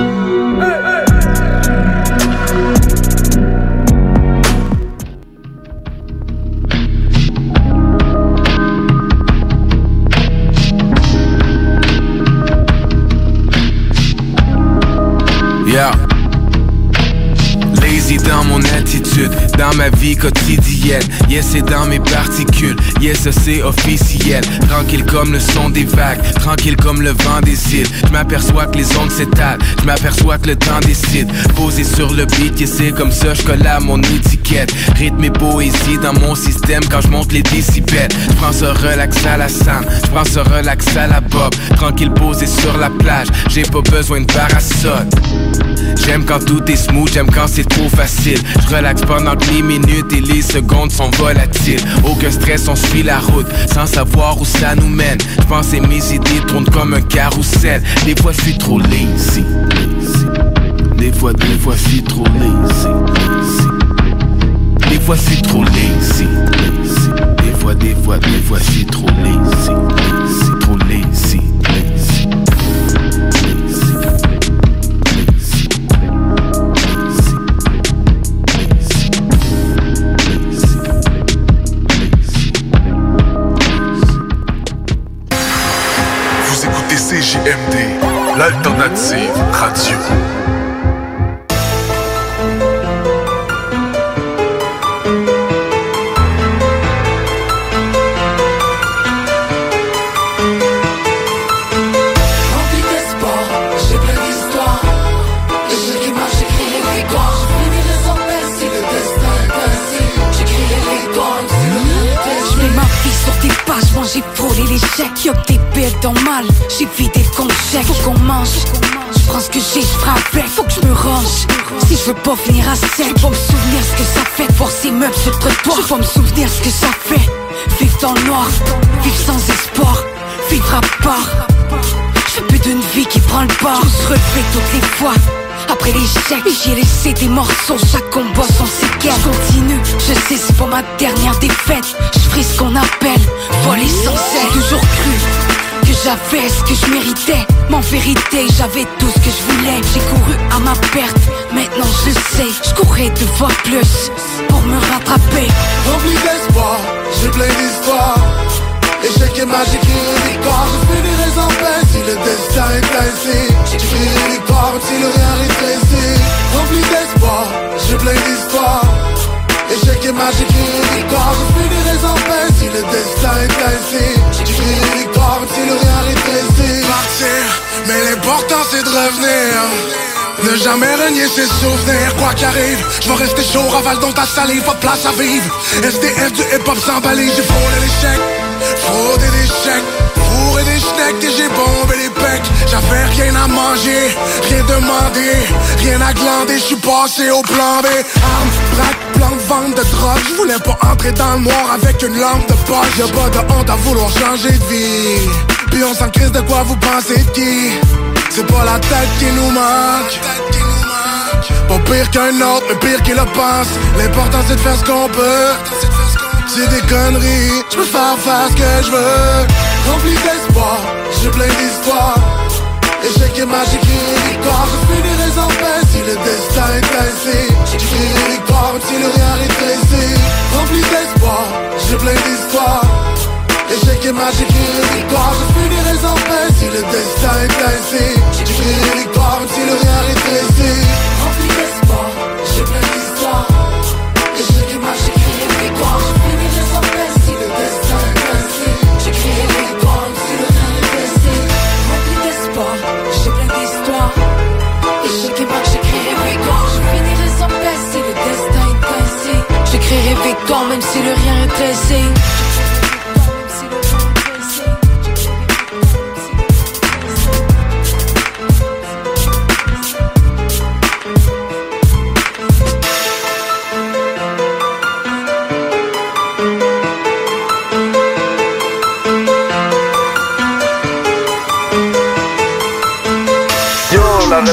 [19.76, 21.02] Ma vie quotidienne.
[21.28, 22.76] Yes, c'est dans mes particules.
[23.00, 24.42] Yes, c'est officiel.
[24.68, 27.88] Tranquille comme le son des vagues, tranquille comme le vent des îles.
[28.06, 31.30] Je m'aperçois que les ondes s'étalent, je m'aperçois que le temps décide.
[31.54, 34.72] Posé sur le beat, yes, c'est comme ça, je colle à mon étiquette.
[34.96, 38.08] Rythme et poésie dans mon système quand je monte les décibels.
[38.28, 41.54] Je prends ce relax à la Sam, je prends ce relax à la Bob.
[41.76, 45.06] Tranquille posé sur la plage, j'ai pas besoin de parasol.
[46.06, 48.38] J'aime quand tout est smooth, j'aime quand c'est trop facile.
[48.62, 51.80] Je relaxe pendant que minutes et les secondes sont volatiles.
[52.04, 55.18] Aucun stress, on suit la route sans savoir où ça nous mène.
[55.38, 57.82] Je que mes idées tournent comme un carrousel.
[58.04, 59.44] Des fois, je suis trop lazy.
[59.70, 60.26] lazy.
[60.96, 62.88] Des fois, des fois, je suis trop lazy.
[63.16, 63.68] lazy.
[64.90, 66.24] Des fois, je suis trop lazy.
[66.24, 67.10] lazy.
[67.42, 70.13] Des fois, des fois, des fois, je suis trop lazy.
[88.36, 90.33] L'alternative radio.
[115.24, 117.86] Y'a que des bêtes dans mal, j'ai vidé le compte chèque.
[117.86, 118.48] Faut qu'on mange,
[119.16, 120.46] je prends ce que j'ai, je frappe avec.
[120.46, 121.46] Faut que je me range,
[121.86, 123.18] si je veux pas venir à sec.
[123.18, 125.78] Faut me souvenir ce que ça fait de voir sur le trottoir.
[125.86, 127.26] Faut me souvenir ce que ça fait,
[127.80, 128.46] vivre dans le noir,
[129.02, 130.04] vivre sans espoir,
[130.50, 131.48] vivre à part.
[132.36, 133.80] Veux plus d'une vie qui prend le bord.
[133.82, 135.43] Je relevé toutes les fois.
[135.70, 139.12] Après l'échec, j'ai laissé des morceaux, chaque combat sans séquelles.
[139.18, 141.84] Je continue, je sais c'est pas ma dernière défaite.
[142.14, 143.24] Je ferai ce qu'on appelle
[143.62, 144.52] voler sans cesse.
[144.52, 145.12] J'ai toujours cru
[145.82, 147.46] que j'avais ce que je méritais.
[147.70, 149.80] Mais vérité, j'avais tout ce que je voulais.
[149.92, 151.16] J'ai couru à ma perte,
[151.52, 152.50] maintenant je sais.
[152.66, 154.10] Je courais de voir plus
[154.48, 155.48] pour me rattraper.
[156.24, 156.78] D'espoir,
[157.20, 158.63] j'ai.
[159.04, 163.38] Échec et magique et victoire, je finirai en paix si le destin est ainsi.
[163.70, 166.04] J'écrirai l'histoire si le rien est rétréci.
[166.56, 167.46] Rempli d'espoir,
[167.86, 168.84] j'ai plein d'histoires.
[169.70, 174.06] Échec et magique et victoire, je finirai en paix si le destin est ainsi.
[174.32, 176.86] J'écrirai l'histoire si le rien est rétréci.
[176.88, 177.44] Partir,
[177.86, 180.23] mais l'important c'est de revenir.
[180.42, 182.84] Ne jamais renier ses souvenirs, quoi qu'arrive.
[183.00, 185.58] Je vais rester chaud, ravale dans ta salive, pas de place à vivre.
[185.82, 188.20] SDF du hip-hop sans balise, j'ai frôlé l'échec
[188.78, 189.84] Frauder des chèques,
[190.14, 192.50] fourré des schnecks et j'ai bombé les pecs.
[192.66, 194.16] J'avais rien à manger,
[194.48, 195.32] rien demandé,
[195.78, 196.58] rien à glander.
[196.58, 197.86] Je suis passé au plan B.
[197.86, 200.22] Armes, braque, plan de vente de drogue.
[200.28, 202.98] Je voulais pas entrer dans le noir avec une lampe de poche.
[202.98, 205.28] Y'a pas de honte à vouloir changer de vie.
[205.70, 208.03] Puis on crise de quoi vous pensez qui?
[208.36, 210.18] C'est pas la tête qui nous manque.
[211.68, 213.68] Pas pire qu'un autre, mais pire qu'il le pense.
[213.96, 215.52] L'important c'est de faire ce qu'on peut.
[216.48, 219.46] C'est des conneries, je peux faire faire ce que je veux.
[219.88, 220.78] Rempli d'espoir,
[221.22, 222.18] j'ai plein d'histoires.
[223.04, 227.54] Échec et magique et victoire Je finirai en paix si le destin est ainsi.
[227.70, 230.14] J'écrirai victoire même si le rien est tressé
[230.56, 231.44] Rempli d'espoir,
[231.86, 232.93] j'ai plein d'histoires
[234.04, 238.04] Échec et magique et victoire Je finirai en paix si le destin est ainsi
[238.36, 240.70] J'écrirai victoire même si le rien est tressé
[241.24, 242.10] Rempli d'espoir,
[242.52, 243.48] j'ai plein d'histoires
[244.36, 248.70] Échec et magique et victoire Je finirai en paix si le destin est ainsi
[249.04, 251.34] J'écrirai victoire même si le rien est tressé
[251.88, 252.76] Rempli d'espoir,
[253.24, 254.12] j'ai plein d'histoires.
[255.04, 256.66] Échec et match, j'écrirai victoire.
[256.74, 259.36] Je finirai sans paix si le destin est ainsi.
[259.70, 262.00] J'écrirai victoire même si le rien est tressé.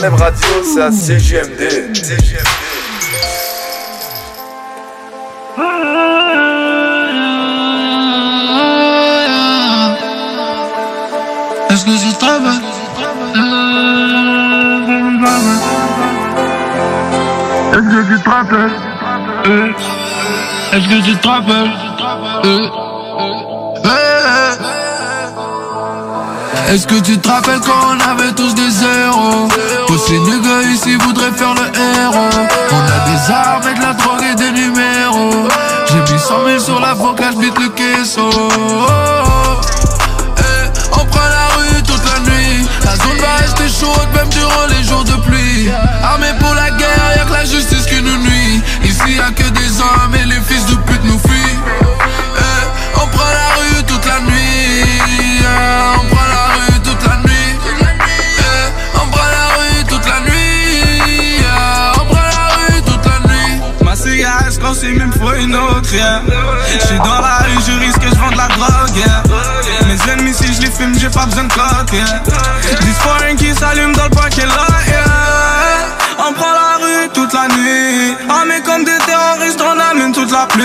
[0.01, 1.61] Relève radio, c'est à CGMD.
[11.69, 12.61] Est-ce que travailles
[17.73, 18.19] Est-ce que tu
[20.73, 21.71] Est-ce que tu te rappelles
[26.69, 28.55] Est-ce que tu te rappelles quand on avait tous
[29.87, 32.29] Tous ces nègres ici voudraient faire le héros.
[32.71, 35.47] On a des armes et de la drogue et des numéros.
[35.87, 38.29] J'ai mis 100 000 sur la fourche, je bite le caisson
[40.37, 42.67] Eh, On prend la rue toute la nuit.
[42.85, 45.69] La zone va rester chaude même durant les jours de pluie.
[46.03, 48.61] Armés pour la guerre, y'a que la justice qui nous nuit.
[48.83, 50.60] Ici y'a que des hommes et les fils
[64.73, 66.21] c'est même faut une autre yeah.
[66.79, 69.23] J'suis dans la rue, je risque, je vends de la drogue yeah.
[69.87, 72.21] Mes ennemis si je les fume, j'ai pas besoin de cote yeah.
[72.79, 76.27] Des qui s'allument dans le parquet là yeah.
[76.27, 80.45] On prend la rue toute la nuit Armés comme des terroristes, on amène toute la
[80.47, 80.63] pluie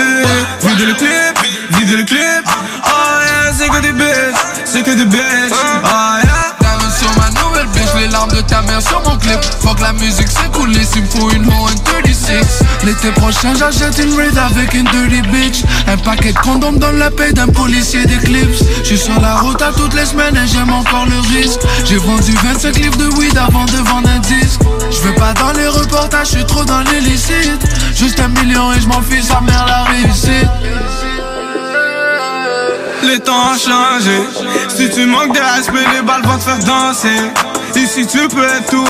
[0.63, 1.39] Vide le clip,
[1.71, 2.45] vide le clip
[2.85, 4.35] Oh yeah, c'est que des bitches,
[4.65, 5.87] c'est que des bitches Oh
[6.23, 6.26] yeah
[8.07, 9.39] les larmes de ta mère sur mon clip.
[9.61, 12.63] Fuck la musique, c'est cool, il me faut une un 36.
[12.83, 15.63] L'été prochain, j'achète une raid avec une dirty bitch.
[15.87, 18.63] Un paquet de condoms dans la paix d'un policier d'Eclipse.
[18.83, 21.59] J'suis sur la route à toutes les semaines et j'aime encore le risque.
[21.85, 24.61] J'ai vendu 25 livres de weed avant de vendre un disque.
[24.91, 27.61] J'veux pas dans les reportages, j'suis trop dans l'illicite.
[27.95, 30.49] Juste un million et j'm'en fiche, sa mère la réussite.
[33.03, 34.21] Les temps ont changé
[34.75, 37.31] Si tu manques de respect, les balles vont te faire danser
[37.77, 38.83] Ici tu peux être tout